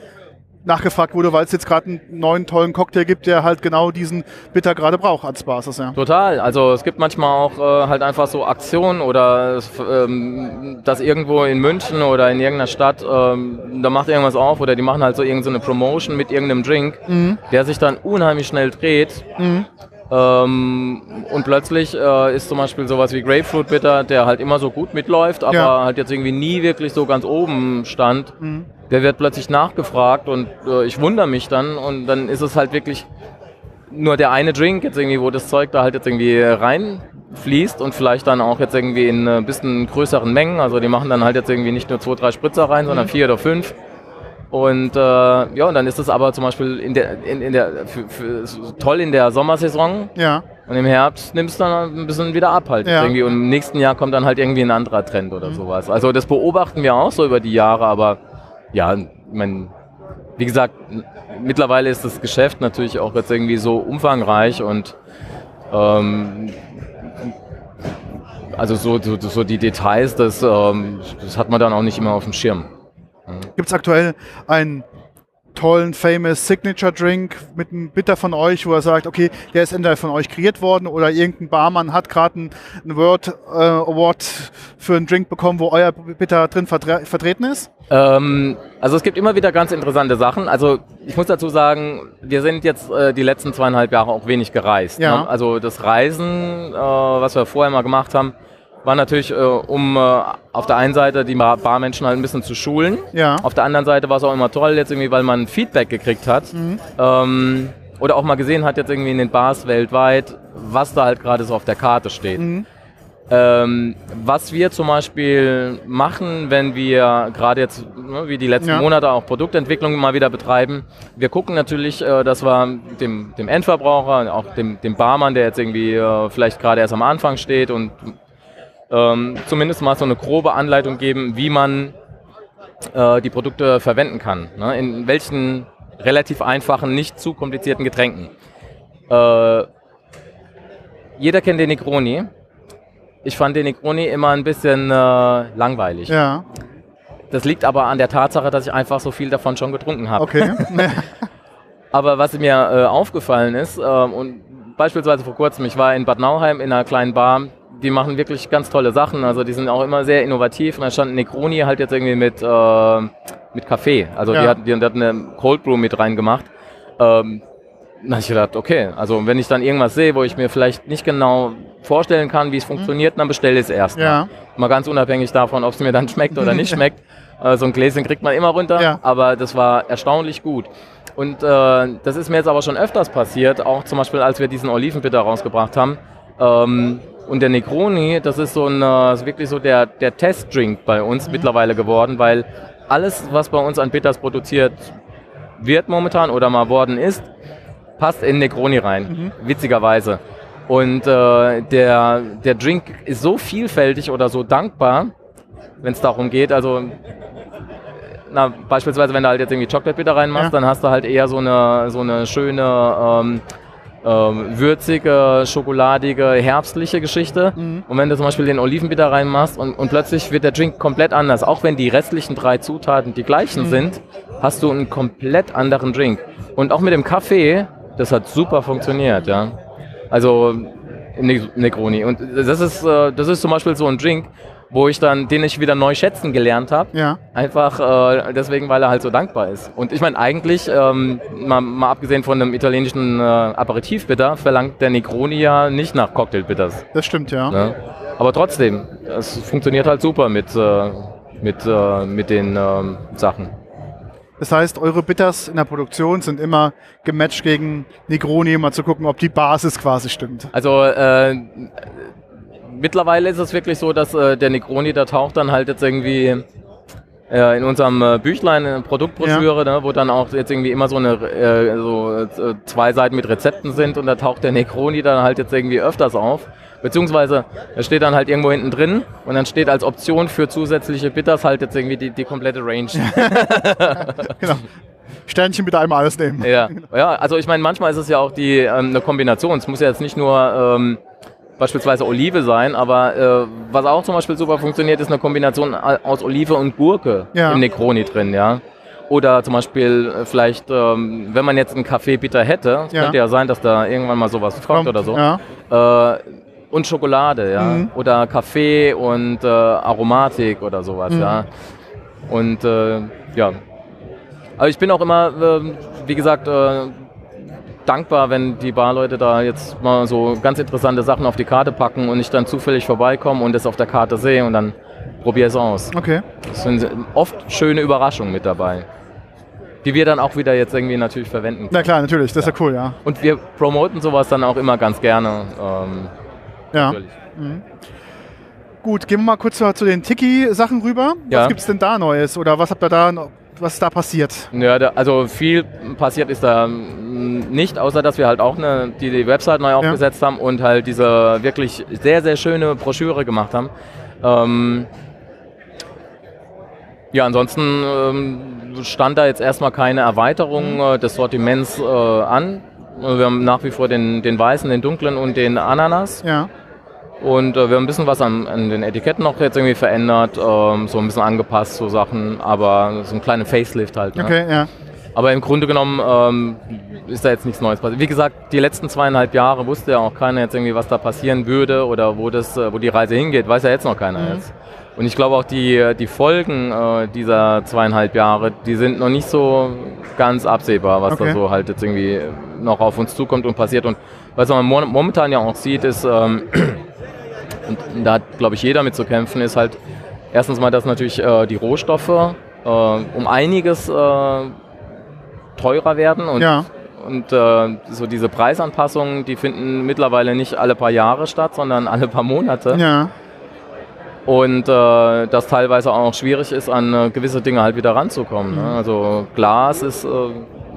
[0.66, 4.24] nachgefragt wurde, weil es jetzt gerade einen neuen tollen Cocktail gibt, der halt genau diesen
[4.54, 5.78] Bitter gerade braucht als Basis.
[5.78, 5.92] Ja.
[5.92, 6.40] Total.
[6.40, 11.60] Also es gibt manchmal auch äh, halt einfach so Aktionen oder ähm, dass irgendwo in
[11.60, 15.24] München oder in irgendeiner Stadt, ähm, da macht irgendwas auf oder die machen halt so
[15.24, 17.00] irgendeine Promotion mit irgendeinem Drink,
[17.52, 19.24] der sich dann unheimlich schnell dreht.
[20.12, 21.02] Ähm,
[21.32, 24.94] und plötzlich äh, ist zum Beispiel sowas wie Grapefruit Bitter, der halt immer so gut
[24.94, 25.84] mitläuft, aber Ja.
[25.86, 28.34] halt jetzt irgendwie nie wirklich so ganz oben stand.
[28.90, 32.74] Der wird plötzlich nachgefragt und äh, ich wundere mich dann und dann ist es halt
[32.74, 33.06] wirklich
[33.92, 37.94] nur der eine Drink jetzt irgendwie, wo das Zeug da halt jetzt irgendwie reinfließt und
[37.94, 40.60] vielleicht dann auch jetzt irgendwie in ein bisschen größeren Mengen.
[40.60, 43.26] Also die machen dann halt jetzt irgendwie nicht nur zwei, drei Spritzer rein, sondern vier
[43.26, 43.74] oder fünf.
[44.52, 47.86] Und äh, ja, und dann ist es aber zum Beispiel in der, in, in der
[47.86, 48.46] für, für,
[48.80, 52.68] toll in der Sommersaison Ja, und im Herbst nimmst du dann ein bisschen wieder ab
[52.68, 53.04] halt Ja.
[53.04, 55.88] irgendwie und im nächsten Jahr kommt dann halt irgendwie ein anderer Trend oder sowas.
[55.90, 58.18] Also das beobachten wir auch so über die Jahre, aber
[58.74, 59.70] ja, ich mein,
[60.38, 60.74] wie gesagt,
[61.40, 64.96] mittlerweile ist das Geschäft natürlich auch jetzt irgendwie so umfangreich und
[65.72, 66.50] ähm,
[68.58, 72.14] also so, so, so die Details, das, ähm, das hat man dann auch nicht immer
[72.14, 72.66] auf dem Schirm.
[73.56, 74.16] Gibt es aktuell
[74.48, 74.84] einen
[75.60, 79.74] tollen, famous Signature Drink mit einem Bitter von euch, wo er sagt, okay, der ist
[79.74, 82.50] entweder von euch kreiert worden oder irgendein Barmann hat gerade einen,
[82.84, 84.24] einen World äh, Award
[84.78, 87.72] für einen Drink bekommen, wo euer Bitter drin vertre vertreten ist?
[87.90, 90.48] Ähm, also es gibt immer wieder ganz interessante Sachen.
[90.48, 94.54] Also ich muss dazu sagen, wir sind jetzt äh, die letzten zweieinhalb Jahre auch wenig
[94.54, 95.00] gereist.
[95.00, 95.22] Ja.
[95.24, 95.30] Ne?
[95.30, 98.34] Also das Reisen, äh, was wir vorher mal gemacht haben,
[98.84, 100.00] war natürlich, äh, um äh,
[100.54, 102.98] auf der einen Seite die Bar- Barmenschen halt ein bisschen zu schulen.
[103.14, 103.36] Ja.
[103.44, 106.28] Auf der anderen Seite war es auch immer toll, jetzt irgendwie, weil man Feedback gekriegt
[106.28, 106.44] hat.
[106.98, 107.70] Ähm,
[108.00, 111.44] oder auch mal gesehen hat, jetzt irgendwie in den Bars weltweit, was da halt gerade
[111.44, 112.40] so auf der Karte steht.
[113.32, 113.96] Ähm,
[114.26, 118.82] was wir zum Beispiel machen, wenn wir gerade jetzt, ne, wie die letzten Ja.
[118.82, 120.84] Monate auch Produktentwicklung mal wieder betreiben,
[121.16, 125.60] wir gucken natürlich, äh, dass wir dem, dem Endverbraucher, auch dem, dem Barmann, der jetzt
[125.60, 127.92] irgendwie äh, vielleicht gerade erst am Anfang steht und
[128.92, 131.94] ähm, zumindest mal so eine grobe Anleitung geben, wie man
[132.94, 134.50] äh, die Produkte verwenden kann.
[134.58, 134.78] Ne?
[134.78, 135.66] In welchen
[136.00, 138.30] relativ einfachen, nicht zu komplizierten Getränken.
[139.10, 139.64] Äh,
[141.18, 142.24] jeder kennt den Negroni.
[143.24, 146.08] Ich fand den Negroni immer ein bisschen äh, langweilig.
[146.08, 146.46] Ja,
[147.32, 150.24] Das liegt aber an der Tatsache, dass ich einfach so viel davon schon getrunken habe.
[150.24, 150.54] okay.
[151.92, 156.20] Aber was mir äh, aufgefallen ist, ähm, und beispielsweise vor kurzem, ich war in Bad
[156.20, 157.48] Nauheim in einer kleinen Bar,
[157.82, 159.24] die machen wirklich ganz tolle Sachen.
[159.24, 160.78] Also die sind auch immer sehr innovativ.
[160.78, 163.02] Und da stand ein Negroni halt jetzt irgendwie mit, äh,
[163.54, 164.08] mit Kaffee.
[164.16, 164.48] Also die, Ja.
[164.50, 166.46] hat, die, die hat eine Cold Brew mit reingemacht.
[167.00, 167.42] Ähm,
[168.02, 170.88] dann habe ich gedacht, okay, also wenn ich dann irgendwas sehe, wo ich mir vielleicht
[170.88, 171.52] nicht genau
[171.82, 173.98] vorstellen kann, wie es funktioniert, dann bestelle ich es erst.
[173.98, 174.04] Mhm.
[174.04, 174.28] Ja.
[174.56, 177.02] Mal ganz unabhängig davon, ob es mir dann schmeckt oder nicht schmeckt.
[177.44, 179.00] Äh, so ein Gläschen kriegt man immer runter, Ja.
[179.02, 180.66] aber das war erstaunlich gut.
[181.16, 184.48] Und äh, das ist mir jetzt aber schon öfters passiert, auch zum Beispiel, als wir
[184.48, 185.98] diesen Olivenbitter rausgebracht haben.
[186.40, 187.00] Ähm,
[187.30, 191.02] und der Negroni, das ist so ein, äh, ist wirklich so der, der Testdrink bei
[191.02, 191.32] uns Mhm.
[191.34, 192.44] mittlerweile geworden, weil
[192.88, 194.74] alles, was bei uns an Bitters produziert
[195.60, 197.24] wird momentan oder mal worden ist,
[198.00, 200.20] passt in Negroni rein, witzigerweise.
[200.68, 205.08] Und äh, der, der Drink ist so vielfältig oder so dankbar,
[205.82, 206.52] wenn es darum geht.
[206.52, 206.84] Also
[208.32, 210.60] na, beispielsweise, wenn du halt jetzt irgendwie Chocolate Bitter reinmachst, Ja.
[210.60, 213.42] dann hast du halt eher so eine, so eine schöne, ähm,
[214.06, 217.54] ähm, würzige, schokoladige, herbstliche Geschichte.
[217.56, 217.84] Mhm.
[217.88, 221.14] Und wenn du zum Beispiel den Olivenbitter reinmachst und, und plötzlich wird der Drink komplett
[221.14, 223.70] anders, auch wenn die restlichen drei Zutaten die gleichen Mhm.
[223.70, 224.02] sind,
[224.42, 226.20] hast du einen komplett anderen Drink.
[226.56, 227.68] Und auch mit dem Kaffee,
[227.98, 229.52] das hat super funktioniert, ja.
[230.10, 230.54] Also
[231.22, 232.06] Ne- Negroni.
[232.06, 234.28] Und das ist, äh, das ist zum Beispiel so ein Drink,
[234.70, 236.98] wo ich dann, den ich wieder neu schätzen gelernt habe.
[236.98, 237.18] Ja.
[237.34, 239.72] Einfach äh, deswegen, weil er halt so dankbar ist.
[239.76, 244.90] Und ich meine, eigentlich, ähm, mal, mal abgesehen von einem italienischen äh, Aperitivbitter, verlangt der
[244.90, 246.86] Negroni ja nicht nach Cocktailbitters.
[246.94, 247.50] Das stimmt, ja.
[247.50, 247.76] Ne?
[248.18, 250.92] Aber trotzdem, es funktioniert halt super mit, äh,
[251.42, 253.50] mit, äh, mit den ähm, Sachen.
[254.40, 256.74] Das heißt, eure Bitters in der Produktion sind immer
[257.04, 260.48] gematcht gegen Negroni, um mal zu gucken, ob die Basis quasi stimmt.
[260.54, 261.36] Also äh,
[262.80, 266.44] mittlerweile ist es wirklich so, dass äh, der Negroni, der taucht dann halt jetzt irgendwie
[267.32, 271.14] äh, in unserem äh, Büchlein, Produktbroschüre, ne, wo dann auch jetzt irgendwie immer so eine
[271.14, 275.38] äh, so äh, zwei Seiten mit Rezepten sind und da taucht der Negroni dann halt
[275.38, 276.48] jetzt irgendwie öfters auf.
[276.82, 277.44] Beziehungsweise
[277.76, 281.44] er steht dann halt irgendwo hinten drin und dann steht als Option für zusätzliche Bitters
[281.44, 282.90] halt jetzt irgendwie die, die komplette Range.
[284.40, 284.56] Genau.
[285.26, 286.44] Sternchen bitte einmal alles nehmen.
[286.44, 289.58] Ja, ja also ich meine, manchmal ist es ja auch die, ähm, eine Kombination.
[289.58, 290.98] Es muss ja jetzt nicht nur ähm,
[291.60, 296.24] beispielsweise Olive sein, aber äh, was auch zum Beispiel super funktioniert, ist eine Kombination aus
[296.24, 297.52] Olive und Gurke Ja.
[297.52, 298.62] im Negroni drin, ja.
[299.10, 303.04] Oder zum Beispiel äh, vielleicht, ähm, wenn man jetzt einen Kaffee bitter hätte, es Ja.
[303.04, 305.18] könnte ja sein, dass da irgendwann mal sowas kommt oder so.
[305.18, 305.40] Ja.
[306.16, 306.20] Äh,
[306.72, 307.62] und Schokolade, ja.
[307.64, 307.92] Mhm.
[307.96, 311.22] Oder Kaffee und äh, Aromatik oder sowas, Mhm.
[311.22, 311.46] ja.
[312.30, 313.00] Und äh,
[313.36, 313.52] ja.
[314.58, 316.88] Aber ich bin auch immer, ähm, wie gesagt, äh,
[317.86, 322.10] dankbar, wenn die Barleute da jetzt mal so ganz interessante Sachen auf die Karte packen
[322.10, 324.74] und ich dann zufällig vorbeikomme und es auf der Karte sehe und dann
[325.24, 325.92] probiere es aus.
[325.96, 326.22] Okay.
[326.52, 328.86] Es sind oft schöne Überraschungen mit dabei,
[329.86, 331.70] die wir dann auch wieder jetzt irgendwie natürlich verwenden können.
[331.72, 332.32] Na klar, natürlich.
[332.34, 332.94] Das ist ja cool, ja.
[333.04, 335.46] Und wir promoten sowas dann auch immer ganz gerne.
[335.60, 336.08] Ähm,
[336.74, 336.88] Ja.
[336.92, 337.10] natürlich.
[338.82, 341.14] Gut, gehen wir mal kurz zu den Tiki-Sachen rüber.
[341.30, 341.42] Ja.
[341.42, 342.38] Was gibt's denn da Neues?
[342.38, 343.12] Oder was habt ihr da,
[343.62, 344.50] was ist da passiert?
[344.52, 345.64] Ja, da, also viel
[345.98, 349.74] passiert ist da mm, nicht, außer dass wir halt auch eine, die, die Website neu
[349.74, 353.70] aufgesetzt haben und halt diese wirklich sehr, sehr schöne Broschüre gemacht haben.
[354.24, 354.88] Ähm,
[357.12, 362.62] ja, ansonsten ähm, stand da jetzt erstmal keine Erweiterung äh, des Sortiments äh, an.
[363.00, 366.22] Wir haben nach wie vor den, den weißen, den dunklen und den Ananas.
[366.26, 366.50] Ja.
[367.22, 370.38] Und äh, wir haben ein bisschen was an, an den Etiketten noch jetzt irgendwie verändert,
[370.38, 374.16] ähm, so ein bisschen angepasst, so Sachen, aber so ein kleiner Facelift halt.
[374.16, 374.24] Ne?
[374.24, 374.68] Okay, ja.
[375.16, 376.56] Aber im Grunde genommen ähm,
[377.08, 378.00] ist da jetzt nichts Neues passiert.
[378.00, 381.46] Wie gesagt, die letzten zweieinhalb Jahre wusste ja auch keiner jetzt irgendwie, was da passieren
[381.46, 384.54] würde oder wo, das, äh, wo die Reise hingeht, weiß ja jetzt noch keiner jetzt.
[384.96, 389.28] Und ich glaube auch die, die Folgen äh, dieser zweieinhalb Jahre, die sind noch nicht
[389.28, 389.72] so
[390.18, 391.26] ganz absehbar, was Okay.
[391.28, 392.20] da so halt jetzt irgendwie
[392.62, 393.86] noch auf uns zukommt und passiert.
[393.86, 393.98] Und
[394.36, 396.44] was man mo- momentan ja auch sieht, ist, ähm,
[397.70, 399.78] und da hat, glaube ich, jeder mit zu kämpfen, ist halt
[400.34, 403.94] erstens mal, dass natürlich äh, die Rohstoffe äh, um einiges äh,
[405.58, 406.66] teurer werden und, Ja.
[407.06, 412.08] und äh, so diese Preisanpassungen, die finden mittlerweile nicht alle paar Jahre statt, sondern alle
[412.08, 412.76] paar Monate.
[412.78, 413.10] Ja.
[414.26, 418.56] Und äh, das teilweise auch schwierig ist, an äh, gewisse Dinge halt wieder ranzukommen.
[418.56, 418.76] Ne?
[418.76, 420.10] Also Glas ist äh,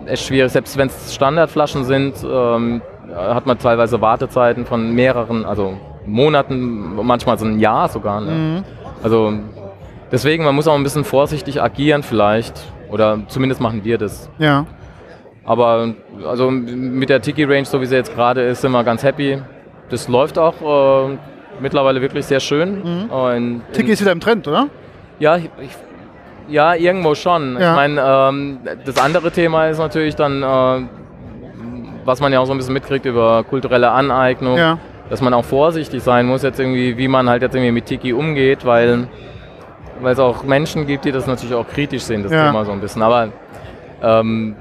[0.06, 2.80] echt schwierig, selbst wenn es Standardflaschen sind, ähm,
[3.14, 8.20] hat man teilweise Wartezeiten von mehreren, also Monaten, manchmal so ein Jahr sogar.
[8.20, 8.64] Ne?
[9.02, 9.32] Also
[10.10, 12.60] deswegen, man muss auch ein bisschen vorsichtig agieren vielleicht.
[12.90, 14.28] Oder zumindest machen wir das.
[14.38, 14.66] Ja.
[15.44, 15.94] Aber
[16.26, 19.40] also mit der Tiki-Range, so wie sie jetzt gerade ist, sind wir ganz happy.
[19.88, 20.54] Das läuft auch
[21.10, 21.16] äh,
[21.60, 23.08] mittlerweile wirklich sehr schön.
[23.10, 24.68] Und Tiki ist wieder im Trend, oder?
[25.18, 25.48] ja, ich,
[26.48, 27.56] ja, irgendwo schon.
[27.58, 27.70] Ja.
[27.70, 30.86] Ich meine, ähm, das andere Thema ist natürlich dann, äh,
[32.04, 34.78] was man ja auch so ein bisschen mitkriegt über kulturelle Aneignung, Ja.
[35.12, 38.14] Dass man auch vorsichtig sein muss, jetzt irgendwie, wie man halt jetzt irgendwie mit Tiki
[38.14, 39.08] umgeht, weil,
[40.00, 42.46] weil es auch Menschen gibt, die das natürlich auch kritisch sehen, das Ja.
[42.46, 43.02] Thema so ein bisschen.
[43.02, 43.28] Aber
[44.02, 44.56] ähm,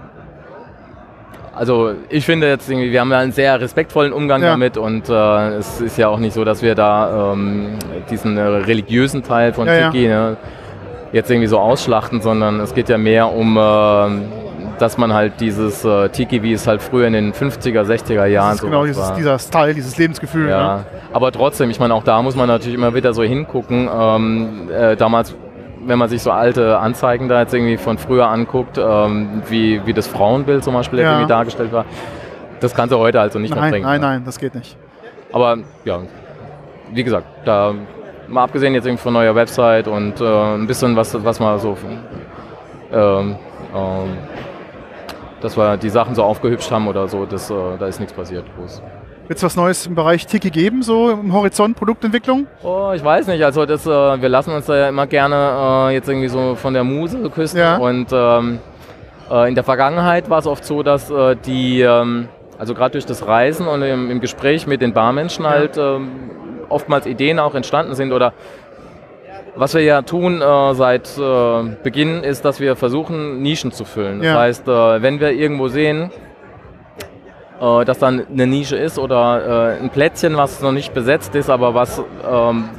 [1.55, 4.49] also ich finde jetzt irgendwie, wir haben ja einen sehr respektvollen Umgang Ja.
[4.49, 7.77] damit und äh, es ist ja auch nicht so, dass wir da ähm,
[8.09, 9.89] diesen äh, religiösen Teil von Ja, ja.
[9.91, 10.35] Tiki ne,
[11.13, 14.40] jetzt irgendwie so ausschlachten, sondern es geht ja mehr um, äh,
[14.81, 18.49] dass man halt dieses äh, Tiki, wie es halt früher in den 50er, 60er Jahren
[18.49, 19.15] Das ist genau dieses, war.
[19.15, 20.49] dieser Style, dieses Lebensgefühl.
[20.49, 20.85] Ja, Ne?
[21.13, 23.89] aber trotzdem, ich meine, auch da muss man natürlich immer wieder so hingucken.
[23.93, 25.35] Ähm, äh, damals,
[25.85, 29.93] wenn man sich so alte Anzeigen da jetzt irgendwie von früher anguckt, ähm, wie, wie
[29.93, 31.11] das Frauenbild zum Beispiel Ja.
[31.13, 31.85] irgendwie dargestellt war,
[32.59, 33.85] das kannst du heute also nicht mehr Nein, bringen.
[33.85, 34.07] nein, ne?
[34.07, 34.77] nein, das geht nicht.
[35.33, 35.99] Aber ja,
[36.93, 37.73] wie gesagt, da
[38.27, 41.75] mal abgesehen jetzt irgendwie von neuer Website und äh, ein bisschen was, was mal so,
[42.93, 43.35] ähm,
[43.75, 44.17] ähm,
[45.43, 48.45] dass wir die Sachen so aufgehübscht haben oder so, das, äh, da ist nichts passiert.
[48.55, 48.81] Groß.
[49.27, 52.47] Wird es was Neues im Bereich Tiki geben, so im Horizont Produktentwicklung?
[52.63, 53.43] Oh, ich weiß nicht.
[53.45, 56.73] Also das, äh, wir lassen uns da ja immer gerne äh, jetzt irgendwie so von
[56.73, 57.59] der Muse küssen.
[57.59, 57.77] Ja.
[57.77, 58.59] Und ähm,
[59.31, 62.27] äh, in der Vergangenheit war es oft so, dass äh, die, ähm,
[62.57, 66.09] also gerade durch das Reisen und im, im Gespräch mit den Barmenschen halt ähm,
[66.67, 68.33] oftmals Ideen auch entstanden sind oder
[69.55, 74.19] was wir ja tun äh, seit äh, Beginn ist, dass wir versuchen, Nischen zu füllen.
[74.19, 74.39] Das Ja.
[74.39, 76.09] heißt, äh, wenn wir irgendwo sehen,
[77.61, 81.49] äh, dass dann eine Nische ist oder äh, ein Plätzchen, was noch nicht besetzt ist,
[81.49, 82.69] aber was, ähm,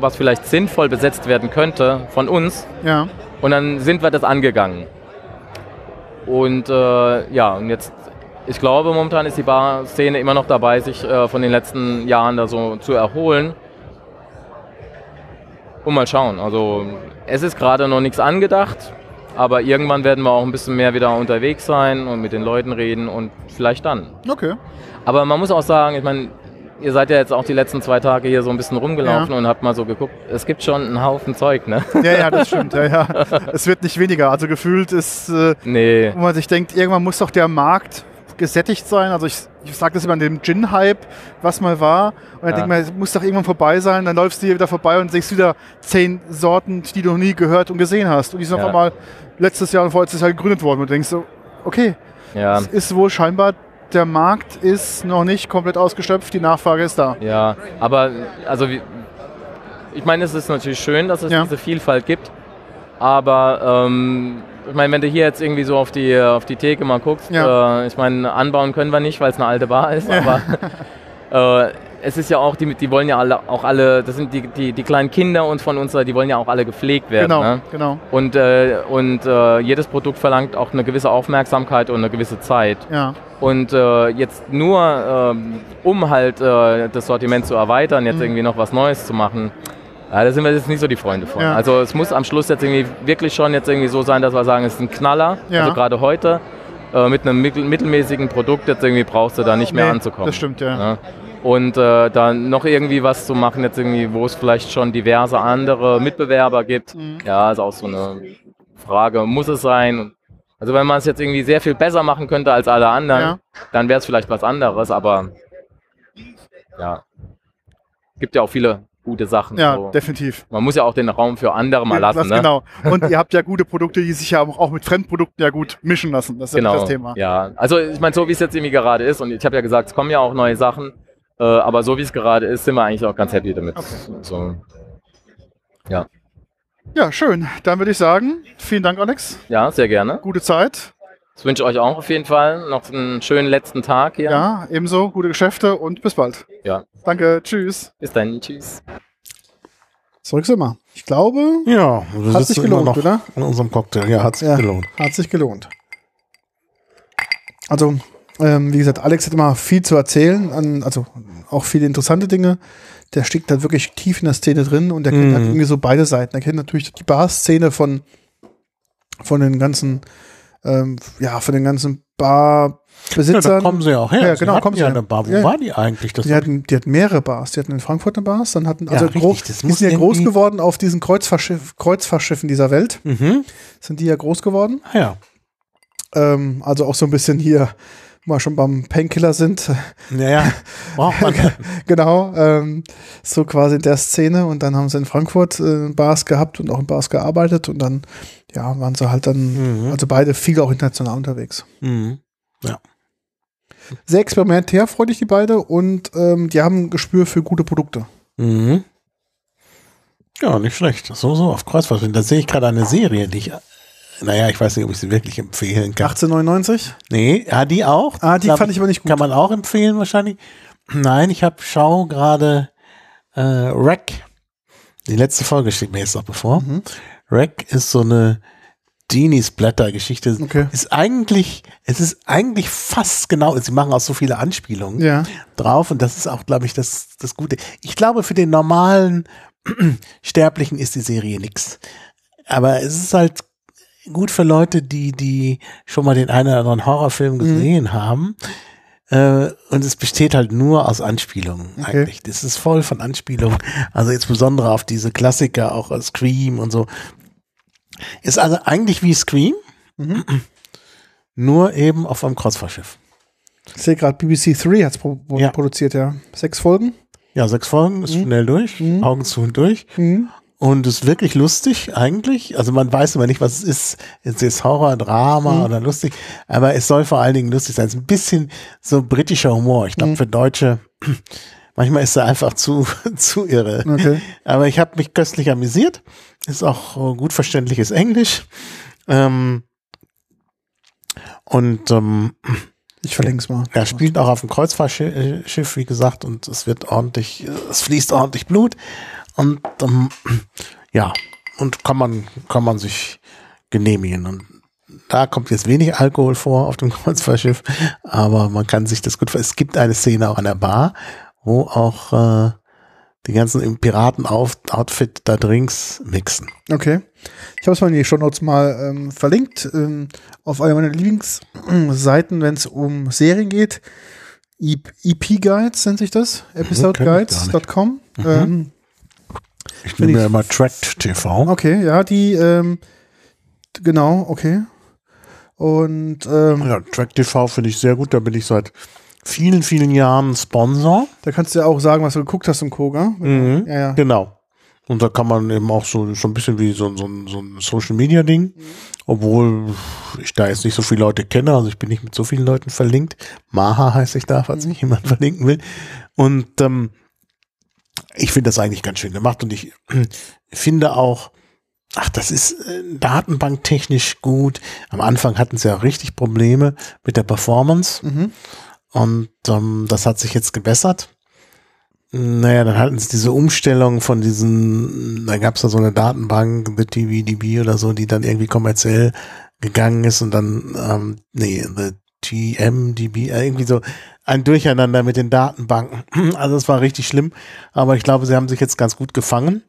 [0.00, 3.06] was vielleicht sinnvoll besetzt werden könnte von uns, Ja.
[3.40, 4.86] und dann sind wir das angegangen.
[6.26, 7.92] Und äh, ja, und jetzt,
[8.48, 12.46] ich glaube, momentan ist die Bar-Szene immer noch dabei, sich von den letzten Jahren da
[12.46, 13.54] so zu erholen.
[15.86, 16.38] Und mal schauen.
[16.40, 16.84] Also,
[17.26, 18.92] es ist gerade noch nichts angedacht,
[19.36, 22.72] aber irgendwann werden wir auch ein bisschen mehr wieder unterwegs sein und mit den Leuten
[22.72, 24.10] reden und vielleicht dann.
[24.28, 24.54] Okay.
[25.04, 26.28] Aber man muss auch sagen, ich meine,
[26.80, 29.46] ihr seid ja jetzt auch die letzten zwei Tage hier so ein bisschen rumgelaufen und
[29.46, 31.84] habt mal so geguckt, es gibt schon einen Haufen Zeug, ne?
[32.02, 32.74] Ja, ja, das stimmt.
[32.74, 33.06] Ja, ja.
[33.52, 34.30] Es wird nicht weniger.
[34.32, 36.12] Also gefühlt ist, äh, Nee.
[36.14, 38.04] wo man sich denkt, irgendwann muss doch der Markt
[38.36, 39.10] gesättigt sein.
[39.10, 41.06] Also ich, ich sage das immer an dem Gin-Hype,
[41.42, 42.12] was mal war.
[42.34, 42.56] Und dann Ja.
[42.56, 44.04] denkt man, es muss doch irgendwann vorbei sein.
[44.04, 47.34] Dann läufst du hier wieder vorbei und siehst wieder zehn Sorten, die du noch nie
[47.34, 48.34] gehört und gesehen hast.
[48.34, 48.62] Und die sind Ja.
[48.64, 48.92] auf einmal
[49.38, 50.80] letztes Jahr und vorletztes Jahr gegründet worden.
[50.80, 51.24] Und du denkst so,
[51.64, 51.94] okay,
[52.34, 52.58] Ja.
[52.58, 53.54] es ist wohl scheinbar,
[53.92, 57.16] der Markt ist noch nicht komplett ausgeschöpft, die Nachfrage ist da.
[57.20, 58.10] Ja, aber
[58.46, 58.66] also
[59.94, 61.44] ich meine, es ist natürlich schön, dass es Ja.
[61.44, 62.30] diese Vielfalt gibt,
[62.98, 66.84] aber ähm, ich meine, wenn du hier jetzt irgendwie so auf die, auf die Theke
[66.84, 67.82] mal guckst, Ja.
[67.82, 70.40] äh, ich meine, anbauen können wir nicht, weil es eine alte Bar ist, aber
[71.66, 71.72] äh,
[72.02, 74.72] es ist ja auch, die, die wollen ja alle, auch alle, das sind die, die,
[74.72, 77.28] die kleinen Kinder und von uns, die wollen ja auch alle gepflegt werden.
[77.28, 77.60] Genau, Ne?
[77.72, 77.98] genau.
[78.12, 82.78] Und, äh, und äh, jedes Produkt verlangt auch eine gewisse Aufmerksamkeit und eine gewisse Zeit.
[82.92, 84.80] Ja, Und äh, jetzt nur,
[85.34, 88.10] ähm, um halt äh, das Sortiment zu erweitern, Mhm.
[88.10, 89.50] jetzt irgendwie noch was Neues zu machen,
[90.12, 91.42] ja, da sind wir jetzt nicht so die Freunde von.
[91.42, 91.54] Ja.
[91.54, 94.44] Also es muss am Schluss jetzt irgendwie wirklich schon jetzt irgendwie so sein, dass wir
[94.44, 95.38] sagen, es ist ein Knaller.
[95.50, 95.62] Ja.
[95.62, 96.40] Also gerade heute
[96.94, 100.26] äh, mit einem mittel mittelmäßigen Produkt jetzt irgendwie brauchst du da nicht mehr Nee, anzukommen.
[100.26, 100.76] das stimmt, ja.
[100.76, 100.98] Ne?
[101.42, 105.38] Und äh, dann noch irgendwie was zu machen, jetzt irgendwie, wo es vielleicht schon diverse
[105.38, 106.94] andere Mitbewerber gibt.
[106.94, 107.18] Mhm.
[107.24, 108.20] Ja, ist auch so eine
[108.76, 110.12] Frage, muss es sein?
[110.58, 113.38] Also wenn man es jetzt irgendwie sehr viel besser machen könnte als alle anderen, Ja.
[113.72, 115.28] dann wäre es vielleicht was anderes, aber
[116.78, 117.02] ja,
[118.18, 119.56] gibt ja auch viele gute Sachen.
[119.56, 119.90] ja, so.
[119.90, 120.44] definitiv.
[120.50, 122.18] Man muss ja auch den Raum für andere mal Ja, lassen.
[122.18, 122.36] das ne?
[122.36, 122.62] Genau.
[122.84, 126.10] Und ihr habt ja gute Produkte, die sich ja auch mit Fremdprodukten ja gut mischen
[126.12, 126.38] lassen.
[126.38, 127.14] Das ist ja Genau, nicht das Thema.
[127.16, 127.52] ja.
[127.56, 129.88] Also ich meine, so wie es jetzt irgendwie gerade ist, und ich habe ja gesagt,
[129.88, 130.92] es kommen ja auch neue Sachen,
[131.38, 133.76] äh, aber so wie es gerade ist, sind wir eigentlich auch ganz happy damit.
[134.22, 134.56] So,
[136.94, 137.46] Ja, schön.
[137.62, 139.38] Dann würde ich sagen, vielen Dank, Alex.
[139.48, 140.18] ja, sehr gerne.
[140.22, 140.94] Gute Zeit.
[141.36, 142.68] Das wünsche ich euch auch auf jeden Fall.
[142.70, 144.30] Noch einen schönen letzten Tag hier.
[144.30, 145.10] Ja, ebenso.
[145.10, 146.46] Gute Geschäfte und bis bald.
[146.64, 146.84] Ja.
[147.04, 147.40] Danke.
[147.44, 147.92] Tschüss.
[148.00, 148.40] Bis dann.
[148.40, 148.82] Tschüss.
[150.22, 150.76] Zurück sind wir.
[150.94, 153.20] Ich glaube, Ja, Hat sich gelohnt, noch oder?
[153.36, 154.08] In unserem Cocktail.
[154.08, 154.56] Ja, hat sich Ja.
[154.56, 154.86] gelohnt.
[154.98, 155.68] hat sich gelohnt.
[157.68, 157.94] Also,
[158.40, 161.06] ähm, wie gesagt, Alex hat immer viel zu erzählen, an, also
[161.50, 162.58] auch viele interessante Dinge.
[163.14, 165.34] Der steckt da wirklich tief in der Szene drin und der kennt Mhm.
[165.34, 166.34] halt irgendwie so beide Seiten.
[166.34, 168.02] Er kennt natürlich die Bar-Szene von,
[169.22, 170.00] von den ganzen,
[170.66, 173.42] ähm, ja, von den ganzen Ja, Barbesitzern.
[173.42, 174.20] da kommen sie auch her.
[174.26, 175.26] Ja, sie genau, kommen sie ja eine Bar.
[175.26, 175.44] Wo Ja, ja.
[175.44, 176.12] war die eigentlich?
[176.12, 177.52] Das die hatten, die hatten mehrere Bars.
[177.52, 179.98] Die hatten in Frankfurt eine Bars, dann hatten, also richtig, groß, das die sind ja
[179.98, 183.00] groß geworden auf diesen Kreuzfahrtschiff, Kreuzfahrtschiffen dieser Welt.
[183.04, 183.44] mhm.
[183.80, 184.80] Sind die ja groß geworden.
[184.92, 185.16] Ja.
[186.14, 187.68] Ähm, also auch so ein bisschen hier
[188.26, 189.70] mal schon beim Painkiller sind.
[190.10, 190.52] Naja,
[190.96, 191.34] braucht man.
[191.86, 192.84] genau, ähm,
[193.22, 194.46] so quasi in der Szene.
[194.46, 197.68] Und dann haben sie in Frankfurt äh, Bars gehabt und auch in Bars gearbeitet.
[197.68, 198.02] Und dann,
[198.54, 199.92] ja, waren sie halt dann, Mhm.
[199.92, 201.64] also beide viel auch international unterwegs.
[201.80, 202.18] Mhm.
[204.04, 205.58] Sehr experimentärfreudig, die beide.
[205.58, 208.06] Und ähm, die haben ein Gespür für gute Produkte.
[208.36, 208.84] Mhm.
[210.42, 211.06] Ja, nicht schlecht.
[211.14, 212.02] So, so auf Kreuzfahrt.
[212.14, 213.52] Da sehe ich gerade eine Serie, die ich,
[214.20, 216.08] naja, ich weiß nicht, ob ich sie wirklich empfehlen kann.
[216.08, 216.94] 1899?
[217.10, 218.16] Nee, ja, die auch.
[218.20, 219.10] Ah, die Glaub, fand ich aber nicht gut.
[219.10, 220.36] Kann man auch empfehlen wahrscheinlich.
[220.92, 222.70] Nein, ich habe schau gerade
[223.34, 224.24] äh, Wreck.
[225.08, 226.60] Die letzte Folge steht mir jetzt noch bevor.
[226.62, 226.82] Mhm.
[227.28, 228.40] Wreck ist so eine
[229.12, 230.36] Denis Blätter Geschichte.
[230.40, 230.66] Okay.
[230.72, 235.22] Ist eigentlich, es ist eigentlich fast genau, sie machen auch so viele Anspielungen Ja.
[235.56, 237.56] drauf und das ist auch, glaube ich, das, das Gute.
[237.82, 239.24] Ich glaube, für den normalen
[240.22, 241.78] Sterblichen ist die Serie nix.
[242.46, 243.40] Aber es ist halt
[244.12, 246.86] gut für Leute, die, die schon mal den einen oder anderen Mhm.
[246.86, 248.36] Horrorfilm gesehen haben.
[249.08, 251.98] Äh, und es besteht halt nur aus Anspielungen Okay.
[252.02, 252.22] eigentlich.
[252.22, 253.58] Das ist voll von Anspielungen.
[253.92, 256.86] Also insbesondere auf diese Klassiker, auch Scream und so.
[258.22, 259.54] Ist also eigentlich wie Scream,
[259.96, 260.24] Mhm.
[261.34, 262.98] nur eben auf einem Kreuzfahrtschiff.
[263.74, 265.50] Ich sehe gerade, BBC 3 hat es pro Ja.
[265.50, 266.14] produziert, ja.
[266.34, 266.92] Sechs Folgen.
[267.34, 269.02] Ja, sechs Folgen ist schnell durch, Mhm.
[269.04, 269.86] Augen zu und durch.
[269.96, 270.28] Mhm.
[270.58, 272.56] Und ist wirklich lustig eigentlich.
[272.58, 273.96] Also man weiß immer nicht, was es ist.
[274.22, 275.62] Ist es Horror, Drama Mhm.
[275.64, 276.14] oder lustig.
[276.46, 277.86] Aber es soll vor allen Dingen lustig sein.
[277.86, 278.50] Es ist ein bisschen
[278.80, 279.86] so britischer Humor.
[279.86, 280.16] Ich glaube Mhm.
[280.16, 280.78] für Deutsche,
[281.76, 283.84] manchmal ist er einfach zu, zu irre.
[283.86, 284.20] Okay.
[284.44, 286.02] Aber ich habe mich köstlich amüsiert.
[286.46, 288.46] Ist auch äh, gut verständliches Englisch.
[289.08, 289.62] Ähm,
[291.44, 292.34] und ähm,
[293.04, 293.64] Ich verlinke es mal.
[293.72, 298.12] er spielt auch auf dem Kreuzfahrtschiff, wie gesagt, und es wird ordentlich, äh, es fließt
[298.12, 298.76] ordentlich Blut.
[299.36, 300.08] Und ähm,
[300.92, 301.12] ja,
[301.58, 303.20] und kann man, kann man sich
[303.70, 304.26] genehmigen.
[304.26, 304.42] Und
[305.08, 307.62] da kommt jetzt wenig Alkohol vor auf dem Kreuzfahrtschiff,
[308.02, 310.94] aber man kann sich das gut ver- Es gibt eine Szene auch an der Bar,
[311.44, 312.52] wo auch äh,
[313.26, 316.48] die ganzen im Piraten-Outfit da Drinks mixen.
[316.70, 317.00] Okay.
[317.60, 319.68] Ich habe es mal in die Shownotes mal ähm, verlinkt.
[319.74, 320.08] Ähm,
[320.44, 323.80] auf einer meiner Lieblingsseiten, wenn es um Serien geht.
[324.60, 326.44] E- EP-Guides nennt sich das.
[326.54, 328.00] Episodeguides.com.
[328.24, 328.72] Ähm,
[329.84, 331.48] Ich nehme ja immer Tracked TV.
[331.48, 332.78] okay, ja, die, ähm,
[333.82, 334.62] genau, okay.
[335.56, 338.12] Und ähm, Ja, Track TV finde ich sehr gut.
[338.12, 338.72] Da bin ich seit
[339.24, 341.08] vielen, vielen Jahren Sponsor.
[341.22, 343.14] da kannst du ja auch sagen, was du geguckt hast im Koga.
[343.18, 343.64] Mhm.
[343.66, 343.92] Ja, ja.
[343.92, 344.32] Genau.
[344.88, 347.56] Und da kann man eben auch so, so ein bisschen wie so, so, so ein
[347.58, 348.52] Social Media Ding,
[349.06, 349.74] obwohl
[350.22, 352.46] ich da jetzt nicht so viele Leute kenne, also ich bin nicht mit so vielen
[352.46, 353.16] Leuten verlinkt.
[353.50, 355.58] Maha heißt ich da, falls sich jemand verlinken will.
[356.14, 356.90] Und ähm,
[358.16, 359.72] ich finde das eigentlich ganz schön gemacht und ich
[360.52, 361.30] finde auch,
[361.94, 364.60] ach, das ist äh, datenbanktechnisch gut.
[364.90, 366.74] Am Anfang hatten sie ja richtig Probleme
[367.04, 368.04] mit der Performance.
[368.06, 368.32] Mhm.
[368.92, 371.10] Und ähm, das hat sich jetzt gebessert.
[372.12, 376.72] Naja, dann hatten sie diese Umstellung von diesen, da gab es da so eine Datenbank,
[376.76, 379.12] The TVDB oder so, die dann irgendwie kommerziell
[379.60, 383.80] gegangen ist und dann, ähm, nee, The TMDB, äh, irgendwie so
[384.24, 386.04] ein Durcheinander mit den Datenbanken.
[386.36, 387.32] Also es war richtig schlimm,
[387.72, 389.62] aber ich glaube, sie haben sich jetzt ganz gut gefangen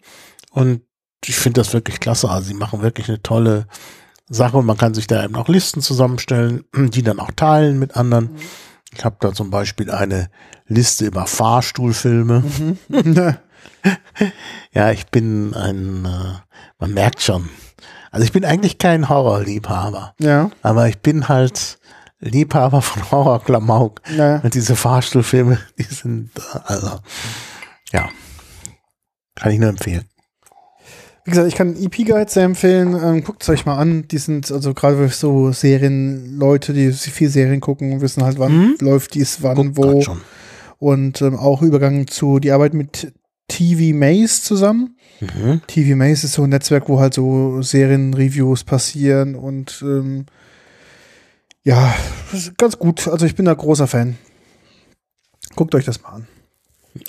[0.51, 0.81] und
[1.25, 2.29] ich finde das wirklich klasse.
[2.29, 3.67] Also sie machen wirklich eine tolle
[4.29, 7.95] Sache und man kann sich da eben auch Listen zusammenstellen, die dann auch teilen mit
[7.95, 8.29] anderen.
[8.93, 10.29] Ich habe da zum Beispiel eine
[10.65, 12.43] Liste über Fahrstuhlfilme.
[12.87, 13.37] Mhm.
[14.73, 16.39] Ja, ich bin ein, äh,
[16.79, 17.49] man merkt schon.
[18.11, 21.79] Also ich bin eigentlich kein Horrorliebhaber, ja, aber ich bin halt
[22.19, 24.01] Liebhaber von Horrorklamauk.
[24.15, 24.37] ja.
[24.39, 26.31] Und diese Fahrstuhlfilme, die sind,
[26.65, 26.99] also,
[27.93, 28.09] ja,
[29.35, 30.05] kann ich nur empfehlen.
[31.25, 32.97] Wie gesagt, ich kann EP-Guides sehr empfehlen.
[33.03, 34.07] Ähm, Guckt es euch mal an.
[34.07, 38.75] Die sind also gerade für so Serienleute, die viel Serien gucken, wissen halt, wann Mhm.
[38.79, 40.05] läuft dies, wann, Guck wo.
[40.79, 43.11] Und ähm, auch Übergang zu die Arbeit mit
[43.49, 44.95] TV Maze zusammen.
[45.19, 45.61] Mhm.
[45.67, 50.27] TV Maze ist so ein Netzwerk, wo halt so Serienreviews passieren und ähm,
[51.67, 51.93] ja,
[52.57, 53.07] ganz gut.
[53.07, 54.17] Also ich bin da großer Fan.
[55.55, 56.27] Guckt euch das mal an.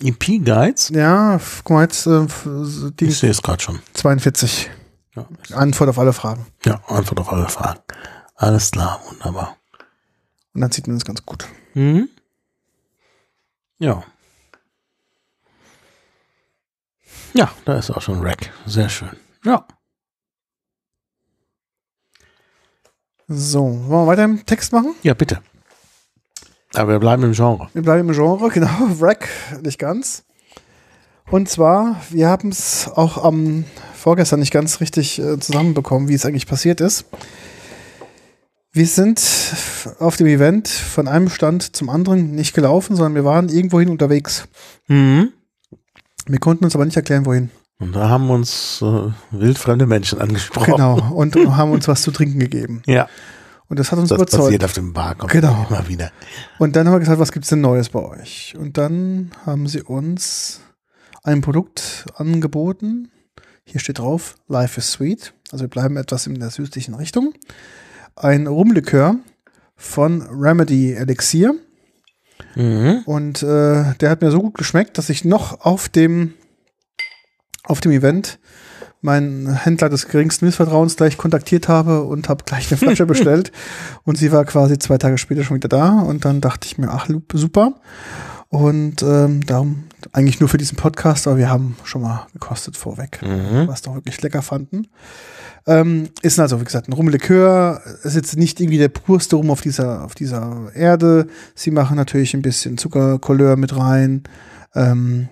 [0.01, 0.90] EP-Guides?
[0.90, 2.26] Ja, f- guck mal jetzt äh,
[3.01, 3.78] die Ich sehe es gerade schon.
[3.94, 4.70] 42.
[5.16, 5.26] Ja,
[5.56, 6.47] Antwort auf alle Fragen.
[6.64, 7.80] ja, Antwort auf alle Fragen.
[8.35, 9.56] Alles klar, wunderbar.
[10.55, 11.47] Und dann sieht man das ganz gut.
[11.74, 12.09] Mhm.
[13.78, 14.05] Ja.
[17.35, 18.51] Ja, da ist auch schon Rack.
[18.66, 19.10] Sehr schön.
[19.44, 19.66] Ja.
[23.29, 24.95] So, wollen wir weiter im Text machen?
[25.03, 25.41] Ja, bitte.
[26.75, 27.69] Aber wir bleiben im Genre.
[27.75, 28.69] Wir bleiben im Genre, genau.
[28.99, 29.29] Wreck,
[29.63, 30.25] nicht ganz.
[31.31, 33.65] Und zwar, wir haben es auch am
[33.95, 37.05] vorgestern nicht ganz richtig äh, zusammenbekommen, wie es eigentlich passiert ist.
[38.73, 39.21] Wir sind
[39.99, 44.49] auf dem Event von einem Stand zum anderen nicht gelaufen, sondern wir waren irgendwohin unterwegs.
[44.87, 45.33] Mhm.
[46.27, 47.51] Wir konnten uns aber nicht erklären, wohin.
[47.81, 50.75] Und da haben uns äh, wildfremde Menschen angesprochen.
[50.75, 51.11] Genau.
[51.15, 52.83] Und haben uns was zu trinken gegeben.
[52.87, 53.09] Ja,
[53.69, 54.43] Und das hat uns das überzeugt.
[54.45, 55.15] passiert auf dem Bar.
[55.15, 55.67] kommt Genau.
[55.69, 56.11] Immer wieder.
[56.59, 58.55] Und dann haben wir gesagt, was gibt's denn Neues bei euch?
[58.59, 60.61] Und dann haben sie uns
[61.23, 63.11] ein Produkt angeboten.
[63.65, 65.33] Hier steht drauf, Life is Sweet.
[65.53, 67.35] Also wir bleiben etwas in der süßlichen Richtung.
[68.17, 69.17] Ein Rumlikör
[69.77, 71.55] von Remedy Elixir.
[72.57, 73.03] Mhm.
[73.05, 76.35] Und äh, der hat mir so gut geschmeckt, dass ich noch auf dem,
[77.64, 78.39] auf dem Event
[79.01, 83.52] meinen Händler des geringsten Missvertrauens gleich kontaktiert habe und habe gleich eine Flasche bestellt.
[84.05, 86.01] Und sie war quasi zwei Tage später schon wieder da.
[86.01, 87.74] Und dann dachte ich mir, ach, super.
[88.48, 93.20] Und ähm, darum eigentlich nur für diesen Podcast, aber wir haben schon mal gekostet vorweg,
[93.22, 93.68] Mhm.
[93.68, 94.89] was doch wirklich lecker fanden.
[95.66, 97.82] Ähm, ist also, wie gesagt, ein Rumlikör.
[98.02, 101.26] Ist jetzt nicht irgendwie der purste Rum auf dieser, auf dieser Erde.
[101.55, 104.22] Sie machen natürlich ein bisschen Zuckerkolleur mit rein.
[104.74, 105.28] Ähm,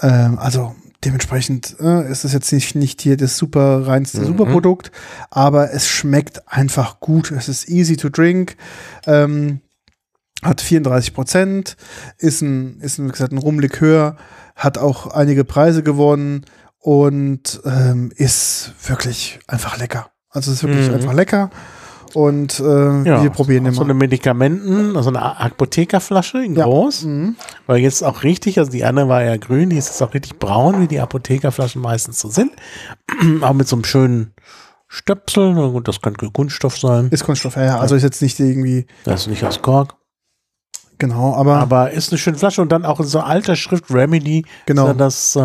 [0.00, 0.74] ähm, also
[1.04, 4.26] dementsprechend äh, ist es jetzt nicht, nicht hier das super reinste Mhm.
[4.26, 4.90] Superprodukt,
[5.30, 7.30] aber es schmeckt einfach gut.
[7.30, 8.56] Es ist easy to drink.
[9.06, 9.60] Ähm,
[10.42, 11.76] hat 34 Prozent,
[12.18, 14.16] ist ein, ist ein, wie gesagt, ein Rumlikör,
[14.54, 16.44] hat auch einige Preise gewonnen
[16.78, 20.10] und ähm, ist wirklich einfach lecker.
[20.30, 20.94] Also es ist wirklich Mhm.
[20.94, 21.50] einfach lecker
[22.16, 22.64] und äh,
[23.04, 23.90] Ja, wir probieren so immer.
[23.90, 26.64] eine Medikamenten, also eine Apothekerflasche in Ja.
[26.64, 27.04] groß.
[27.04, 27.36] Mhm.
[27.66, 30.38] Weil jetzt auch richtig, also die andere war ja grün, die ist jetzt auch richtig
[30.38, 32.52] braun, wie die Apothekerflaschen meistens so sind.
[33.42, 34.32] auch mit so einem schönen
[34.88, 37.08] Stöpsel, na gut, das könnte Kunststoff sein.
[37.10, 37.78] Ist Kunststoff, ja, ja.
[37.80, 39.94] Also ist jetzt nicht irgendwie, Das ist nicht aus Kork.
[40.98, 44.44] Genau, aber, Aber ist eine schöne Flasche und dann auch in so alter Schrift Remedy.
[44.66, 44.90] Genau.
[44.90, 45.40] Ist das äh,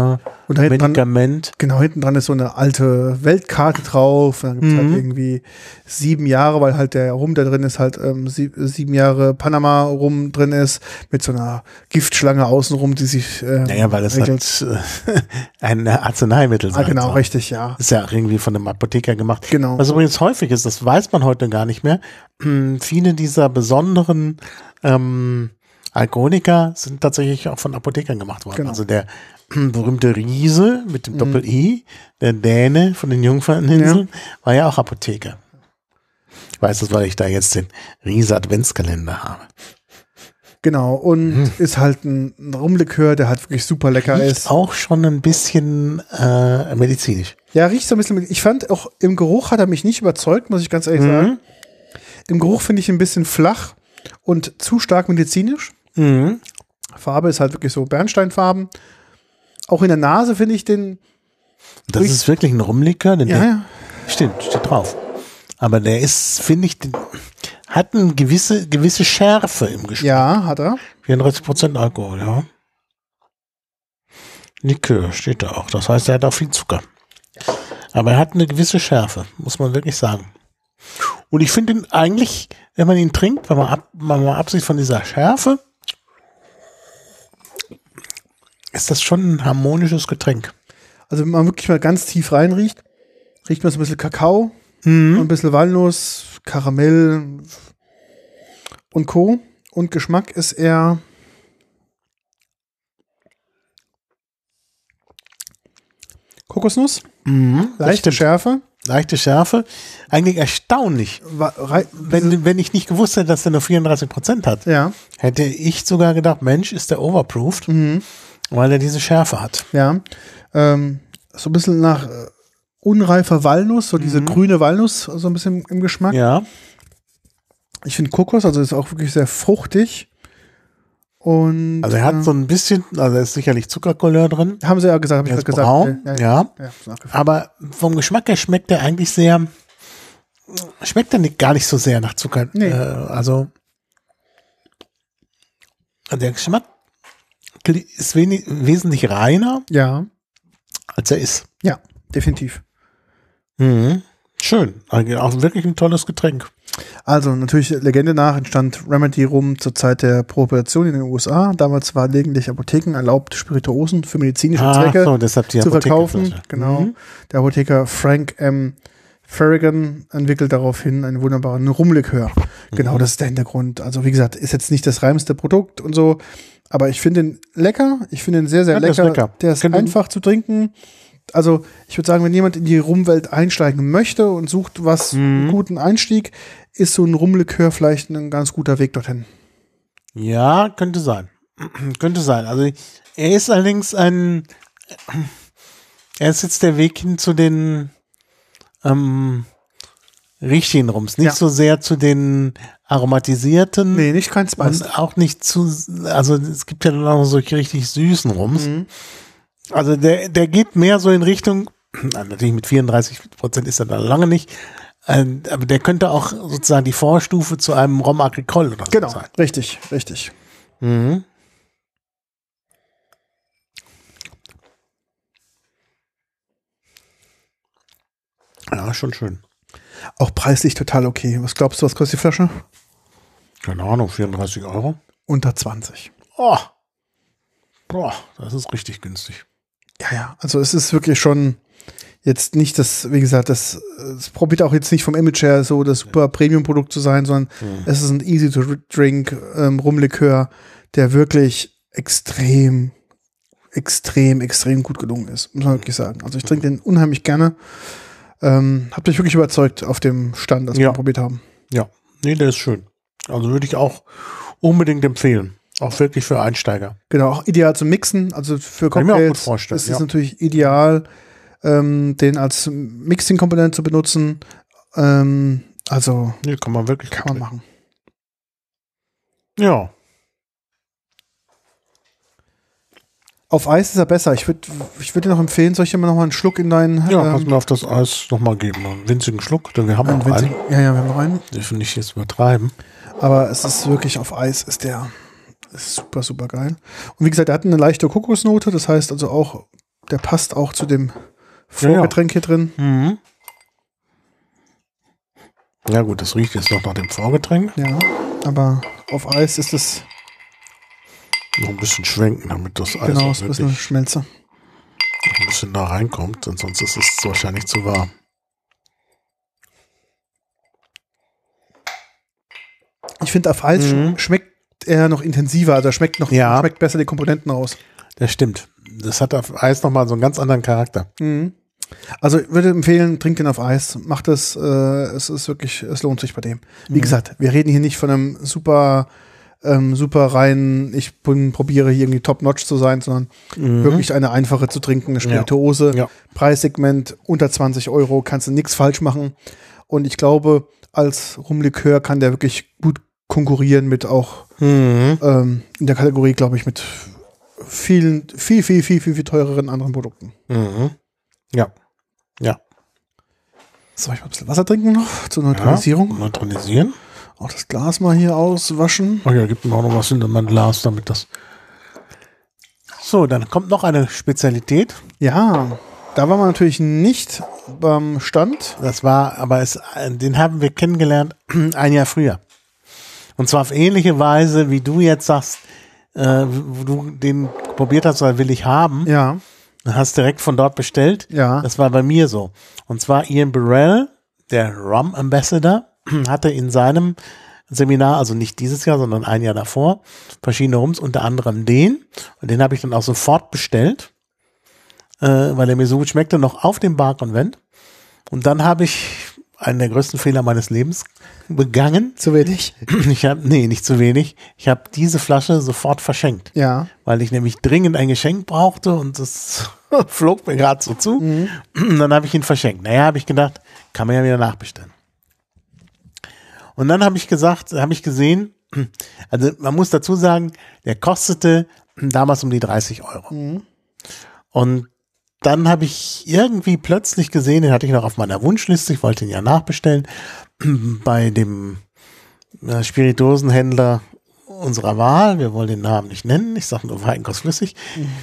[0.48, 1.52] und da hinten dran, Medikament.
[1.58, 4.44] genau, hinten dran ist so eine alte Weltkarte drauf.
[4.44, 4.78] Und dann gibt es Mhm.
[4.88, 5.42] halt irgendwie
[5.86, 9.84] sieben Jahre, weil halt der Rum da drin ist, halt ähm, sie, sieben Jahre Panama
[9.84, 14.44] rum drin ist, mit so einer Giftschlange außenrum, die sich äh, Naja, weil das regelt.
[14.62, 15.22] halt äh,
[15.66, 17.12] ein Arzneimittel Ah, genau, soll.
[17.14, 17.76] richtig, ja.
[17.80, 19.48] Ist ja auch irgendwie von einem Apotheker gemacht.
[19.50, 19.78] Genau.
[19.78, 22.00] Was übrigens häufig ist, das weiß man heute gar nicht mehr.
[22.80, 24.38] Viele dieser besonderen
[24.84, 25.52] ähm,
[25.94, 28.58] Alkoholiker sind tatsächlich auch von Apothekern gemacht worden.
[28.58, 28.70] Genau.
[28.70, 29.06] Also der
[29.50, 31.14] berühmte Riese mit Mhm.
[31.14, 31.86] dem Doppel-I,
[32.22, 34.10] der Däne von den Jungferninseln,
[34.44, 35.38] war ja auch Apotheker.
[36.54, 37.68] Ich weiß das, weil ich da jetzt den
[38.06, 39.42] Riese Adventskalender habe.
[40.64, 41.52] Genau, und Hm.
[41.58, 44.52] ist halt ein, Rumlikör, der halt wirklich super lecker Riecht ist.
[44.52, 47.36] auch schon ein bisschen äh, medizinisch.
[47.54, 48.22] Ja, riecht so ein bisschen.
[48.30, 51.08] Ich fand auch im Geruch hat er mich nicht überzeugt, muss ich ganz ehrlich Mhm.
[51.08, 51.40] sagen.
[52.28, 53.74] Im Geruch finde ich ein bisschen flach
[54.24, 55.72] und zu stark medizinisch.
[55.96, 56.42] Mhm.
[56.96, 58.70] Farbe ist halt wirklich so Bernsteinfarben.
[59.68, 61.00] Auch in der Nase finde ich den.
[61.88, 63.66] Das ist wirklich ein Rumlikör, denn Ja, der, ja.
[64.08, 64.96] Stimmt, steht drauf.
[65.58, 66.92] Aber der ist, finde ich, den-
[67.68, 70.08] hat eine gewisse, gewisse Schärfe im Geschmack.
[70.08, 70.78] Ja, hat er.
[71.08, 72.44] 34% Alkohol, ja.
[74.62, 75.70] Likör steht da auch.
[75.72, 76.82] Das heißt, er hat auch viel Zucker.
[77.94, 80.32] Aber er hat eine gewisse Schärfe, muss man wirklich sagen.
[81.30, 84.64] Und ich finde ihn eigentlich, wenn man ihn trinkt, wenn man, ab, wenn man absieht
[84.64, 85.60] von dieser Schärfe,
[88.72, 90.54] ist das schon ein harmonisches Getränk.
[91.10, 92.84] Also, wenn man wirklich mal ganz tief reinriecht,
[93.50, 94.52] riecht man so ein bisschen Kakao,
[94.84, 95.20] Mhm.
[95.20, 97.40] ein bisschen Walnuss, Karamell
[98.94, 99.40] und Co.
[99.74, 101.00] Und Geschmack ist eher.
[106.48, 108.12] Kokosnuss, Mhm, leichte.
[108.12, 108.62] Schärfe.
[108.88, 109.64] Leichte Schärfe.
[110.10, 111.22] Eigentlich erstaunlich.
[111.92, 115.86] Wenn, wenn ich nicht gewusst hätte, dass der nur 34 Prozent hat, Ja, hätte ich
[115.86, 118.02] sogar gedacht, Mensch, ist der overproofed, mhm.
[118.50, 119.66] weil er diese Schärfe hat.
[119.72, 120.00] ja.
[120.54, 121.00] Ähm,
[121.34, 122.28] so ein bisschen nach äh,
[122.82, 126.12] unreifer Walnuss, so diese grüne Walnuss, so ein bisschen im Geschmack.
[126.14, 126.20] Mhm.
[126.20, 126.42] Ja.
[127.86, 130.11] Ich finde Kokos, also ist auch wirklich sehr fruchtig.
[131.24, 134.58] Und Also er hat äh, so ein bisschen, also da ist sicherlich Zuckercouleur drin.
[134.64, 135.66] haben sie ja gesagt, habe ich Er gesagt.
[135.68, 136.54] braun, Ja, ja.
[136.58, 137.16] ja, nachgefragt.
[137.16, 139.46] Aber vom Geschmack her schmeckt er eigentlich sehr,
[140.82, 142.48] schmeckt er nicht, gar nicht so sehr nach Zucker.
[142.54, 142.70] Nee.
[142.70, 143.48] Äh, also
[146.12, 146.64] der Geschmack
[147.68, 150.06] ist wenig, wesentlich reiner, ja,
[150.88, 151.46] als er ist.
[151.62, 151.80] ja,
[152.14, 152.64] definitiv.
[153.58, 154.02] Mhm.
[154.42, 154.74] Schön.
[154.90, 156.48] Auch wirklich ein tolles Getränk.
[157.04, 161.52] Also natürlich Legende nach entstand Remedy Rum zur Zeit der Prohibition in den USA.
[161.56, 165.30] Damals war lediglich Apotheken erlaubt, Spirituosen für medizinische Ach Zwecke so, zu
[165.70, 166.22] verkaufen.
[166.22, 166.44] Apothekerflasche.
[166.48, 166.82] Genau.
[166.82, 166.96] Mhm.
[167.32, 168.74] Der Apotheker Frank M.
[169.24, 172.32] Farragon entwickelt daraufhin einen wunderbaren Rumlikör.
[172.72, 173.00] Genau, Mhm.
[173.00, 173.80] das ist der Hintergrund.
[173.80, 176.18] Also wie gesagt, ist jetzt nicht das reimste Produkt und so,
[176.70, 178.00] aber ich finde ihn lecker.
[178.12, 179.10] Ich finde ihn sehr, sehr Ja, der ist lecker.
[179.10, 179.30] lecker.
[179.42, 180.74] Der ist einfach zu trinken.
[181.34, 185.20] Also ich würde sagen, wenn jemand in die Rumwelt einsteigen möchte und sucht was Mhm.
[185.20, 186.32] einen guten Einstieg,
[186.74, 189.26] ist so ein Rumlikör vielleicht ein ganz guter Weg dorthin.
[190.14, 191.30] Ja, könnte sein.
[192.00, 192.46] könnte sein.
[192.46, 192.70] Also
[193.16, 194.44] er ist allerdings ein,
[196.20, 197.90] er ist jetzt der Weg hin zu den
[198.84, 199.46] ähm,
[200.42, 201.32] richtigen Rums, nicht Ja.
[201.34, 202.54] so sehr zu den
[202.86, 204.82] aromatisierten Nee, nicht kein Spice.
[204.82, 205.72] und auch nicht zu,
[206.06, 208.66] also es gibt ja dann auch solche richtig süßen Rums.
[208.66, 208.86] Mhm.
[209.70, 211.70] Also der, der geht mehr so in Richtung,
[212.02, 214.50] na, natürlich mit 34 Prozent ist er da lange nicht,
[215.06, 219.10] äh, aber der könnte auch sozusagen die Vorstufe zu einem Rom Agricole oder so Genau,
[219.10, 219.28] sein.
[219.38, 220.32] richtig, richtig.
[220.80, 221.24] Mhm.
[228.72, 229.42] Ja, schon schön.
[230.18, 231.38] Auch preislich total okay.
[231.42, 232.50] Was glaubst du, was kostet die Flasche?
[233.62, 234.96] Keine Ahnung, 34 Euro.
[235.26, 236.12] Unter 20.
[236.38, 236.58] Oh.
[237.88, 239.46] Boah, das ist richtig günstig.
[240.02, 240.36] Ja, ja.
[240.40, 241.56] Also es ist wirklich schon
[242.24, 243.82] jetzt nicht das, wie gesagt, das,
[244.18, 247.50] es probiert auch jetzt nicht vom Image her so das super Premium-Produkt zu sein, sondern
[247.86, 250.50] es ist ein easy-to-drink ähm, Rumlikör,
[250.96, 252.92] der wirklich extrem,
[253.72, 256.20] extrem, extrem gut gelungen ist, muss man wirklich sagen.
[256.24, 257.56] Also ich trinke den unheimlich gerne.
[258.42, 260.92] Ähm, hab mich wirklich überzeugt auf dem Stand, dass wir Ja.
[260.92, 261.42] ihn probiert haben.
[261.72, 261.90] Ja,
[262.24, 262.84] nee, der ist schön.
[263.28, 264.04] Also würde ich auch
[264.60, 265.56] unbedingt empfehlen.
[265.82, 266.96] Auch wirklich für Einsteiger.
[267.10, 270.00] Genau, auch ideal zum Mixen, also für ich Cocktails vorstellen, ist es ja.
[270.00, 271.04] natürlich ideal,
[271.64, 274.40] ähm, den als Mixing-Komponente zu benutzen.
[274.96, 277.64] Ähm, also Nee, kann man wirklich kann man machen.
[279.58, 279.90] Ja.
[283.50, 284.34] Auf Eis ist er besser.
[284.34, 284.62] Ich würde
[285.00, 287.10] ich würd dir noch empfehlen, soll ich dir mal noch mal einen Schluck in deinen
[287.10, 288.86] Ja, kannst ähm, mir auf das Eis nochmal geben.
[288.86, 290.36] Einen winzigen Schluck, denn wir haben einen noch einen.
[290.52, 291.40] winzigen- Ja, ja, wir haben noch einen.
[291.54, 292.72] Dürfen nicht jetzt übertreiben.
[293.20, 295.12] Aber es ist wirklich auf Eis, ist der
[295.74, 296.76] super, super geil.
[297.18, 299.66] Und wie gesagt, er hat eine leichte Kokosnote, das heißt also auch,
[300.10, 301.12] der passt auch zu dem.
[301.68, 302.74] Vorgetränk hier drin.
[302.78, 303.18] Mhm.
[305.90, 307.72] Ja gut, das riecht jetzt noch nach dem Vorgetränk.
[307.78, 307.98] Ja,
[308.46, 308.82] aber
[309.12, 310.04] auf Eis ist es
[311.58, 314.26] Noch ein bisschen schwenken, damit das Eis genau auch ist ein bisschen Schmelze.
[315.40, 318.12] ein bisschen da reinkommt, denn sonst ist es wahrscheinlich zu warm.
[323.24, 324.18] Ich finde, auf Eis Mhm.
[324.18, 324.51] schmeckt
[324.86, 326.60] er noch intensiver, also schmeckt noch Ja.
[326.60, 327.78] schmeckt besser die Komponenten raus.
[328.18, 328.68] Das stimmt.
[329.02, 331.12] Das hat auf Eis nochmal so einen ganz anderen Charakter.
[331.20, 331.54] Mhm.
[332.22, 333.98] Also ich würde empfehlen, trinkt den auf Eis.
[334.06, 336.60] Macht es, äh, es ist wirklich, es lohnt sich bei dem.
[336.88, 337.02] Wie Mhm.
[337.02, 339.08] gesagt, wir reden hier nicht von einem super,
[339.64, 344.68] ähm, super rein, ich bin, probiere hier irgendwie top-notch zu sein, sondern wirklich eine einfache
[344.70, 345.98] zu trinken, eine Spirituose, Mhm.
[345.98, 346.10] Ja.
[346.34, 349.36] Preissegment unter 20 Euro, kannst du nichts falsch machen.
[349.88, 353.02] Und ich glaube, als Rumlikör kann der wirklich gut
[353.32, 355.18] konkurrieren mit auch Mhm.
[355.24, 356.84] ähm, in der Kategorie, glaube ich, mit
[357.66, 360.34] vielen, viel, viel, viel, viel, viel teureren anderen Produkten.
[360.50, 360.92] Mhm.
[361.56, 361.72] Ja.
[362.40, 362.60] Ja.
[363.96, 366.12] Soll ich mal ein bisschen Wasser trinken noch zur Neutralisierung?
[366.12, 366.94] Ja, neutralisieren.
[367.40, 369.22] Auch das Glas mal hier auswaschen.
[369.26, 371.28] Ach ja, gibt mir auch noch was in mein Glas, damit das.
[373.02, 374.94] So, dann kommt noch eine Spezialität.
[375.20, 375.80] Ja,
[376.14, 377.42] da waren wir natürlich nicht
[377.80, 378.78] beim Stand.
[378.82, 381.36] Das war, aber es, den haben wir kennengelernt
[381.74, 382.42] ein Jahr früher.
[383.38, 385.60] Und zwar auf ähnliche Weise, wie du jetzt sagst,
[386.14, 389.38] äh, wo du den probiert hast, oder will ich haben, Ja,
[389.88, 391.28] hast direkt von dort bestellt.
[391.32, 391.62] ja.
[391.62, 392.52] Das war bei mir so.
[392.86, 394.10] Und zwar Ian Burrell,
[394.52, 395.86] der Rum Ambassador,
[396.28, 397.16] hatte in seinem
[397.70, 400.02] Seminar, also nicht dieses Jahr, sondern ein Jahr davor,
[400.44, 402.04] verschiedene Rums, unter anderem den.
[402.42, 404.12] Und den habe ich dann auch sofort bestellt,
[405.22, 407.58] äh, weil er mir so gut schmeckte, noch auf dem Bar-Konvent.
[408.30, 409.08] Und dann habe ich
[409.62, 411.04] einen der größten Fehler meines Lebens
[411.48, 412.14] begangen.
[412.16, 412.74] Zu wenig.
[413.10, 414.36] Ich habe, nee, nicht zu wenig.
[414.58, 416.88] Ich habe diese Flasche sofort verschenkt Ja.
[417.06, 419.70] weil ich nämlich dringend ein Geschenk brauchte und das
[420.08, 421.20] flog mir gerade so zu.
[421.22, 421.50] Mhm.
[421.76, 422.84] Und dann habe ich ihn verschenkt.
[422.84, 423.62] Naja, habe ich gedacht,
[423.94, 424.92] kann man ja wieder nachbestellen.
[426.76, 428.54] Und dann habe ich gesagt, habe ich gesehen,
[429.30, 430.52] also man muss dazu sagen,
[430.86, 431.68] der kostete
[431.98, 433.34] damals um die 30 Euro.
[433.34, 433.62] Mhm.
[434.50, 434.88] Und
[435.42, 439.26] dann habe ich irgendwie plötzlich gesehen, den hatte ich noch auf meiner Wunschliste, ich wollte
[439.26, 440.08] ihn ja nachbestellen,
[441.04, 441.78] bei dem
[442.66, 444.02] äh, Spirituosenhändler
[444.46, 447.76] unserer Wahl, wir wollen den Namen nicht nennen, ich sage nur Weinkostflüssig,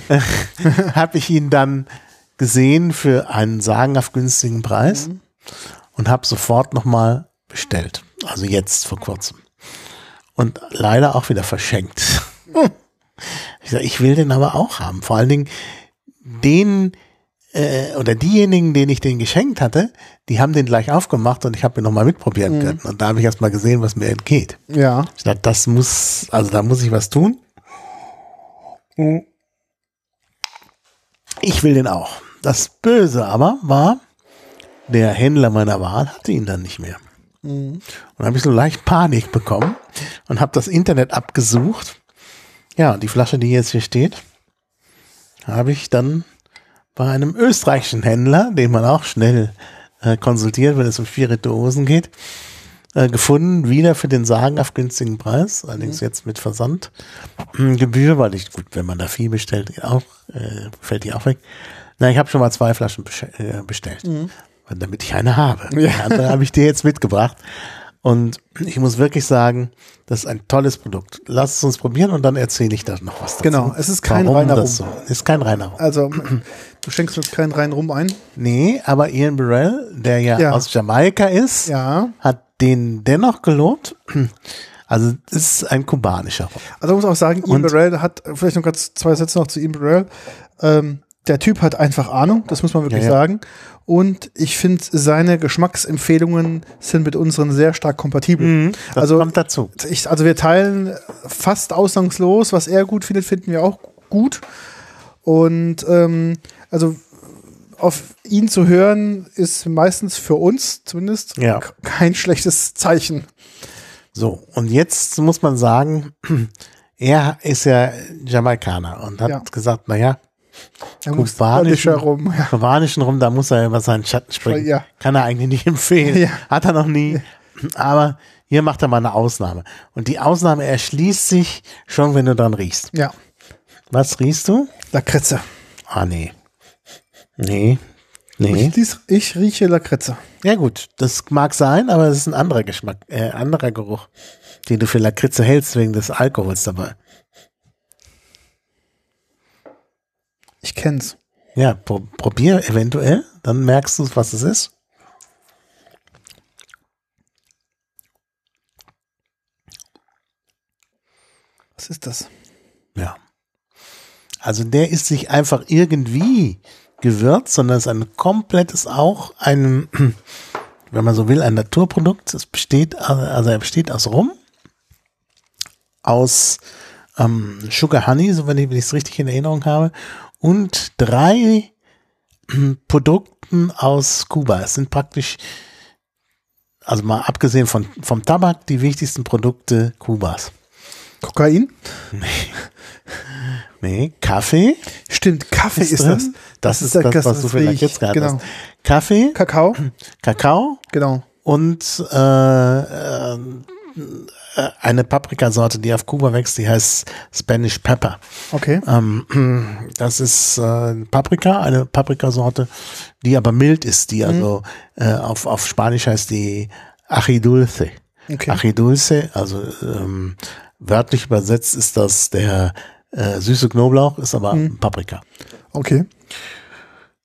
[0.08, 0.20] äh,
[0.94, 1.86] habe ich ihn dann
[2.36, 5.10] gesehen für einen sagenhaft günstigen Preis
[5.92, 8.04] und habe sofort nochmal bestellt.
[8.26, 9.38] Also jetzt vor kurzem.
[10.34, 12.22] Und leider auch wieder verschenkt.
[13.64, 15.02] Ich sage, ich will den aber auch haben.
[15.02, 15.48] Vor allen Dingen
[16.20, 16.92] den
[17.52, 19.92] äh, oder diejenigen, denen ich den geschenkt hatte,
[20.28, 22.80] die haben den gleich aufgemacht und ich habe ihn nochmal mitprobieren können.
[22.84, 24.58] Und da habe ich erst mal gesehen, was mir entgeht.
[24.68, 25.04] Ja.
[25.16, 27.38] Ich dachte, das muss, also da muss ich was tun.
[31.40, 32.20] Ich will den auch.
[32.42, 34.00] Das Böse aber war,
[34.88, 36.96] der Händler meiner Wahl hatte ihn dann nicht mehr.
[37.42, 37.82] Und
[38.18, 39.76] dann habe ich so leicht Panik bekommen
[40.28, 42.00] und habe das Internet abgesucht.
[42.76, 44.22] Ja, und die Flasche, die jetzt hier steht,
[45.44, 46.24] habe ich dann
[46.98, 49.52] bei einem österreichischen Händler, den man auch schnell
[50.02, 52.10] äh, konsultiert, wenn es um Spirituosen geht,
[52.96, 58.66] äh, gefunden, wieder für den sagenhaft günstigen Preis, allerdings jetzt mit Versandgebühr, weil ich, gut,
[58.72, 60.02] wenn man da viel bestellt, auch,
[60.32, 61.38] äh, fällt die auch weg.
[62.00, 63.04] Na, ich habe schon mal zwei Flaschen
[63.38, 64.02] äh, bestellt,
[64.68, 65.68] damit ich eine habe.
[65.70, 67.36] Die andere habe ich dir jetzt mitgebracht.
[68.00, 69.70] Und ich muss wirklich sagen,
[70.06, 71.20] das ist ein tolles Produkt.
[71.26, 73.42] Lass es uns probieren und dann erzähle ich da noch was dazu.
[73.42, 74.66] Genau, es ist kein Warum reiner Rum.
[74.66, 75.24] so ist.
[75.24, 75.78] kein reiner Rum.
[75.78, 76.10] Also,
[76.82, 78.12] du schenkst uns keinen reinen Rum ein.
[78.36, 80.50] Nee, aber Ian Burrell, der ja, Ja.
[80.52, 82.08] aus Jamaika ist, Ja.
[82.20, 83.96] hat den dennoch gelobt.
[84.90, 86.62] Also es ist ein kubanischer Rum.
[86.80, 89.60] Also man muss auch sagen, Ian Burrell hat, vielleicht noch ganz zwei Sätze noch zu
[89.60, 90.06] Ian Burrell.
[90.62, 93.14] Ähm, der Typ hat einfach Ahnung, das muss man wirklich Ja, ja.
[93.14, 93.40] sagen.
[93.84, 98.72] Und ich finde, seine Geschmacksempfehlungen sind mit unseren sehr stark kompatibel.
[98.94, 99.68] Das Also- kommt dazu.
[99.90, 100.94] Ich, also wir teilen
[101.26, 103.78] fast ausnahmslos, was er gut findet, finden wir auch
[104.08, 104.40] gut.
[105.22, 106.38] Und ähm,
[106.70, 106.96] also
[107.78, 111.60] auf ihn zu hören, ist meistens für uns zumindest Ja.
[111.82, 113.24] kein schlechtes Zeichen.
[114.12, 116.12] So, und jetzt muss man sagen,
[116.96, 117.92] er ist ja
[118.24, 119.42] Jamaikaner und hat Ja.
[119.50, 120.18] gesagt, naja,
[121.04, 122.34] Kubanischen- herum.
[122.36, 122.44] Ja.
[122.46, 124.66] kubanischen Rum, da muss er über seinen Schatten springen.
[124.66, 124.84] Ja.
[124.98, 126.16] Kann er eigentlich nicht empfehlen.
[126.18, 126.30] Ja.
[126.50, 127.20] Hat er noch nie.
[127.76, 129.62] Aber hier macht er mal eine Ausnahme.
[129.94, 132.90] Und die Ausnahme erschließt sich schon, wenn du dran riechst.
[132.92, 133.12] ja,
[133.92, 134.68] Was riechst du?
[134.92, 135.40] Lakritze.
[135.86, 136.32] Ah, nee.
[137.38, 137.78] Nee.
[138.36, 138.72] Nee.
[138.74, 140.16] Ich, ich rieche Lakritze.
[140.44, 144.08] Ja gut, das mag sein, aber es ist ein anderer Geschmack, äh, anderer Geruch,
[144.68, 146.94] den du für Lakritze hältst wegen des Alkohols dabei.
[150.60, 151.16] Ich kenn's.
[151.54, 154.72] Ja, pro probier eventuell, dann merkst du, was es ist.
[161.76, 162.28] Was ist das?
[162.96, 163.16] Ja.
[164.40, 166.60] Also der ist nicht einfach irgendwie
[167.00, 169.88] gewürzt, sondern es ist ein komplettes auch ein,
[170.90, 172.34] wenn man so will, ein Naturprodukt.
[172.34, 174.32] Es besteht, also er besteht aus Rum,
[176.02, 176.58] aus
[177.16, 179.92] ähm, Sugar Honey, so wenn ich es richtig in Erinnerung habe,
[180.38, 181.72] und drei
[182.86, 184.60] Produkten aus Kuba.
[184.60, 185.36] Es sind praktisch,
[186.84, 190.52] also mal abgesehen von, vom Tabak, die wichtigsten Produkte Kubas.
[191.20, 191.72] Kokain?
[193.80, 194.76] Nee, Kaffee.
[195.08, 196.10] Stimmt, Kaffee ist, drin.
[196.10, 196.30] das.
[196.60, 198.34] Das, ist der- das, was du vielleicht jetzt gerade Genau.
[198.34, 198.44] hast.
[198.84, 199.74] Kaffee, Kakao?
[200.22, 201.22] Kakao Genau.
[201.42, 203.38] und äh, äh,
[204.80, 208.18] eine Paprikasorte, die auf Kuba wächst, die heißt Spanish Pepper.
[208.52, 208.80] Okay.
[208.86, 212.66] Ähm, das ist äh, Paprika, eine Paprikasorte,
[213.24, 214.16] die aber mild ist, Mhm.
[214.16, 214.62] die also
[214.96, 216.68] äh, auf, auf Spanisch heißt die
[217.08, 217.88] Achidulce.
[218.30, 218.50] Okay.
[218.50, 220.36] Achidulce, also ähm,
[220.78, 222.74] wörtlich übersetzt ist das der
[223.10, 224.78] äh, süße Knoblauch, ist aber Mhm.
[224.78, 225.20] Paprika.
[225.72, 226.04] Okay.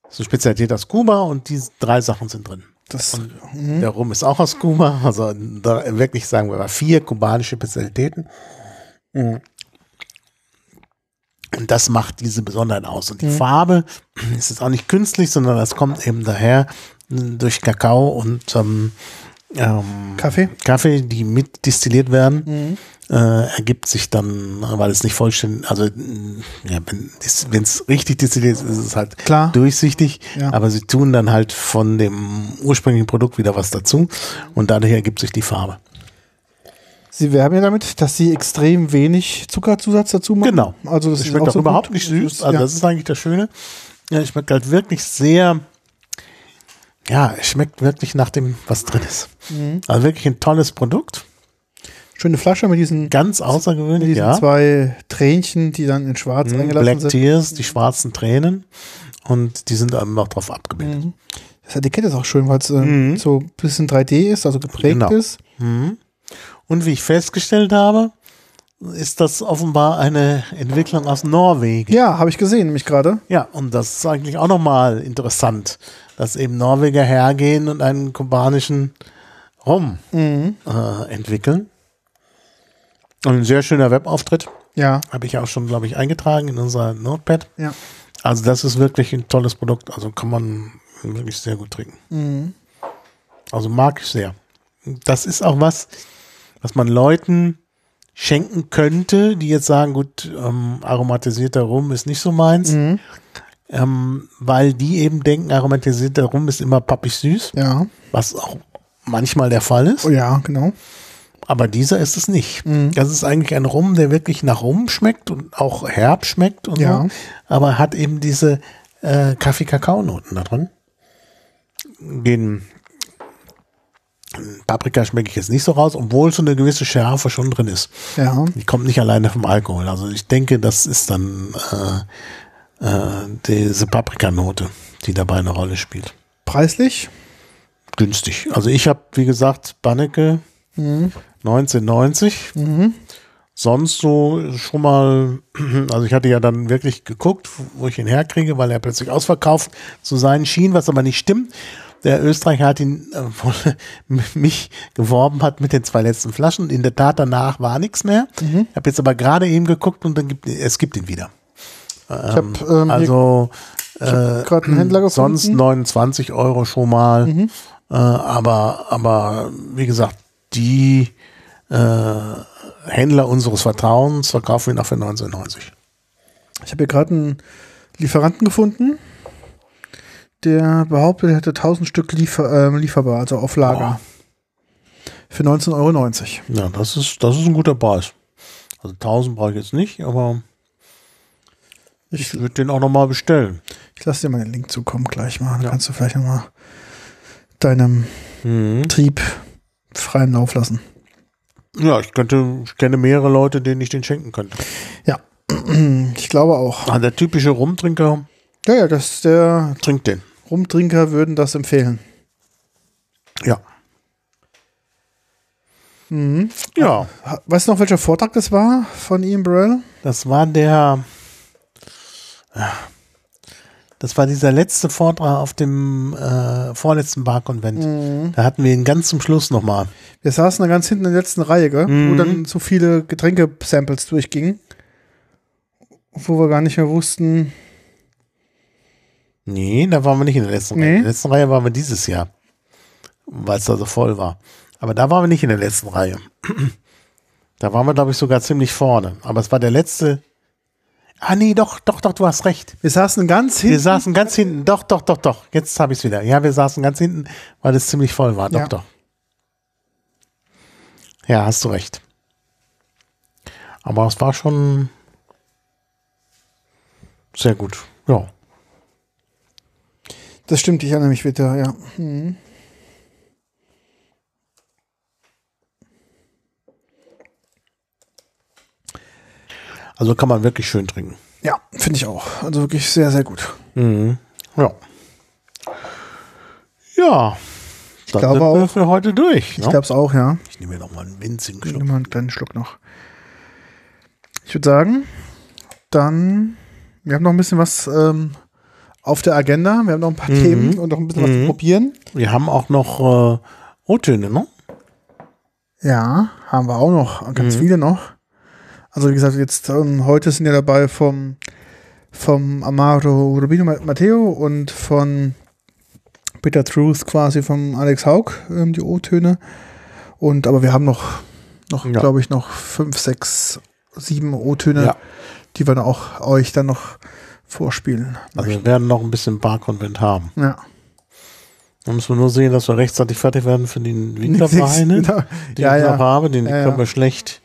[0.08, 2.62] So Spezialität aus Kuba und diese drei Sachen sind drin.
[2.88, 3.18] Das,
[3.54, 8.28] Der Rum ist auch aus Kuba, also da wirklich sagen wir mal vier kubanische Spezialitäten.
[9.12, 9.40] Mhm.
[11.56, 13.10] Und das macht diese Besonderheit aus.
[13.10, 13.84] Und die Farbe
[14.36, 16.66] ist jetzt auch nicht künstlich, sondern das kommt eben daher
[17.08, 18.92] durch Kakao und ähm,
[19.56, 20.48] ähm, Kaffee?
[20.64, 22.76] Kaffee, die mit destilliert werden,
[23.10, 23.14] äh,
[23.56, 26.78] ergibt sich dann, weil es nicht vollständig, also mh, ja,
[27.50, 29.52] wenn es richtig destilliert ist, ist es halt Klar.
[29.52, 30.52] durchsichtig, Ja.
[30.52, 34.08] aber sie tun dann halt von dem ursprünglichen Produkt wieder was dazu
[34.54, 35.78] und dadurch ergibt sich die Farbe.
[37.10, 40.50] Sie werben ja damit, dass sie extrem wenig Zuckerzusatz dazu machen.
[40.50, 40.74] Genau.
[40.84, 41.94] Also das ist schmeckt auch so überhaupt gut.
[41.94, 42.60] nicht süß, also ja.
[42.60, 43.48] das ist eigentlich das Schöne.
[44.10, 45.60] Ja, es schmeckt halt wirklich sehr,
[47.08, 49.28] ja, es schmeckt wirklich nach dem, was drin ist.
[49.50, 49.80] Mhm.
[49.86, 51.24] Also wirklich ein tolles Produkt,
[52.16, 54.38] Schöne Flasche mit diesen, ganz mit außergewöhnlich, diesen ja.
[54.38, 57.10] zwei Tränchen, die dann in schwarz Mhm, eingelassen Black sind.
[57.10, 58.64] Tears, die schwarzen Tränen.
[59.26, 61.06] Und die sind eben auch drauf abgebildet.
[61.06, 61.12] Mhm.
[61.66, 63.16] Das Etikett ist auch schön, weil es ähm, Mhm.
[63.16, 65.10] so ein bisschen 3D ist, also geprägt Genau.
[65.10, 65.38] ist.
[65.58, 65.98] Mhm.
[66.68, 68.12] Und wie ich festgestellt habe,
[68.94, 71.92] ist das offenbar eine Entwicklung aus Norwegen.
[71.92, 73.18] Ja, habe ich gesehen, nämlich gerade.
[73.28, 75.78] Ja, und das ist eigentlich auch nochmal interessant,
[76.16, 78.94] dass eben Norweger hergehen und einen kubanischen
[79.66, 80.56] Rum Mhm.
[80.66, 81.70] äh, entwickeln.
[83.26, 84.48] Und ein sehr schöner Webauftritt.
[84.74, 87.48] Ja, Habe ich auch schon, glaube ich, eingetragen in unser Notepad.
[87.56, 87.72] ja.
[88.22, 89.92] Also das ist wirklich ein tolles Produkt.
[89.92, 90.72] Also kann man
[91.02, 91.98] wirklich sehr gut trinken.
[92.08, 92.54] Mhm.
[93.52, 94.34] Also mag ich sehr.
[95.04, 95.88] Das ist auch was,
[96.62, 97.58] was man Leuten
[98.14, 102.72] schenken könnte, die jetzt sagen, gut, ähm, aromatisierter Rum ist nicht so meins.
[102.72, 102.98] Mhm.
[103.74, 107.86] Ähm, weil die eben denken, aromatisierter Rum ist immer pappig süß, Ja.
[108.12, 108.56] was auch
[109.04, 110.04] manchmal der Fall ist.
[110.06, 110.72] Oh ja, genau.
[111.46, 112.64] Aber dieser ist es nicht.
[112.64, 112.92] Mhm.
[112.92, 116.78] Das ist eigentlich ein Rum, der wirklich nach Rum schmeckt und auch herb schmeckt und
[116.80, 117.02] Ja.
[117.02, 117.08] so.
[117.48, 118.60] Aber hat eben diese
[119.02, 120.70] äh, Kaffee-Kakao-Noten da drin.
[122.00, 122.62] Den
[124.66, 127.90] Paprika schmecke ich jetzt nicht so raus, obwohl so eine gewisse Schärfe schon drin ist.
[128.16, 128.44] Ja.
[128.54, 129.86] Die kommt nicht alleine vom Alkohol.
[129.88, 132.00] Also ich denke, das ist dann äh,
[132.80, 134.70] äh, diese Paprikanote,
[135.06, 136.14] die dabei eine Rolle spielt.
[136.44, 137.08] Preislich?
[137.96, 138.48] Günstig.
[138.52, 140.40] Also ich habe, wie gesagt, Banneke
[140.76, 142.52] 1990.
[143.56, 145.38] Sonst so schon mal,
[145.92, 149.70] also ich hatte ja dann wirklich geguckt, wo ich ihn herkriege, weil er plötzlich ausverkauft
[150.02, 151.52] zu sein schien, was aber nicht stimmt.
[152.02, 153.76] Der Österreicher hat ihn, äh, wohl
[154.34, 156.68] mich geworben hat mit den zwei letzten Flaschen.
[156.68, 158.26] In der Tat danach war nichts mehr.
[158.70, 161.30] Ich habe jetzt aber gerade eben geguckt und dann gibt es gibt ihn wieder.
[162.08, 163.50] Ich habe ähm, Also
[163.98, 165.36] gerade einen Händler gefunden.
[165.38, 167.28] sonst 29 Euro schon mal.
[167.28, 170.16] Äh, aber, aber wie gesagt,
[170.52, 171.10] die
[171.70, 172.14] äh,
[172.86, 175.58] Händler unseres Vertrauens verkaufen ihn auch für 19,90.
[176.64, 177.38] Ich habe hier gerade einen
[177.98, 178.98] Lieferanten gefunden,
[180.44, 184.00] der behauptet, er hätte 1000 Stück liefer, ähm, lieferbar, also auf Lager.
[185.28, 186.60] Für 19,90 Euro.
[186.60, 188.12] Ja, das ist, das ist ein guter Preis.
[188.78, 190.42] Also 1000 brauche ich jetzt nicht, aber
[192.20, 193.60] ich würde den auch nochmal bestellen.
[193.98, 195.58] Ich lasse dir mal den Link zukommen gleich mal.
[195.60, 196.44] Dann kannst du vielleicht nochmal
[197.60, 198.04] deinem
[198.88, 199.20] Trieb
[199.94, 200.80] freien Lauf lassen.
[201.76, 204.56] Ja, ich könnte, ich kenne mehrere Leute, denen ich den schenken könnte.
[205.06, 205.18] Ja,
[206.16, 206.88] ich glaube auch.
[206.88, 208.26] Ah, der typische Rumtrinker
[208.66, 210.22] Ja, ja, das der trinkt den.
[210.50, 211.98] Rumtrinker würden das empfehlen.
[213.44, 213.60] Ja.
[216.76, 217.08] Ja.
[217.24, 219.78] Ha- Weißt du noch, welcher Vortrag das war von Ian Burrell?
[220.02, 221.02] Das war der.
[223.98, 228.36] Das war dieser letzte Vortrag auf dem äh, vorletzten Bar-Konvent.
[228.36, 229.86] Da hatten wir ihn ganz zum Schluss nochmal.
[230.22, 231.86] Wir saßen da ganz hinten in der letzten Reihe, gell?
[231.88, 234.60] wo dann so viele Getränke-Samples durchgingen,
[236.12, 237.52] wo wir gar nicht mehr wussten.
[239.46, 240.84] Nee, da waren wir nicht in der letzten Nee.
[240.86, 240.96] Reihe.
[240.96, 242.28] In der letzten Reihe waren wir dieses Jahr,
[243.26, 244.38] weil es da so voll war.
[244.80, 246.16] Aber da waren wir nicht in der letzten Reihe.
[247.60, 249.16] Da waren wir, glaube ich, sogar ziemlich vorne.
[249.22, 250.20] Aber es war der letzte.
[251.20, 252.76] Ah, nee, doch, doch, doch, du hast recht.
[252.82, 253.82] Wir saßen ganz Wir hinten.
[253.82, 254.64] saßen ganz hinten.
[254.64, 255.44] Doch, doch, doch, doch.
[255.52, 256.22] Jetzt habe ich es wieder.
[256.22, 257.24] Ja, wir saßen ganz hinten,
[257.62, 258.50] weil es ziemlich voll war.
[258.50, 258.66] Doch, Ja.
[258.68, 258.82] doch.
[261.26, 262.02] Ja, hast du recht.
[263.82, 264.90] Aber es war schon
[267.34, 267.78] sehr gut.
[268.06, 268.28] Ja.
[270.46, 271.74] Das stimmt, ich erinnere mich wieder, ja.
[271.96, 272.36] Mhm.
[279.96, 281.16] Also kann man wirklich schön trinken.
[281.42, 282.42] Ja, finde ich auch.
[282.42, 283.54] Also wirklich sehr, sehr gut.
[283.74, 284.18] Mhm.
[284.56, 284.72] Ja.
[286.96, 287.36] Ja.
[288.06, 288.70] Ich glaube wir auch.
[288.70, 289.52] für heute durch.
[289.52, 289.68] Ich ne?
[289.68, 290.38] glaube es auch, ja.
[290.48, 291.82] ich nehme mir noch mal einen winzigen Ich Schluck.
[291.82, 292.78] nehme mal einen kleinen Schluck noch.
[294.44, 295.04] Ich würde sagen,
[295.90, 296.56] dann,
[297.02, 298.32] wir haben noch ein bisschen was ähm,
[299.02, 299.82] auf der Agenda.
[299.84, 301.92] Wir haben noch ein paar Themen und noch ein bisschen was zu probieren.
[302.12, 303.38] Wir haben auch noch äh,
[303.86, 304.46] O-Töne, ne?
[305.80, 307.34] Ja, haben wir auch noch.
[307.34, 308.13] Ganz viele noch.
[308.96, 311.36] Also wie gesagt, jetzt ähm, heute sind ja dabei vom,
[312.12, 315.34] vom Amaro Rubino Ma- Matteo und von
[316.42, 319.38] Bitter Truth quasi vom Alex Haug, ähm, die O-Töne.
[320.18, 321.02] Und aber wir haben noch,
[321.72, 321.90] noch Ja.
[321.92, 323.60] glaube ich, noch fünf, sechs,
[323.96, 324.96] sieben O-Töne, Ja.
[325.56, 326.98] die wir dann auch euch dann noch
[327.46, 328.16] vorspielen.
[328.36, 330.30] Also wir werden noch ein bisschen Bar-Konvent haben.
[330.36, 330.56] Ja.
[331.84, 335.02] Da müssen wir nur sehen, dass wir rechtzeitig fertig werden für den Winterweine.
[335.02, 335.22] Genau.
[335.56, 337.42] Die Ja, ich noch habe, den können wir schlecht,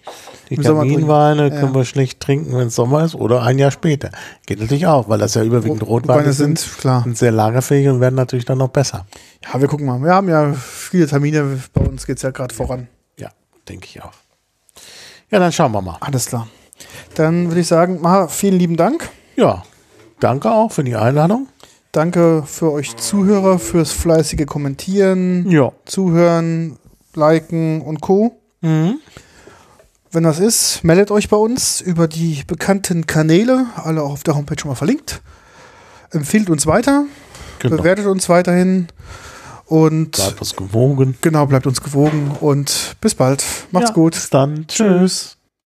[0.57, 0.63] die.
[0.63, 1.59] Kaminweine Ja.
[1.59, 4.09] können wir schlecht trinken, wenn es Sommer ist oder ein Jahr später.
[4.45, 7.03] Geht natürlich auch, weil das ja überwiegend Rotweine Rotweine sind, sind, klar.
[7.03, 9.05] sind sehr lagerfähig und werden natürlich dann noch besser.
[9.45, 9.99] Ja, wir gucken mal.
[10.01, 11.59] Wir haben ja viele Termine.
[11.73, 12.87] Bei uns geht es ja gerade voran.
[13.17, 13.29] Ja,
[13.67, 14.11] denke ich auch.
[15.31, 15.97] Ja, dann schauen wir mal.
[15.99, 16.47] Alles klar.
[17.15, 19.09] Dann würde ich sagen, Maha, vielen lieben Dank.
[19.35, 19.63] Ja,
[20.19, 21.47] danke auch für die Einladung.
[21.91, 25.71] Danke für euch Zuhörer, fürs fleißige Kommentieren, Ja.
[25.85, 26.77] Zuhören,
[27.15, 28.37] Liken und Co.
[28.61, 28.99] Mhm.
[30.11, 34.35] Wenn das ist, meldet euch bei uns über die bekannten Kanäle, alle auch auf der
[34.35, 35.21] Homepage schon mal verlinkt.
[36.11, 37.05] Empfiehlt uns weiter,
[37.59, 37.77] Genau.
[37.77, 38.87] bewertet uns weiterhin
[39.65, 41.15] und Bleibt uns gewogen.
[41.21, 43.43] genau, bleibt uns gewogen und bis bald.
[43.71, 44.13] Macht's Ja, gut.
[44.13, 44.65] Bis dann.
[44.67, 45.37] Tschüss.